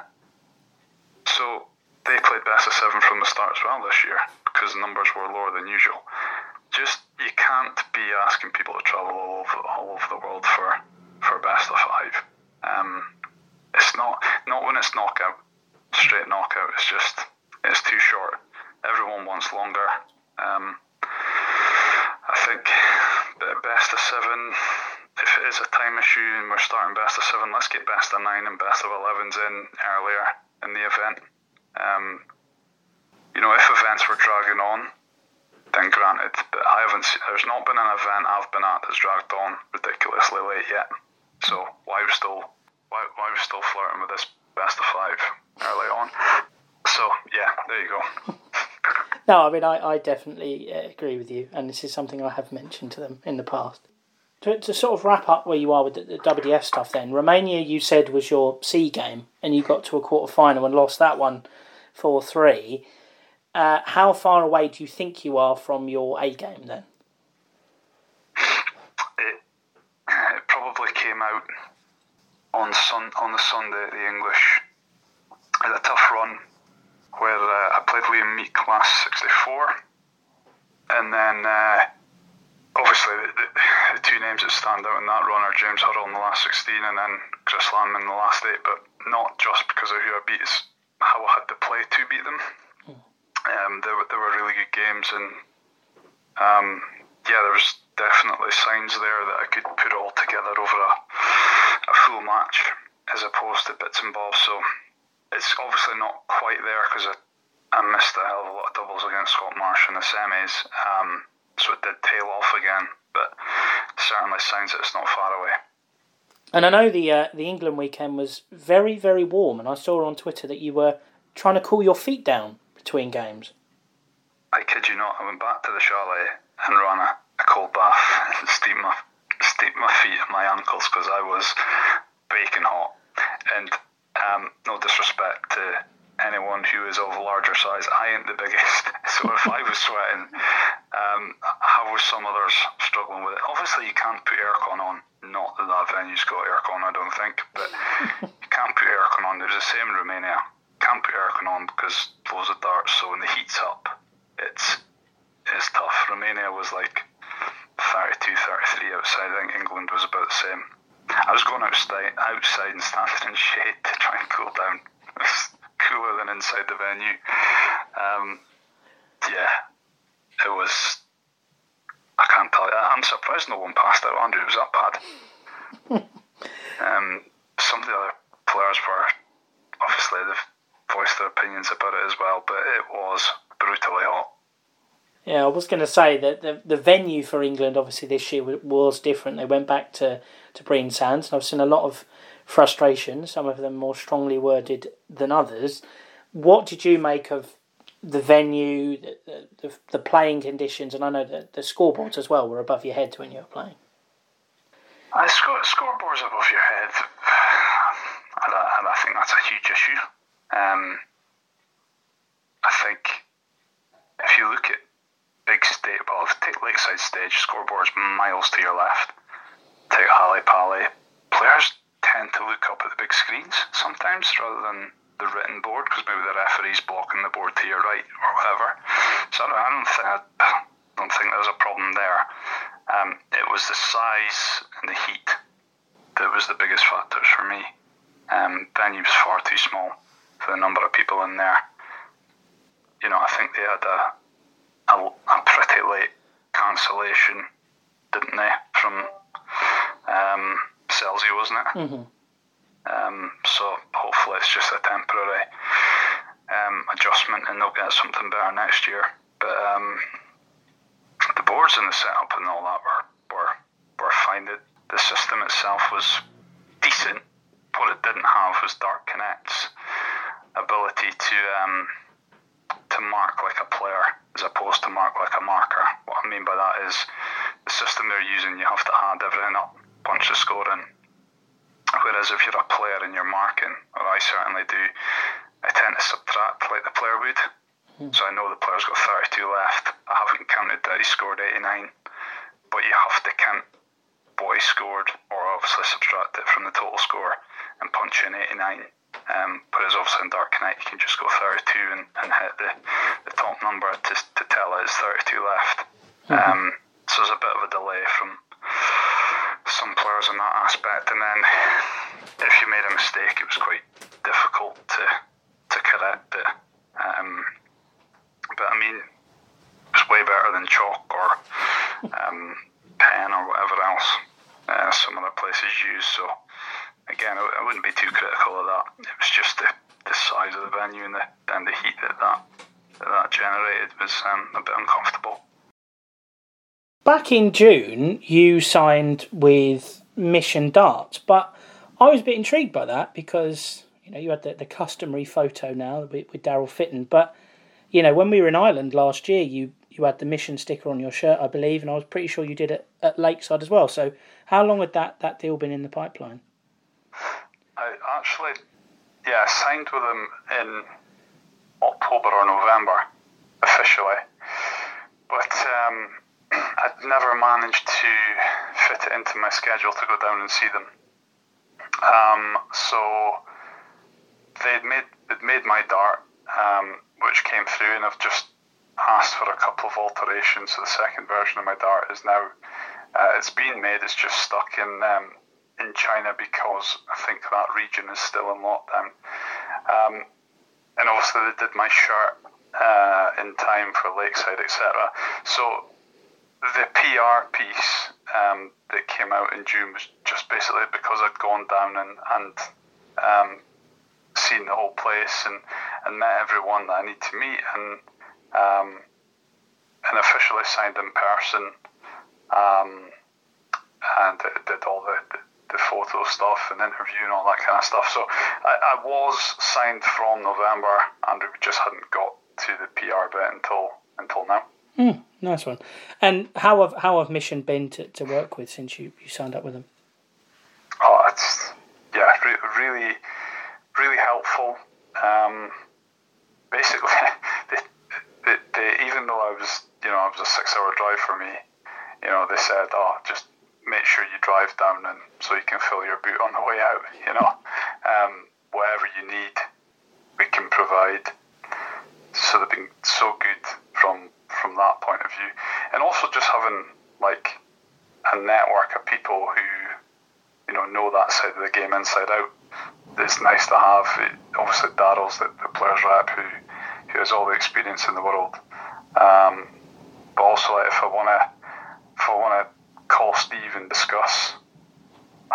[1.27, 1.67] So
[2.07, 5.27] they played best of seven from the start as well this year because numbers were
[5.27, 5.99] lower than usual
[6.75, 10.75] just you can't be asking people to travel all over, all over the world for
[11.23, 12.15] for best of five.
[12.67, 13.03] Um,
[13.75, 15.39] it's not not when it's knockout,
[15.95, 16.75] straight knockout.
[16.75, 17.31] It's just
[17.65, 18.35] it's too short.
[18.85, 19.89] Everyone wants longer.
[20.39, 22.67] Um, I think
[23.63, 24.53] best of seven.
[25.15, 28.13] If it is a time issue and we're starting best of seven, let's get best
[28.13, 30.25] of nine and best of elevens in earlier
[30.67, 31.23] in the event.
[31.79, 32.21] Um,
[33.35, 34.91] you know, if events were dragging on,
[35.75, 37.07] then granted, but I haven't.
[37.29, 40.89] There's not been an event I've been at that's dragged on ridiculously late yet.
[41.43, 42.41] So why we still
[42.89, 44.27] why why we still flirting with this
[44.57, 45.19] best of five
[45.63, 46.09] early on?
[46.87, 48.35] So yeah, there you go.
[49.27, 52.29] No, I mean, I, I definitely uh, agree with you, and this is something I
[52.29, 53.81] have mentioned to them in the past.
[54.43, 57.13] To, to sort of wrap up where you are with the, the WDF stuff, then
[57.13, 60.75] Romania, you said was your C game, and you got to a quarter final and
[60.75, 61.45] lost that one
[61.95, 62.87] four three.
[63.55, 66.83] Uh, how far away do you think you are from your A game then?
[69.17, 69.41] It,
[70.09, 71.47] it probably came out
[72.53, 74.61] on sun on the Sunday at the English.
[75.63, 76.39] Had a tough run
[77.19, 79.71] where uh, I played Liam Meek last 64,
[80.99, 81.79] and then uh,
[82.75, 83.47] obviously the, the,
[83.95, 86.43] the, two names that stand out in that run are James Hurrell in the last
[86.43, 87.13] 16 and then
[87.47, 90.67] Chris Landman in the last eight, but not just because of who I beat, it's
[90.99, 92.39] how I had to play to beat them.
[93.45, 94.09] Um, they, were,
[94.41, 95.29] really good games, and
[96.41, 96.81] um,
[97.29, 100.93] yeah, there was definitely signs there that I could put it all together over a,
[101.93, 102.73] a full match
[103.13, 104.41] as opposed to bits and bobs.
[104.41, 104.57] So
[105.37, 107.15] it's obviously not quite there because I,
[107.77, 110.65] I missed a hell of a lot of doubles against Scott Marsh in the semis,
[110.73, 111.29] um,
[111.61, 112.89] so it did tail off again.
[113.13, 113.37] But
[114.01, 115.55] certainly signs that it's not far away.
[116.53, 120.05] And I know the uh, the England weekend was very very warm, and I saw
[120.07, 120.99] on Twitter that you were
[121.35, 123.57] trying to cool your feet down between games.
[124.53, 125.17] I kid you not.
[125.19, 126.37] I went back to the chalet
[126.69, 127.97] and ran a, a cold bath
[128.39, 128.93] and steamed my
[129.41, 131.49] steamed my feet and my ankles because I was
[132.29, 132.93] baking hot.
[133.57, 133.73] And
[134.21, 135.65] um, no disrespect to
[136.23, 138.85] anyone who is of larger size, I ain't the biggest.
[139.15, 140.27] So if I was sweating,
[140.91, 142.51] um, how was some others
[142.83, 143.47] struggling with it?
[143.47, 144.99] Obviously, you can't put aircon on.
[145.23, 147.71] Not that that venue's got aircon, I don't think, but
[148.43, 149.39] you can't put aircon on.
[149.39, 150.43] There's the same in Romania
[150.85, 152.13] can't put aircon on because
[152.45, 152.93] loads of darts.
[153.01, 153.89] So when the heat's up,
[154.39, 154.85] it's
[155.55, 156.09] it's tough.
[156.11, 157.01] Romania was like
[157.81, 159.33] 32, 33 outside.
[159.33, 160.63] I think England was about the same.
[161.09, 164.81] I was going outside, outside and standing in shade to try and cool down.
[165.15, 167.15] It was cooler than inside the venue.
[167.95, 168.41] Um,
[169.31, 169.47] yeah,
[170.45, 170.75] it was.
[172.19, 172.75] I can't tell you.
[172.75, 174.19] I'm surprised no one passed out.
[174.25, 176.03] Andrew, it was that bad.
[176.83, 177.23] um,
[177.61, 178.13] some of the other
[178.51, 179.07] players were
[179.87, 180.47] obviously they've
[180.93, 183.23] voiced their opinions about it as well, but it was
[183.59, 184.31] brutally hot.
[185.25, 188.45] Yeah, I was going to say that the the venue for England obviously this year
[188.45, 189.39] was different.
[189.39, 190.21] They went back to
[190.53, 192.05] to Brean Sands, and I've seen a lot of
[192.45, 193.27] frustration.
[193.27, 195.83] Some of them more strongly worded than others.
[196.33, 197.55] What did you make of
[198.03, 202.49] the venue, the the, the playing conditions, and I know that the scoreboards as well
[202.49, 203.77] were above your head when you were playing.
[205.13, 206.91] Uh, score, scoreboards above your head,
[208.45, 210.01] and I, and I think that's a huge issue.
[210.55, 210.99] Um,
[212.63, 213.27] I think
[214.23, 214.79] if you look at
[215.47, 219.11] big state, well, take Lakeside Stage, scoreboards miles to your left.
[219.91, 220.87] Take Ally Pally,
[221.35, 221.75] players
[222.07, 226.07] tend to look up at the big screens sometimes rather than the written board because
[226.07, 228.79] maybe the referee's blocking the board to your right or whatever.
[229.35, 232.23] So I don't think I don't think there's a problem there.
[232.95, 235.29] Um, it was the size and the heat
[236.23, 237.63] that was the biggest factors for me.
[238.31, 239.99] Um, was far too small
[240.45, 241.57] for the number of people in there.
[243.03, 243.99] You know, I think they had a,
[244.93, 246.11] a, a pretty late
[246.53, 247.45] cancellation,
[248.13, 248.95] didn't they, from
[250.09, 250.57] um,
[250.89, 251.69] Selsey, wasn't it?
[251.79, 252.05] Mm-hmm.
[252.85, 253.65] Um, so
[253.95, 255.45] hopefully it's just a temporary
[256.53, 259.05] um, adjustment and they'll get something better next year.
[259.41, 259.97] But um,
[261.37, 263.03] the boards and the setup and all that were,
[263.37, 263.53] were,
[264.01, 264.45] were fine.
[264.45, 264.61] The,
[264.91, 266.05] the system itself was
[266.83, 267.21] decent.
[267.77, 269.69] What it didn't have was DartConnect's
[270.57, 271.87] ability to um,
[272.91, 275.83] to mark like a player as opposed to mark like a marker.
[276.07, 276.95] What I mean by that is
[277.67, 280.83] the system they're using, you have to add everything up, punch the score in.
[282.03, 284.83] Whereas if you're a player and you're marking, or I certainly do,
[285.63, 287.41] I tend to subtract like the player would.
[288.03, 288.11] Mm.
[288.11, 288.99] So I know the player's got
[289.31, 289.95] 32 left.
[290.11, 291.63] I haven't counted that he scored 89,
[292.75, 293.63] but you have to count
[294.43, 297.39] what he scored, or obviously subtract it from the total score
[297.79, 298.83] and punch in 89
[299.33, 302.71] um, whereas obviously in DartConnect you can just go 32 and, and hit the,
[303.31, 305.79] the top number to, to tell it it's 32 left.
[306.29, 306.41] Mm-hmm.
[306.41, 306.63] Um,
[307.09, 308.37] so there's a bit of a delay from
[309.69, 311.11] some players in that aspect.
[311.13, 311.39] And then
[312.49, 313.85] if you made a mistake, it was quite
[314.25, 315.05] difficult to
[315.71, 316.49] to correct it.
[317.01, 317.45] Um,
[318.57, 319.03] but I mean,
[319.93, 321.29] it's way better than chalk or
[322.13, 322.57] um,
[322.99, 324.09] pen or whatever else.
[324.69, 326.05] uh, some other places use.
[326.07, 326.25] So
[327.09, 328.85] again, I, wouldn't be too critical of that.
[328.99, 329.69] It was just the,
[330.07, 331.23] the size of the venue and the
[331.53, 332.43] and the heat that that,
[332.99, 335.41] that, that generated was um, a bit uncomfortable.
[337.05, 341.55] Back in June, you signed with Mission Darts, but
[342.01, 345.25] I was a bit intrigued by that because you know you had the, the customary
[345.25, 347.35] photo now with, with Daryl Fitton, but
[347.91, 350.89] you know when we were in Ireland last year, you you had the Mission sticker
[350.89, 353.63] on your shirt, I believe, and I was pretty sure you did it at Lakeside
[353.63, 353.87] as well.
[353.87, 354.13] So
[354.47, 356.41] how long had that that deal been in the pipeline?
[357.77, 358.53] I actually,
[359.27, 360.29] yeah, I signed with them
[360.61, 360.83] in
[361.83, 362.99] October or November
[363.63, 364.21] officially,
[365.29, 365.53] but
[365.87, 366.09] um,
[366.53, 368.11] I'd never managed to
[368.89, 370.87] fit it into my schedule to go down and see them.
[372.03, 372.99] Um, so
[374.63, 378.47] they'd made they'd made my dart, um, which came through, and I've just
[378.99, 380.71] asked for a couple of alterations.
[380.71, 382.51] So the second version of my dart is now
[383.15, 384.01] uh, it's been made.
[384.03, 385.31] It's just stuck in um,
[385.81, 389.11] in China because I think that region is still in lockdown.
[389.91, 390.25] Um,
[390.99, 392.39] and obviously they did my shirt
[392.79, 395.11] uh, in time for Lakeside, etc.
[395.45, 395.91] So
[396.63, 401.67] the PR piece um, that came out in June was just basically because I'd gone
[401.67, 402.55] down and, and
[403.19, 403.61] um,
[404.37, 405.61] seen the whole place and,
[406.07, 407.99] and met everyone that I need to meet and
[408.55, 409.01] um,
[410.09, 411.73] and officially signed in person
[412.55, 413.11] um,
[414.21, 415.39] and did all the,
[415.75, 418.09] the, photo stuff and interview and all that kind of stuff.
[418.15, 418.25] So
[418.65, 420.97] I, I was signed from November
[421.29, 424.63] and we just hadn't got to the PR bit until until now.
[424.99, 425.79] Mm, nice one.
[426.21, 429.55] And how have how have Mission been to, to work with since you, you signed
[429.55, 429.85] up with them?
[431.03, 431.73] Oh, it's
[432.15, 433.15] yeah, re- really,
[433.99, 434.77] really helpful.
[435.21, 435.71] Um,
[436.71, 437.11] basically,
[437.71, 437.77] they,
[438.47, 441.53] they, they, even though I was, you know, it was a six-hour drive for me,
[442.23, 443.47] you know, they said, "Oh, just
[443.87, 446.81] make sure you drive down and so you can fill your boot on the way
[446.81, 447.51] out." You know,
[448.05, 449.57] um, whatever you need,
[450.39, 451.31] we can provide.
[452.33, 455.51] So they've been so good from from that point of view,
[455.93, 456.85] and also just having
[457.21, 457.61] like
[458.33, 462.51] a network of people who you know know that side of the game inside out.
[463.19, 464.07] It's nice to have.
[464.59, 466.43] Obviously, Daryl's the, the players rep who
[467.13, 468.55] who has all the experience in the world.
[469.17, 469.69] Um,
[470.35, 471.51] but also, like, if I want to
[472.17, 472.74] if I want to
[473.15, 474.59] call Steve and discuss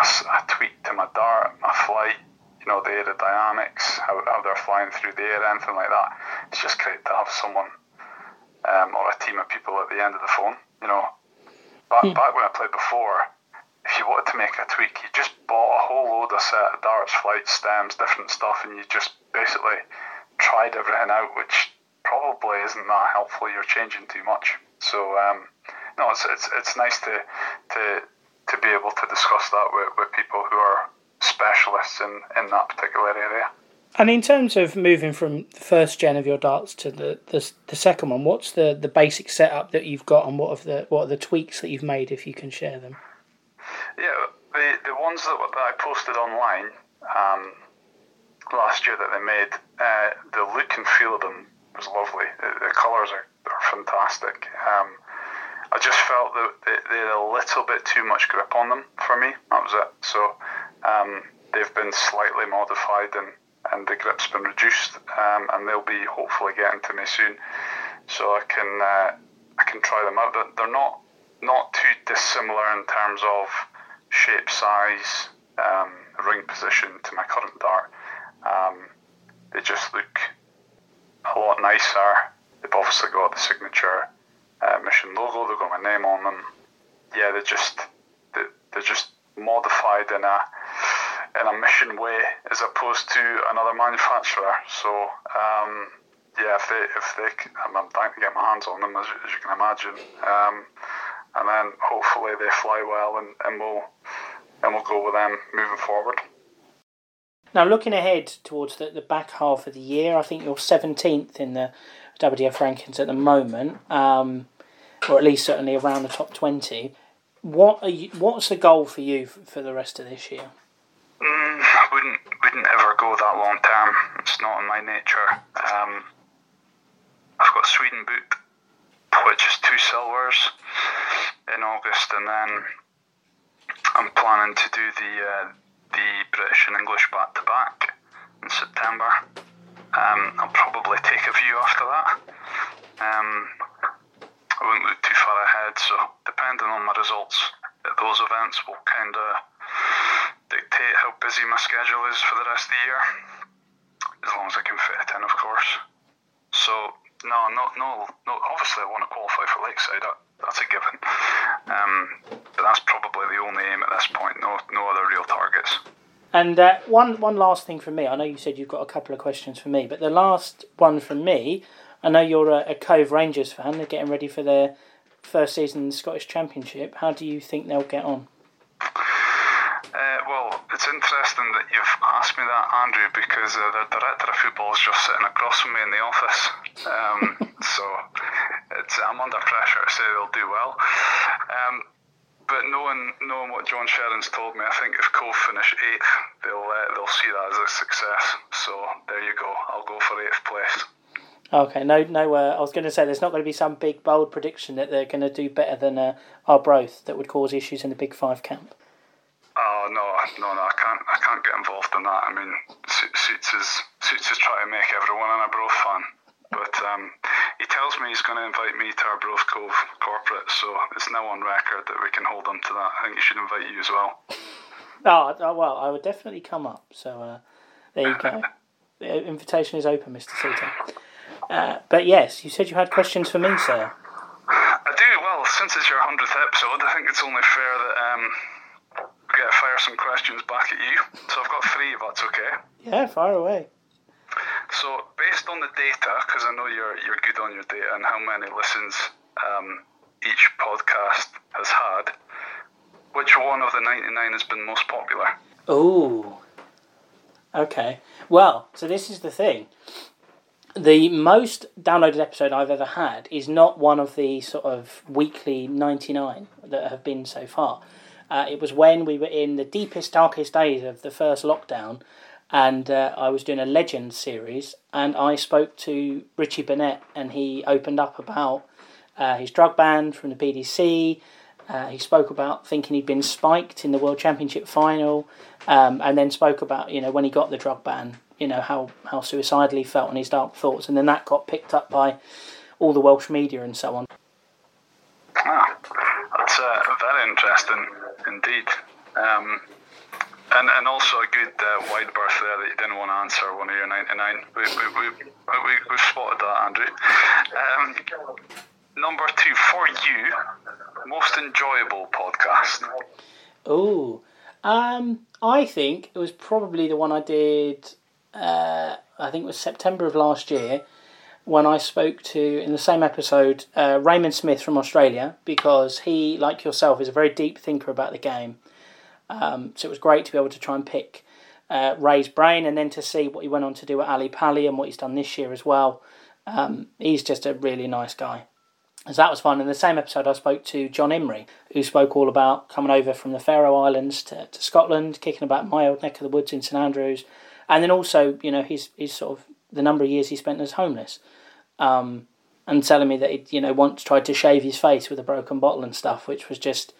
[0.00, 2.16] a tweak to my dart, my flight,
[2.60, 6.16] you know, the aerodynamics, how, how they're flying through the air, anything like that.
[6.48, 7.68] It's just great to have someone
[8.64, 10.56] um, or a team of people at the end of the phone.
[10.80, 11.04] You know,
[11.92, 12.16] back, mm.
[12.16, 13.28] back when I played before,
[13.84, 16.72] if you wanted to make a tweak, you just bought a whole load of set
[16.72, 19.84] of darts, flights, stems, different stuff, and you just basically
[20.40, 23.52] tried everything out, which probably isn't that helpful.
[23.52, 24.56] You're changing too much.
[24.80, 25.44] So um,
[25.98, 27.18] no, it's, it's it's nice to
[27.74, 28.02] to
[28.48, 30.90] to be able to discuss that with, with people who are
[31.20, 33.50] specialists in, in that particular area.
[33.98, 37.50] And in terms of moving from the first gen of your darts to the, the,
[37.66, 40.86] the second one, what's the, the basic setup that you've got, and what of the
[40.90, 42.96] what are the tweaks that you've made, if you can share them?
[43.98, 46.70] Yeah, the the ones that, that I posted online
[47.02, 47.52] um,
[48.52, 51.46] last year that they made, uh, the look and feel of them
[51.76, 52.26] was lovely.
[52.40, 54.46] The, the colours are, are fantastic.
[54.66, 54.88] Um,
[55.72, 59.16] I just felt that they, had a little bit too much grip on them for
[59.18, 59.30] me.
[59.50, 59.90] That was it.
[60.04, 60.34] So
[60.82, 61.22] um,
[61.52, 63.32] they've been slightly modified and
[63.72, 67.36] and the grip's been reduced, um, and they'll be hopefully getting to me soon,
[68.08, 69.10] so I can uh,
[69.58, 70.32] I can try them out.
[70.32, 71.00] But they're not
[71.42, 73.48] not too dissimilar in terms of
[74.08, 75.28] shape, size,
[75.58, 75.92] um,
[76.26, 77.92] ring position to my current dart.
[78.44, 78.88] Um,
[79.52, 80.18] they just look
[81.24, 82.32] a lot nicer.
[82.62, 84.08] They've obviously got the signature
[84.62, 85.48] uh, mission logo.
[85.48, 86.44] They've got my name on them.
[87.16, 87.78] Yeah, they're just
[88.34, 88.42] they,
[88.72, 90.38] they're just modified in a
[91.40, 92.18] in a mission way
[92.50, 94.54] as opposed to another manufacturer.
[94.68, 94.90] So
[95.34, 95.88] um,
[96.38, 99.30] yeah, if they if they I'm, I'm to get my hands on them as, as
[99.32, 100.64] you can imagine, um,
[101.36, 103.82] and then hopefully they fly well and, and we'll
[104.62, 106.16] and we'll go with them moving forward.
[107.52, 111.40] Now, looking ahead towards the, the back half of the year, I think you're 17th
[111.40, 111.72] in the
[112.20, 114.46] WDF rankings at the moment, um,
[115.08, 116.94] or at least certainly around the top 20.
[117.42, 120.50] What are you, What's the goal for you for the rest of this year?
[121.20, 123.94] Mm, wouldn't wouldn't ever go that long term.
[124.18, 125.28] It's not in my nature.
[125.56, 126.04] Um,
[127.38, 128.36] I've got Sweden booked,
[129.26, 130.36] which is two silvers
[131.54, 132.64] in August, and then
[133.96, 135.48] I'm planning to do the uh,
[135.92, 137.94] the British and English back to back
[138.42, 139.08] in September.
[139.90, 142.06] Um, I'll probably take a few after that.
[143.00, 143.30] Um,
[144.60, 145.94] I won't look too far ahead, so
[146.26, 147.36] depending on my results
[147.88, 149.28] at those events, will kind of
[150.52, 153.02] dictate how busy my schedule is for the rest of the year,
[154.26, 155.68] as long as I can fit it in, of course.
[156.52, 156.92] So
[157.24, 158.34] no, no, no, no.
[158.52, 160.02] Obviously, I want to qualify for Lakeside.
[160.02, 160.94] That, that's a given.
[161.68, 161.94] Um,
[162.56, 164.40] but that's probably the only aim at this point.
[164.40, 165.78] No, no other real targets.
[166.32, 168.06] And uh, one one last thing from me.
[168.06, 170.64] I know you said you've got a couple of questions for me, but the last
[170.78, 171.64] one from me.
[172.02, 173.76] I know you're a, a Cove Rangers fan.
[173.76, 174.76] They're getting ready for their
[175.22, 176.94] first season in the Scottish Championship.
[176.96, 178.28] How do you think they'll get on?
[178.80, 184.36] Uh, well, it's interesting that you've asked me that, Andrew, because uh, the director of
[184.36, 186.40] football is just sitting across from me in the office.
[186.86, 187.20] Um,
[187.76, 187.84] so
[188.78, 190.78] it's, I'm under pressure to say they'll do well.
[191.50, 191.82] Um,
[192.50, 196.10] but knowing knowing what John Sheran's told me, I think if Cove finish eighth,
[196.42, 198.24] they'll uh, they'll see that as a success.
[198.52, 198.74] So
[199.08, 199.54] there you go.
[199.70, 200.84] I'll go for eighth place.
[201.52, 202.34] Okay, no, no.
[202.34, 204.76] Uh, I was going to say there's not going to be some big bold prediction
[204.76, 206.16] that they're going to do better than uh,
[206.46, 208.74] Arbroath that would cause issues in the Big Five camp.
[209.56, 210.06] Oh no,
[210.38, 210.62] no, no!
[210.62, 212.22] I can't, I can't get involved in that.
[212.26, 212.54] I mean,
[212.86, 216.02] Suits is Suits is trying to make everyone an Arbroath fan,
[216.50, 217.10] but um,
[217.58, 220.66] he tells me he's going to invite me to Arbroath Cove corporate, so
[220.96, 222.90] it's now on record that we can hold him to that.
[222.98, 224.18] I think he should invite you as well.
[225.04, 226.84] Oh, well, I would definitely come up.
[226.92, 227.38] So uh,
[227.94, 228.42] there you go.
[228.98, 230.70] the invitation is open, Mister Suter.
[231.48, 233.92] Uh, but yes, you said you had questions for me, sir.
[234.48, 235.20] I do.
[235.22, 238.30] Well, since it's your hundredth episode, I think it's only fair that um,
[238.98, 241.20] we get to fire some questions back at you.
[241.28, 242.52] So I've got three, if that's okay.
[242.84, 243.68] Yeah, fire away.
[244.72, 248.04] So, based on the data, because I know you're you're good on your data and
[248.04, 248.94] how many listens
[249.44, 249.80] um,
[250.22, 252.12] each podcast has had,
[253.12, 255.26] which one of the ninety nine has been most popular?
[255.66, 256.40] Oh.
[257.54, 257.98] Okay.
[258.28, 259.66] Well, so this is the thing.
[260.76, 265.66] The most downloaded episode I've ever had is not one of the sort of weekly
[265.66, 267.82] 99 that have been so far.
[268.30, 272.02] Uh, it was when we were in the deepest, darkest days of the first lockdown,
[272.52, 277.32] and uh, I was doing a Legends series, and I spoke to Richie Burnett, and
[277.32, 278.66] he opened up about
[279.16, 281.20] uh, his drug ban from the PDC.
[281.68, 285.28] Uh, he spoke about thinking he'd been spiked in the World Championship final,
[285.68, 288.60] um, and then spoke about you know when he got the drug ban, you know
[288.60, 291.88] how how suicidal he felt and his dark thoughts, and then that got picked up
[291.88, 292.16] by
[292.80, 294.06] all the Welsh media and so on.
[295.36, 295.76] Ah,
[296.36, 297.86] that's uh, very interesting
[298.26, 298.66] indeed.
[299.16, 299.60] Um,
[300.52, 303.54] and, and also a good uh, wide berth there that you didn't want to answer
[303.56, 304.36] one of your 99.
[304.56, 306.86] We, we, we, we, we've spotted that, Andrew.
[307.76, 308.36] Um,
[308.96, 310.32] number two, for you,
[311.06, 312.84] most enjoyable podcast.
[313.66, 314.22] Oh,
[314.64, 317.94] um, I think it was probably the one I did.
[318.34, 320.82] Uh, I think it was September of last year
[321.44, 326.36] when I spoke to in the same episode uh, Raymond Smith from Australia because he,
[326.38, 328.58] like yourself, is a very deep thinker about the game.
[329.30, 331.24] Um, so it was great to be able to try and pick
[331.70, 334.28] uh, Ray's brain and then to see what he went on to do at Ally
[334.28, 336.02] Pally and what he's done this year as well.
[336.46, 338.44] Um, he's just a really nice guy.
[339.06, 339.60] So that was fun.
[339.60, 343.14] In the same episode, I spoke to John Imrie, who spoke all about coming over
[343.14, 346.52] from the Faroe Islands to, to Scotland, kicking about my old neck of the woods
[346.52, 347.24] in St Andrews,
[347.68, 350.60] and then also, you know, his his sort of the number of years he spent
[350.60, 351.18] as homeless,
[351.78, 352.26] um,
[352.66, 355.22] and telling me that he, you know, once tried to shave his face with a
[355.22, 356.92] broken bottle and stuff, which was just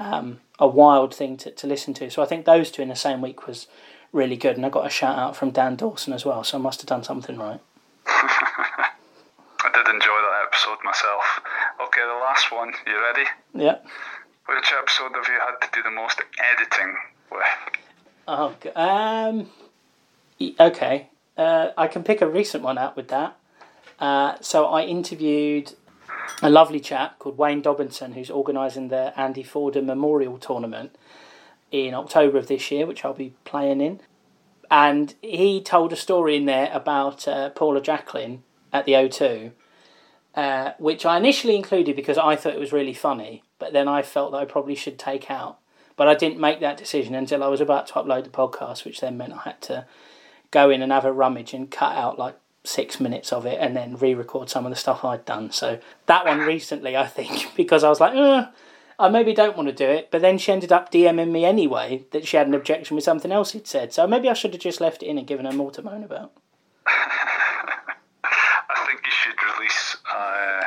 [0.00, 2.10] um, a wild thing to, to listen to.
[2.10, 3.68] So I think those two in the same week was
[4.12, 6.42] really good, and I got a shout out from Dan Dawson as well.
[6.42, 7.60] So I must have done something right.
[8.06, 11.40] I did enjoy that episode myself.
[11.86, 12.72] Okay, the last one.
[12.86, 13.28] You ready?
[13.54, 13.76] Yeah.
[14.46, 16.96] Which episode have you had to do the most editing
[17.30, 17.42] with?
[18.26, 19.50] Oh, um,
[20.58, 21.08] okay.
[21.36, 23.36] Uh, I can pick a recent one out with that.
[23.98, 25.74] Uh, so I interviewed
[26.42, 30.96] a lovely chap called Wayne Dobinson, who's organising the Andy Fordham Memorial Tournament
[31.70, 34.00] in October of this year, which I'll be playing in.
[34.70, 38.42] And he told a story in there about uh, Paula Jacklin
[38.72, 39.52] at the O2,
[40.34, 44.02] uh, which I initially included because I thought it was really funny, but then I
[44.02, 45.58] felt that I probably should take out.
[45.96, 49.00] But I didn't make that decision until I was about to upload the podcast, which
[49.00, 49.86] then meant I had to
[50.50, 53.76] go in and have a rummage and cut out like six minutes of it and
[53.76, 55.50] then re-record some of the stuff I'd done.
[55.50, 58.48] So that one recently, I think, because I was like, uh,
[58.98, 60.10] I maybe don't want to do it.
[60.10, 63.32] But then she ended up DMing me anyway that she had an objection with something
[63.32, 63.92] else he'd said.
[63.92, 66.04] So maybe I should have just left it in and given her more to moan
[66.04, 66.32] about.
[66.86, 70.64] I think you should release uh,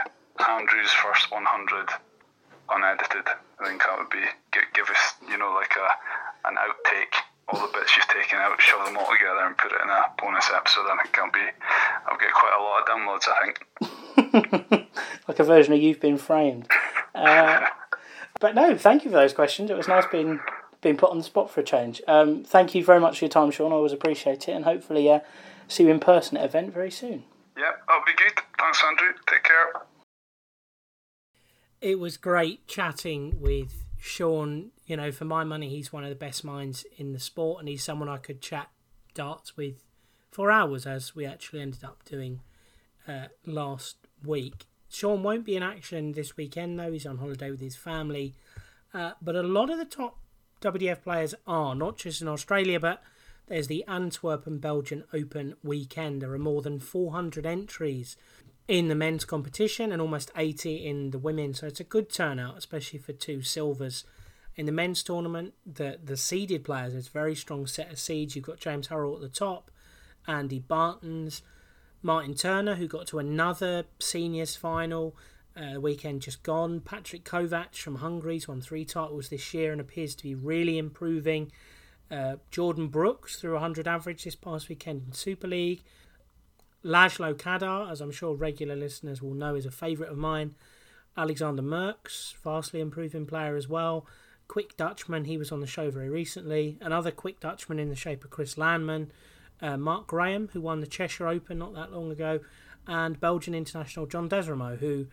[0.49, 1.89] Andrew's first 100
[2.69, 3.27] unedited.
[3.59, 7.32] I think that would be give, give us, you know, like a an outtake.
[7.49, 10.05] All the bits you've taken out, shove them all together, and put it in a
[10.21, 10.85] bonus episode.
[10.89, 11.39] I think I'll be,
[12.07, 13.27] I'll get quite a lot of downloads.
[13.27, 14.87] I think.
[15.27, 16.67] like a version of You've Been Framed.
[17.13, 17.65] Uh,
[18.39, 19.69] but no, thank you for those questions.
[19.69, 20.39] It was nice being
[20.81, 22.01] been put on the spot for a change.
[22.07, 23.71] Um, thank you very much for your time, Sean.
[23.71, 25.19] I always appreciate it, and hopefully, uh,
[25.67, 27.23] see you in person at event very soon.
[27.57, 28.33] Yeah, that'll be good.
[28.59, 29.13] Thanks, Andrew.
[29.27, 29.73] Take care.
[31.81, 34.71] It was great chatting with Sean.
[34.85, 37.69] You know, for my money, he's one of the best minds in the sport, and
[37.69, 38.69] he's someone I could chat
[39.13, 39.75] darts with
[40.29, 42.41] for hours, as we actually ended up doing
[43.07, 44.65] uh, last week.
[44.89, 46.91] Sean won't be in action this weekend, though.
[46.91, 48.33] He's on holiday with his family.
[48.93, 50.17] Uh, but a lot of the top
[50.61, 53.01] WDF players are, not just in Australia, but
[53.47, 56.21] there's the Antwerp and Belgian Open weekend.
[56.21, 58.17] There are more than 400 entries
[58.67, 61.53] in the men's competition and almost 80 in the women.
[61.53, 64.05] So it's a good turnout, especially for two silvers.
[64.55, 68.35] In the men's tournament, the, the seeded players, it's a very strong set of seeds.
[68.35, 69.71] You've got James Hurrell at the top,
[70.27, 71.41] Andy Baetens,
[72.01, 75.15] Martin Turner, who got to another seniors final
[75.55, 76.79] uh, the weekend just gone.
[76.79, 81.51] Patrick Kovacs from Hungary won three titles this year and appears to be really improving.
[82.09, 85.83] Uh, Jordan Brooks threw 100 average this past weekend in Super League.
[86.83, 90.55] Laszlo Kadar, as I'm sure regular listeners will know, is a favourite of mine.
[91.15, 94.05] Alexander Merkx, vastly improving player as well.
[94.47, 96.77] Quick Dutchman, he was on the show very recently.
[96.81, 99.11] Another quick Dutchman in the shape of Chris Landman
[99.61, 102.41] uh, Mark Graham, who won the Cheshire Open not that long ago,
[102.85, 105.07] and Belgian international John Desramo, who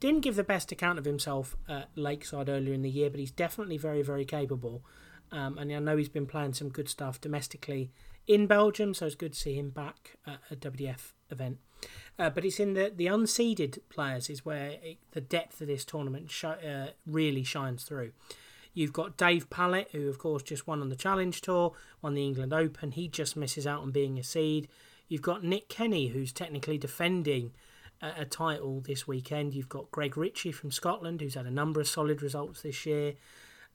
[0.00, 3.30] didn't give the best account of himself at Lakeside earlier in the year, but he's
[3.30, 4.82] definitely very, very capable.
[5.30, 7.90] Um, and I know he's been playing some good stuff domestically
[8.26, 11.58] in Belgium, so it's good to see him back at a WDF event.
[12.18, 15.84] Uh, but it's in the, the unseeded players is where it, the depth of this
[15.84, 18.12] tournament sh- uh, really shines through.
[18.72, 21.72] You've got Dave Pallett, who of course just won on the Challenge Tour,
[22.02, 22.92] won the England Open.
[22.92, 24.68] He just misses out on being a seed.
[25.08, 27.52] You've got Nick Kenny, who's technically defending
[28.00, 29.54] a, a title this weekend.
[29.54, 33.14] You've got Greg Ritchie from Scotland, who's had a number of solid results this year.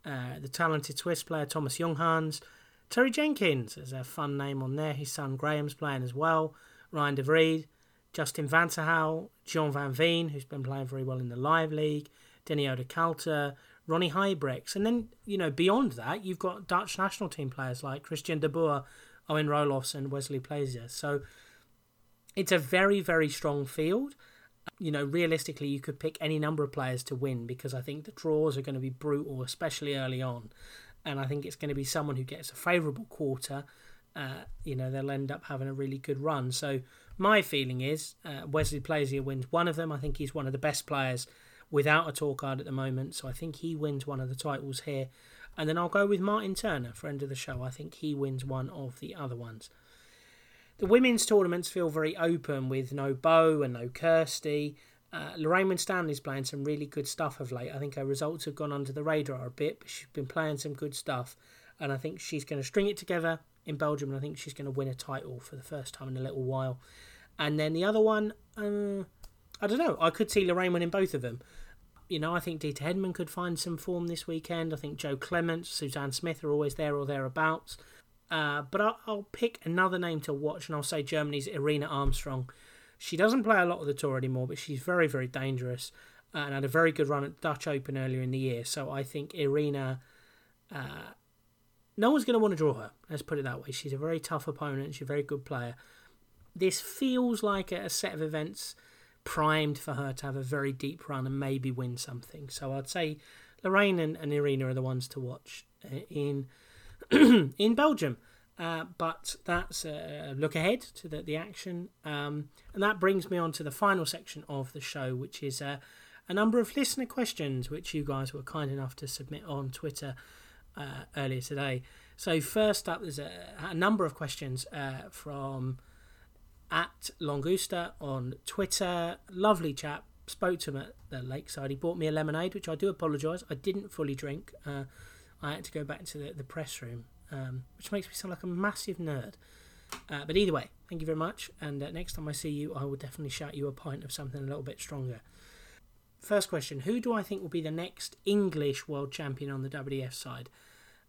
[0.06, 2.42] Uh, the talented Swiss player Thomas Junghans.
[2.90, 4.94] Terry Jenkins is a fun name on there.
[4.94, 6.56] His son Graham's playing as well.
[6.92, 7.66] Ryan de Vries,
[8.14, 12.10] Justin van Tergouw, John Van Veen, who's been playing very well in the Live League,
[12.46, 13.54] Denny Calter,
[13.86, 14.76] Ronnie Huybrechts.
[14.76, 18.50] And then, you know, beyond that, you've got Dutch national team players like Christian de
[18.50, 18.84] Boer,
[19.30, 20.88] Owen Roelofs, and Wesley Plaisier.
[20.88, 21.22] So
[22.36, 24.16] it's a very, very strong field.
[24.80, 28.06] You know, realistically, you could pick any number of players to win because I think
[28.06, 30.50] the draws are going to be brutal, especially early on.
[31.06, 33.64] And I think it's going to be someone who gets a favourable quarter.
[34.16, 36.52] Uh, you know, they'll end up having a really good run.
[36.52, 36.82] So
[37.18, 39.92] my feeling is uh, Wesley Plaisier wins one of them.
[39.92, 41.28] I think he's one of the best players
[41.72, 43.16] without a tour card at the moment.
[43.16, 45.10] So I think he wins one of the titles here.
[45.58, 47.64] And then I'll go with Martin Turner, friend of the show.
[47.64, 49.70] I think he wins one of the other ones.
[50.78, 54.78] The women's tournaments feel very open with no Beau and no Kirsty.
[55.12, 57.72] Uh, Lorraine Winstanley's playing some really good stuff of late.
[57.74, 60.58] I think her results have gone under the radar a bit, but she's been playing
[60.58, 61.36] some good stuff.
[61.80, 64.54] And I think she's going to string it together in Belgium, and I think she's
[64.54, 66.80] going to win a title for the first time in a little while.
[67.38, 69.06] And then the other one, uh,
[69.62, 69.98] I don't know.
[70.00, 71.42] I could see Lorraine winning both of them
[72.10, 74.74] you know, I think Deta Hedman could find some form this weekend.
[74.74, 77.78] I think Jo Clements, Suzanne Smith are always there or thereabouts.
[78.32, 82.50] Uh, but I'll, I'll, pick another name to watch, and I'll say Germany's Irina Armstrong.
[83.00, 85.92] She doesn't play a lot of the tour anymore, but she's very, very dangerous
[86.34, 88.66] and had a very good run at Dutch Open earlier in the year.
[88.66, 90.02] So I think Irina,
[90.70, 91.14] uh,
[91.96, 92.92] no one's going to want to draw her.
[93.10, 93.72] Let's put it that way.
[93.72, 94.96] She's a very tough opponent.
[94.96, 95.76] She's a very good player.
[96.54, 98.76] This feels like a set of events
[99.24, 102.50] primed for her to have a very deep run and maybe win something.
[102.50, 103.18] So I'd say
[103.64, 106.48] Lorraine and, and Irina are the ones to watch uh, in
[107.12, 108.18] in Belgium.
[108.60, 111.88] Uh, but that's a look ahead to the, the action.
[112.04, 115.62] Um, and that brings me on to the final section of the show, which is
[115.62, 115.78] uh,
[116.28, 120.16] a number of listener questions, which you guys were kind enough to submit on Twitter
[120.76, 121.84] uh, earlier today.
[122.18, 125.78] So, first up, there's a, a number of questions uh, from
[126.70, 129.18] at Longusta on Twitter.
[129.32, 130.04] Lovely chap.
[130.28, 131.72] Spoke to him at the lakeside.
[131.72, 133.44] He bought me a lemonade, which I do apologise.
[133.50, 134.54] I didn't fully drink.
[134.66, 134.84] Uh,
[135.42, 138.32] I had to go back to the, the press room, um, which makes me sound
[138.32, 139.34] like a massive nerd.
[140.10, 141.50] Uh, but either way, thank you very much.
[141.60, 144.12] And uh, next time I see you, I will definitely shout you a pint of
[144.12, 145.22] something a little bit stronger.
[146.20, 149.70] First question Who do I think will be the next English world champion on the
[149.70, 150.50] WDF side?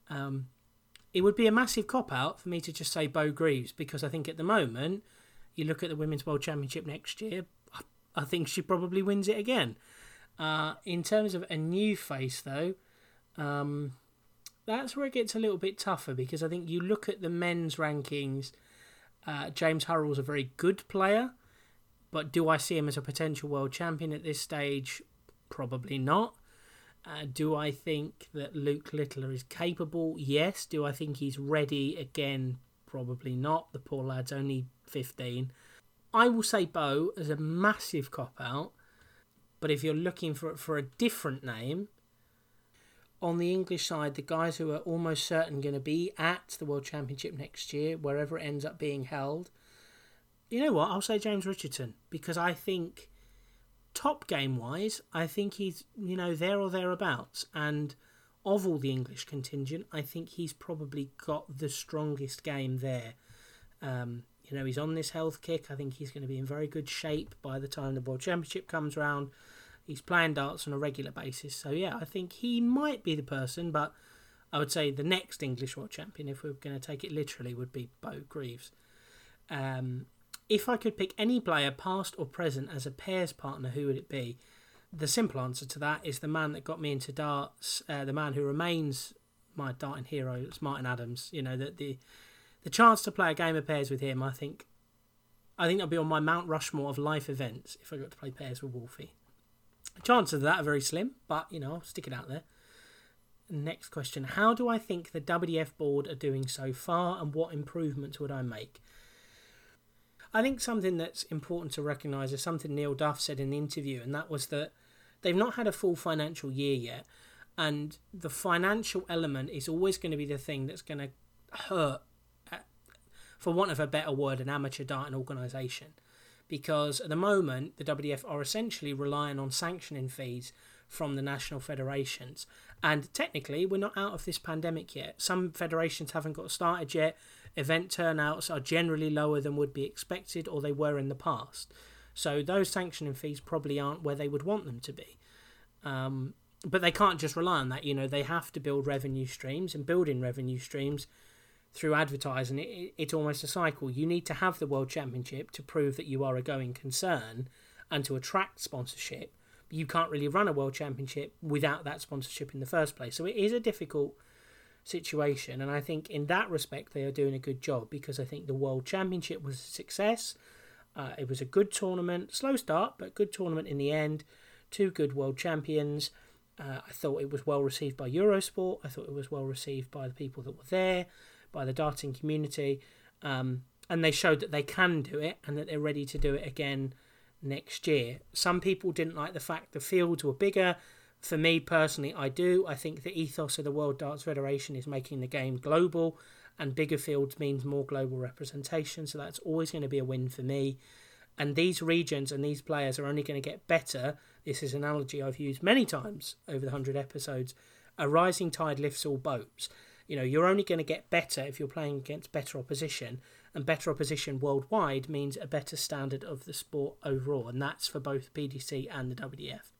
[0.09, 0.49] Um,
[1.13, 4.05] it would be a massive cop out for me to just say Beau Greaves because
[4.05, 5.03] I think at the moment
[5.57, 7.45] you look at the Women's World Championship next year,
[8.15, 9.77] I think she probably wins it again.
[10.39, 12.75] Uh, in terms of a new face, though,
[13.37, 13.93] um,
[14.77, 17.29] that's where it gets a little bit tougher because I think you look at the
[17.31, 18.53] men's rankings.
[19.27, 21.33] Uh, James Hurrell's a very good player,
[22.11, 25.03] but do I see him as a potential world champion at this stage?
[25.49, 26.35] Probably not.
[27.05, 30.17] Uh, do I think that Luke Littler is capable?
[30.19, 30.67] Yes.
[30.67, 32.59] Do I think he's ready again?
[32.87, 33.73] Probably not.
[33.73, 35.53] The poor lad's only 15.
[36.13, 38.73] I will say Beau as a massive cop out,
[39.61, 41.89] but if you're looking for for a different name,
[43.23, 46.65] on the English side, the guys who are almost certain going to be at the
[46.65, 49.51] World Championship next year, wherever it ends up being held,
[50.49, 50.91] you know what?
[50.91, 53.11] I'll say James Richardson because I think
[53.95, 57.95] top game wise, I think he's you know there or thereabouts, and
[58.45, 63.15] of all the English contingent, I think he's probably got the strongest game there.
[63.83, 65.71] Um, you know, he's on this health kick.
[65.71, 68.21] I think he's going to be in very good shape by the time the World
[68.21, 69.31] Championship comes round.
[69.91, 71.57] He's playing darts on a regular basis.
[71.57, 73.93] So, yeah, I think he might be the person, but
[74.53, 77.11] I would say the next English World Champion, if we are going to take it
[77.11, 78.71] literally, would be Beau Greaves.
[79.51, 80.07] Um,
[80.49, 83.97] if I could pick any player, past or present, as a pairs partner, who would
[83.97, 84.39] it be?
[84.93, 88.13] The simple answer to that is the man that got me into darts, uh, the
[88.13, 89.13] man who remains
[89.57, 91.31] my darting hero, it's Martin Adams.
[91.33, 91.99] You know, that the
[92.63, 94.67] the chance to play a game of pairs with him, I think,
[95.59, 98.17] I think that'll be on my Mount Rushmore of life events if I got to
[98.17, 99.15] play pairs with Wolfie.
[100.03, 102.43] Chances of that are very slim, but you know, stick it out there.
[103.49, 107.53] Next question: How do I think the WDF board are doing so far, and what
[107.53, 108.81] improvements would I make?
[110.33, 114.01] I think something that's important to recognise is something Neil Duff said in the interview,
[114.01, 114.73] and that was that
[115.23, 117.05] they've not had a full financial year yet,
[117.59, 121.11] and the financial element is always going to be the thing that's going to
[121.69, 122.03] hurt
[122.53, 122.59] uh,
[123.39, 125.89] for want of a better word, an amateur darting organisation.
[126.51, 130.53] Because at the moment, the WDF are essentially relying on sanctioning fees
[130.89, 132.47] from the national federations.
[132.83, 135.15] And technically, we're not out of this pandemic yet.
[135.19, 137.17] Some federations haven't got started yet.
[137.57, 141.73] Event turnouts are generally lower than would be expected or they were in the past.
[142.15, 145.19] So those sanctioning fees probably aren't where they would want them to be.
[145.85, 146.35] Um,
[146.67, 147.85] but they can't just rely on that.
[147.85, 151.07] You know, they have to build revenue streams, and building revenue streams
[151.73, 153.91] through advertising, it, it's almost a cycle.
[153.91, 157.49] You need to have the World Championship to prove that you are a going concern
[157.91, 159.35] and to attract sponsorship.
[159.71, 163.15] You can't really run a World Championship without that sponsorship in the first place.
[163.15, 164.15] So it is a difficult
[164.83, 165.61] situation.
[165.61, 168.47] And I think in that respect, they are doing a good job because I think
[168.47, 170.35] the World Championship was a success.
[170.97, 174.25] Uh, it was a good tournament, slow start, but good tournament in the end.
[174.73, 176.11] Two good world champions.
[176.59, 178.79] Uh, I thought it was well received by Eurosport.
[178.85, 181.07] I thought it was well received by the people that were there
[181.53, 182.81] by the darting community,
[183.23, 186.35] um, and they showed that they can do it and that they're ready to do
[186.35, 186.95] it again
[187.43, 188.19] next year.
[188.33, 190.77] Some people didn't like the fact the fields were bigger.
[191.21, 192.65] For me personally, I do.
[192.67, 196.19] I think the ethos of the World Darts Federation is making the game global,
[196.59, 199.07] and bigger fields means more global representation.
[199.07, 200.79] So that's always going to be a win for me.
[201.39, 204.19] And these regions and these players are only going to get better.
[204.45, 207.55] This is an analogy I've used many times over the 100 episodes.
[207.99, 209.69] A rising tide lifts all boats.
[210.11, 213.21] You know, you're only going to get better if you're playing against better opposition,
[213.55, 218.01] and better opposition worldwide means a better standard of the sport overall, and that's for
[218.01, 219.71] both PDC and the WDF.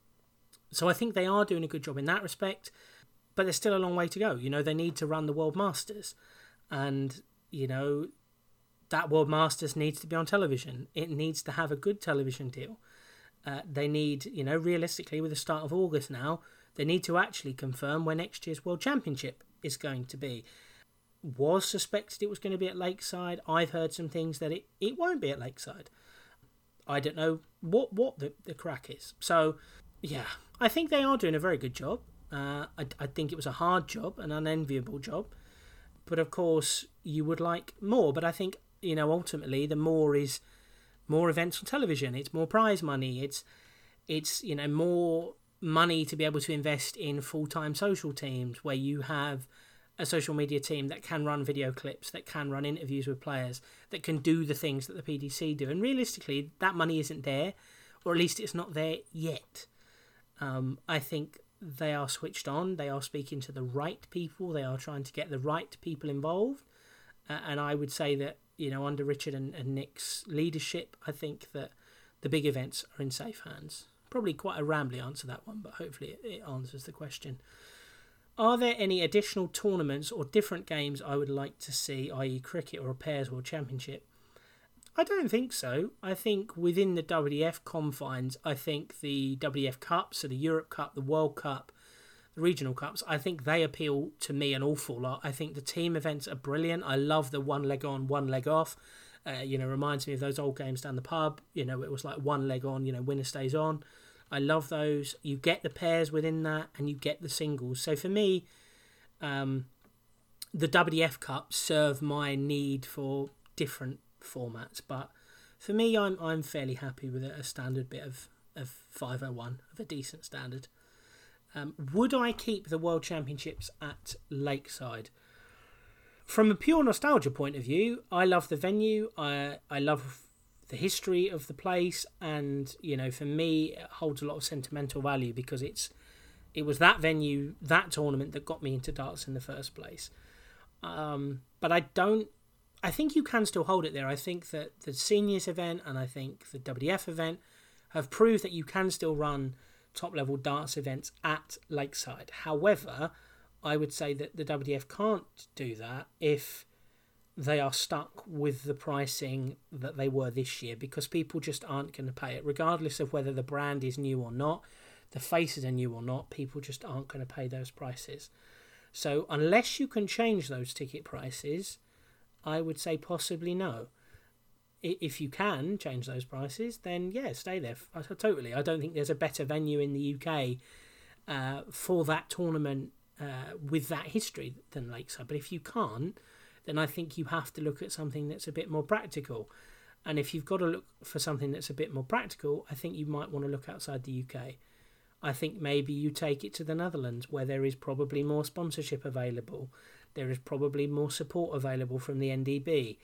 [0.71, 2.71] So I think they are doing a good job in that respect,
[3.35, 4.35] but there's still a long way to go.
[4.35, 6.15] You know, they need to run the World Masters,
[6.69, 8.07] and you know,
[8.87, 10.87] that World Masters needs to be on television.
[10.95, 12.79] It needs to have a good television deal.
[13.45, 16.39] Uh, they need, you know, realistically, with the start of August now,
[16.75, 20.43] they need to actually confirm where next year's World Championship is going to be.
[21.23, 23.41] Was suspected it was going to be at Lakeside.
[23.47, 25.89] I've heard some things that it, it won't be at Lakeside.
[26.87, 29.13] I don't know what what the, the crack is.
[29.19, 29.55] So,
[30.01, 30.25] yeah,
[30.59, 32.01] I think they are doing a very good job.
[32.31, 35.27] Uh, I, I think it was a hard job, an unenviable job.
[36.05, 38.13] But of course, you would like more.
[38.13, 40.39] But I think, you know, ultimately, the more is
[41.07, 42.15] more events on television.
[42.15, 43.23] It's more prize money.
[43.23, 43.43] It's,
[44.07, 48.63] it's you know, more money to be able to invest in full time social teams
[48.63, 49.47] where you have
[49.99, 53.61] a social media team that can run video clips, that can run interviews with players,
[53.91, 55.69] that can do the things that the PDC do.
[55.69, 57.53] And realistically, that money isn't there,
[58.03, 59.67] or at least it's not there yet.
[60.39, 64.63] Um, I think they are switched on, they are speaking to the right people, they
[64.63, 66.63] are trying to get the right people involved.
[67.29, 71.11] Uh, and I would say that, you know, under Richard and, and Nick's leadership, I
[71.11, 71.69] think that
[72.21, 73.85] the big events are in safe hands.
[74.11, 77.41] Probably quite a rambly answer that one, but hopefully it, answers the question.
[78.37, 82.79] Are there any additional tournaments or different games I would like to see, i.e., cricket
[82.79, 84.05] or a pairs world championship?
[84.95, 85.91] I don't think so.
[86.03, 90.93] I think within the WDF confines, I think the WDF Cup, so the Europe Cup,
[90.93, 91.71] the World Cup,
[92.35, 95.21] the regional cups, I think they appeal to me an awful lot.
[95.23, 96.83] I think the team events are brilliant.
[96.85, 98.75] I love the one leg on, one leg off.
[99.25, 101.41] Uh, you know, reminds me of those old games down the pub.
[101.53, 103.83] You know, it was like one leg on, you know, winner stays on.
[104.31, 105.15] I love those.
[105.21, 107.81] You get the pairs within that, and you get the singles.
[107.81, 108.45] So for me,
[109.21, 109.65] um,
[110.53, 115.11] the WDF Cups serve my need for different formats, but
[115.61, 119.79] for me, I'm I'm fairly happy with it, a standard bit of of 501 of
[119.79, 120.67] a decent standard.
[121.53, 125.09] Um, would I keep the World Championships at Lakeside?
[126.25, 129.11] From a pure nostalgia point of view, I love the venue.
[129.17, 130.21] I I love
[130.71, 134.43] the history of the place, and you know, for me, it holds a lot of
[134.43, 135.89] sentimental value because it's
[136.53, 140.09] it was that venue, that tournament that got me into darts in the first place.
[140.81, 142.29] Um, but I don't.
[142.81, 144.07] I think you can still hold it there.
[144.07, 147.39] I think that the seniors event and I think the WDF event
[147.89, 149.55] have proved that you can still run
[149.93, 152.31] top level darts events at Lakeside.
[152.43, 153.11] However,
[153.61, 156.65] I would say that the WDF can't do that if
[157.41, 161.97] they are stuck with the pricing that they were this year because people just aren't
[161.97, 164.61] going to pay it, regardless of whether the brand is new or not,
[165.11, 168.29] the faces are new or not, people just aren't going to pay those prices.
[168.93, 171.79] So, unless you can change those ticket prices,
[172.43, 173.87] I would say possibly no.
[174.83, 177.75] If you can change those prices, then yeah, stay there.
[178.17, 178.53] Totally.
[178.53, 180.57] I don't think there's a better venue in the UK
[181.27, 185.27] uh, for that tournament uh, with that history than Lakeside.
[185.27, 186.17] But if you can't,
[186.65, 189.49] then I think you have to look at something that's a bit more practical.
[190.05, 192.95] And if you've got to look for something that's a bit more practical, I think
[192.95, 194.55] you might want to look outside the UK.
[195.23, 199.05] I think maybe you take it to the Netherlands where there is probably more sponsorship
[199.05, 199.69] available.
[200.15, 202.97] There is probably more support available from the NDB.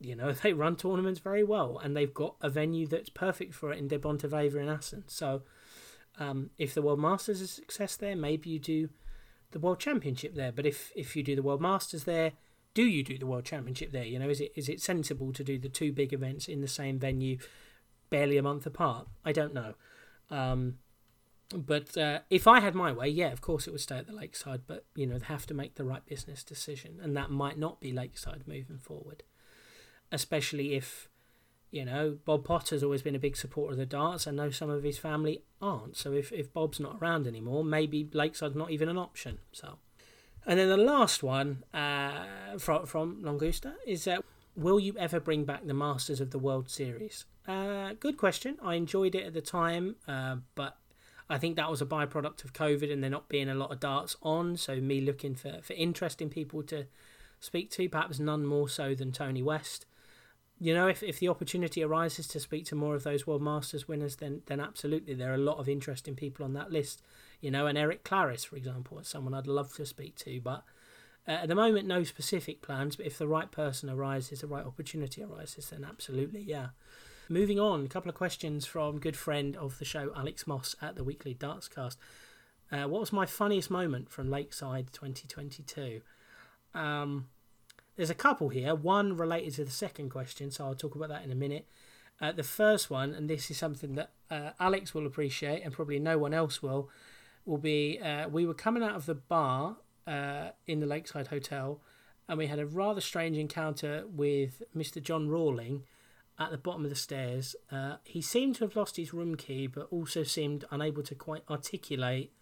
[0.00, 3.72] You know, they run tournaments very well and they've got a venue that's perfect for
[3.72, 5.04] it in De Bonte Wever in Assen.
[5.06, 5.42] So
[6.18, 8.88] um, if the World Masters is a success there, maybe you do
[9.52, 10.52] the World Championship there.
[10.52, 12.32] But if, if you do the World Masters there,
[12.74, 14.04] do you do the World Championship there?
[14.04, 16.68] You know, is it is it sensible to do the two big events in the
[16.68, 17.38] same venue,
[18.10, 19.08] barely a month apart?
[19.24, 19.74] I don't know.
[20.30, 20.78] Um,
[21.52, 24.14] but uh, if I had my way, yeah, of course it would stay at the
[24.14, 24.62] Lakeside.
[24.66, 27.80] But you know, they have to make the right business decision, and that might not
[27.80, 29.24] be Lakeside moving forward.
[30.12, 31.08] Especially if,
[31.70, 34.26] you know, Bob Potter's always been a big supporter of the darts.
[34.26, 35.96] I know some of his family aren't.
[35.96, 39.38] So if if Bob's not around anymore, maybe Lakeside's not even an option.
[39.50, 39.78] So,
[40.46, 44.18] and then the last one uh, from from Longusta is uh,
[44.56, 47.24] Will you ever bring back the Masters of the World Series?
[47.46, 48.58] Uh, good question.
[48.62, 50.76] I enjoyed it at the time, uh, but
[51.28, 53.80] I think that was a byproduct of COVID and there not being a lot of
[53.80, 54.56] darts on.
[54.56, 56.86] So me looking for, for interesting people to
[57.38, 59.86] speak to, perhaps none more so than Tony West.
[60.58, 63.88] You know, if, if the opportunity arises to speak to more of those World Masters
[63.88, 67.02] winners, then then absolutely there are a lot of interesting people on that list.
[67.40, 70.40] You know, and Eric Claris, for example, is someone I'd love to speak to.
[70.40, 70.64] But
[71.26, 72.96] uh, at the moment, no specific plans.
[72.96, 76.68] But if the right person arises, the right opportunity arises, then absolutely, yeah.
[77.28, 80.96] Moving on, a couple of questions from good friend of the show, Alex Moss at
[80.96, 81.96] the Weekly Darts Cast.
[82.72, 86.02] Uh, what was my funniest moment from Lakeside 2022?
[86.74, 87.28] Um,
[87.96, 88.74] there's a couple here.
[88.74, 91.66] One related to the second question, so I'll talk about that in a minute.
[92.20, 95.98] Uh, the first one, and this is something that uh, Alex will appreciate, and probably
[95.98, 96.90] no one else will,
[97.44, 99.76] will be uh, we were coming out of the bar
[100.06, 101.80] uh, in the Lakeside Hotel,
[102.28, 105.02] and we had a rather strange encounter with Mr.
[105.02, 105.82] John Rawling
[106.38, 107.54] at the bottom of the stairs.
[107.70, 111.42] Uh, he seemed to have lost his room key, but also seemed unable to quite
[111.50, 112.32] articulate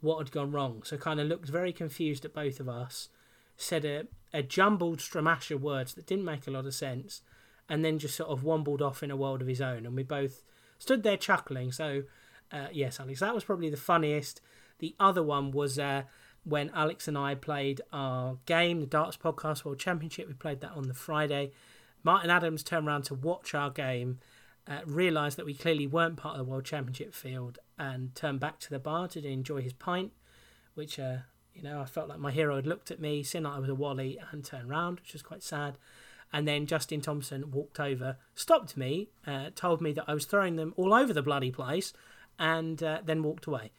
[0.00, 0.82] what had gone wrong.
[0.84, 3.08] So kind of looked very confused at both of us.
[3.56, 7.22] Said a, a jumbled stramash of words that didn't make a lot of sense,
[7.68, 9.86] and then just sort of wombled off in a world of his own.
[9.86, 10.42] And we both
[10.78, 11.70] stood there chuckling.
[11.70, 12.02] So
[12.52, 14.40] uh, yes, Alex, that was probably the funniest.
[14.78, 16.02] The other one was uh,
[16.44, 20.28] when Alex and I played our game, the Darts Podcast World Championship.
[20.28, 21.52] We played that on the Friday
[22.02, 24.18] Martin Adams turned around to watch our game,
[24.66, 28.58] uh, realised that we clearly weren't part of the World Championship field, and turned back
[28.60, 30.12] to the bar to enjoy his pint,
[30.74, 31.18] which, uh,
[31.54, 33.68] you know, I felt like my hero had looked at me, seen that I was
[33.68, 35.78] a wally, and turned around, which was quite sad.
[36.32, 40.56] And then Justin Thompson walked over, stopped me, uh, told me that I was throwing
[40.56, 41.92] them all over the bloody place,
[42.42, 43.70] and uh, then walked away.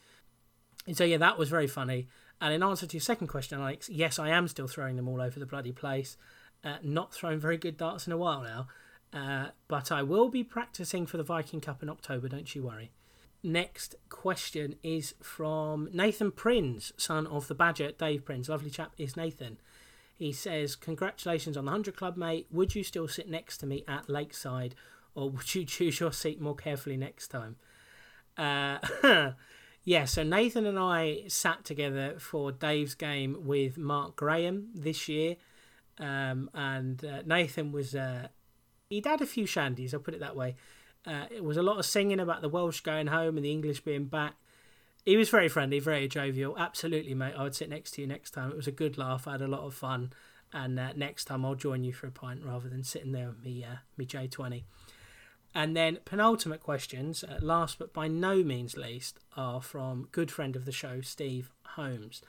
[0.88, 2.08] And so, yeah, that was very funny.
[2.40, 5.22] And in answer to your second question, Alex, yes, I am still throwing them all
[5.22, 6.18] over the bloody place.
[6.64, 8.68] Uh, not thrown very good darts in a while now,
[9.14, 12.92] uh, but I will be practicing for the Viking Cup in October, don't you worry.
[13.44, 18.48] Next question is from Nathan Prinz, son of the Badger, Dave Prinz.
[18.48, 19.58] Lovely chap is Nathan.
[20.16, 22.48] He says, Congratulations on the 100 Club, mate.
[22.50, 24.76] Would you still sit next to me at Lakeside,
[25.16, 27.58] or would you choose your seat more carefully next time?
[28.38, 28.80] Uh,
[29.84, 35.36] yeah, so Nathan and I sat together for Dave's game with Mark Graham this year.
[36.00, 38.30] Um, and uh, Nathan was uh,
[38.90, 40.56] he'd had a few shandies, I'll put it that way.
[41.06, 43.82] Uh, it was a lot of singing about the Welsh going home and the English
[43.82, 44.36] being back.
[45.06, 46.58] He was very friendly, very jovial.
[46.58, 47.34] Absolutely, mate.
[47.38, 48.52] I would sit next to you next time.
[48.52, 49.28] It was a good laugh.
[49.28, 50.14] I had a lot of fun.
[50.54, 53.44] And uh, next time I'll join you for a pint rather than sitting there with
[53.44, 54.64] me, uh, me J20.
[55.56, 60.56] And then penultimate questions, uh, last but by no means least, are from good friend
[60.56, 62.22] of the show, Steve Holmes.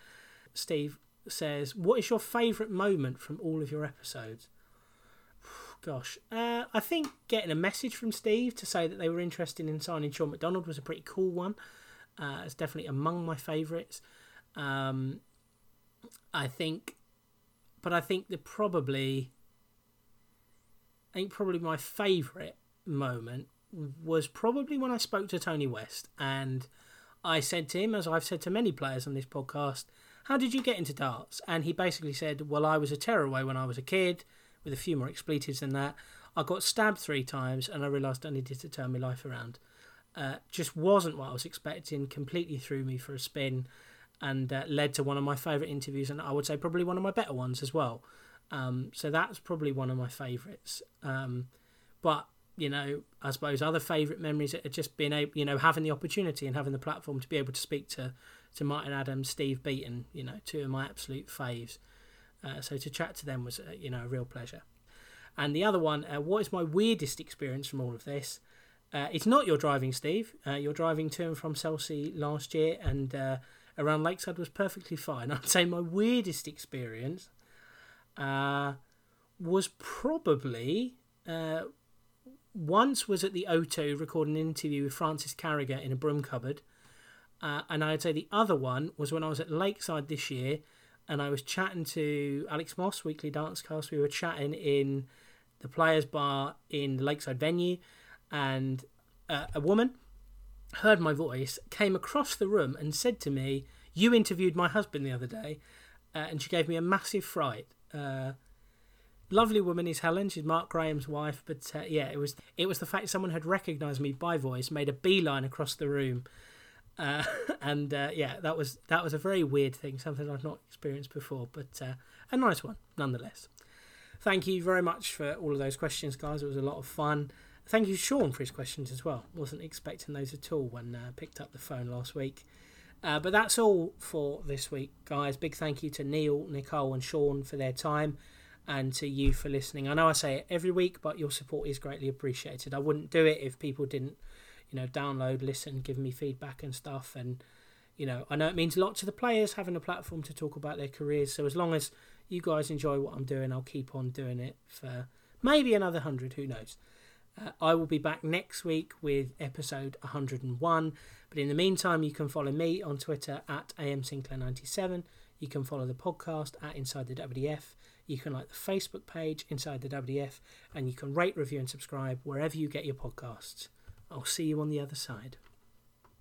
[0.52, 4.48] Steve says, "What is your favourite moment from all of your episodes?"
[5.80, 9.68] Gosh, uh, I think getting a message from Steve to say that they were interested
[9.68, 11.54] in signing Sean McDonald was a pretty cool one.
[12.18, 14.02] Uh, it's definitely among my favourites.
[14.54, 15.20] Um,
[16.32, 16.96] I think,
[17.80, 19.32] but I think that probably,
[21.12, 22.54] I think probably my favourite
[22.86, 23.48] moment
[24.04, 26.66] was probably when I spoke to Tony West and
[27.24, 29.84] I said to him, as I've said to many players on this podcast,
[30.24, 31.40] how did you get into darts?
[31.48, 34.24] And he basically said, well, I was a tearaway when I was a kid,
[34.62, 35.94] with a few more expletives than that.
[36.36, 39.58] I got stabbed three times and I realised I needed to turn my life around.
[40.16, 43.66] Uh, just wasn't what I was expecting, completely threw me for a spin
[44.20, 46.96] and uh, led to one of my favourite interviews, and I would say probably one
[46.96, 48.02] of my better ones as well.
[48.50, 50.82] Um, so that's probably one of my favourites.
[51.02, 51.48] Um,
[52.00, 55.82] but you know, I suppose other favourite memories are just being able, you know, having
[55.82, 58.12] the opportunity and having the platform to be able to speak to,
[58.56, 61.78] to Martin Adams, Steve Beaton, you know, two of my absolute faves.
[62.44, 64.62] Uh, so to chat to them was, uh, you know, a real pleasure.
[65.36, 68.38] And the other one, uh, what is my weirdest experience from all of this?
[68.92, 70.34] Uh, it's not your driving, Steve.
[70.46, 73.38] Uh, your driving to and from Chelsea last year and uh,
[73.76, 75.30] around Lakeside was perfectly fine.
[75.32, 77.30] I'd say my weirdest experience
[78.16, 80.94] was probably
[82.54, 86.62] once was at the O2 recording an interview with Francis Carragher in a broom cupboard.
[87.42, 90.60] Uh, and I'd say the other one was when I was at Lakeside this year
[91.08, 93.90] and I was chatting to Alex Moss, Weekly Darts Cast.
[93.90, 95.06] We were chatting in
[95.60, 97.78] the Players Bar in the Lakeside venue,
[98.30, 98.84] and
[99.28, 99.94] uh, a woman
[100.76, 105.04] heard my voice, came across the room, and said to me, You interviewed my husband
[105.04, 105.60] the other day.
[106.14, 107.66] Uh, and she gave me a massive fright.
[107.92, 108.32] Uh,
[109.30, 110.28] lovely woman is Helen.
[110.28, 111.42] She's Mark Graham's wife.
[111.46, 114.70] But uh, yeah, it was it was the fact someone had recognised me by voice,
[114.70, 116.24] made a beeline across the room,
[116.98, 117.24] uh,
[117.62, 121.12] and uh, yeah, that was that was a very weird thing, something I've not experienced
[121.12, 121.94] before, but uh,
[122.30, 123.48] a nice one nonetheless.
[124.20, 126.42] Thank you very much for all of those questions, guys.
[126.42, 127.30] It was a lot of fun.
[127.66, 129.24] Thank you, Sean, for his questions as well.
[129.34, 132.44] Wasn't expecting those at all when I uh, picked up the phone last week.
[133.02, 135.36] Uh, but that's all for this week, guys.
[135.36, 138.16] Big thank you to Neil, Nicole, and Sean for their time
[138.66, 139.88] and to you for listening.
[139.88, 142.74] I know I say it every week, but your support is greatly appreciated.
[142.74, 144.16] I wouldn't do it if people didn't,
[144.70, 147.14] you know, download, listen, give me feedback and stuff.
[147.14, 147.42] And,
[147.96, 150.34] you know, I know it means a lot to the players having a platform to
[150.34, 151.34] talk about their careers.
[151.34, 151.90] So as long as
[152.28, 155.08] you guys enjoy what I'm doing, I'll keep on doing it for
[155.42, 156.78] maybe another 100, who knows.
[157.38, 160.92] Uh, I will be back next week with episode 101.
[161.28, 165.02] But in the meantime, you can follow me on Twitter at amsinclair97.
[165.40, 167.74] You can follow the podcast at Inside the WDF.
[168.06, 170.40] You can like the Facebook page inside the WDF,
[170.74, 173.68] and you can rate, review, and subscribe wherever you get your podcasts.
[174.10, 175.38] I'll see you on the other side.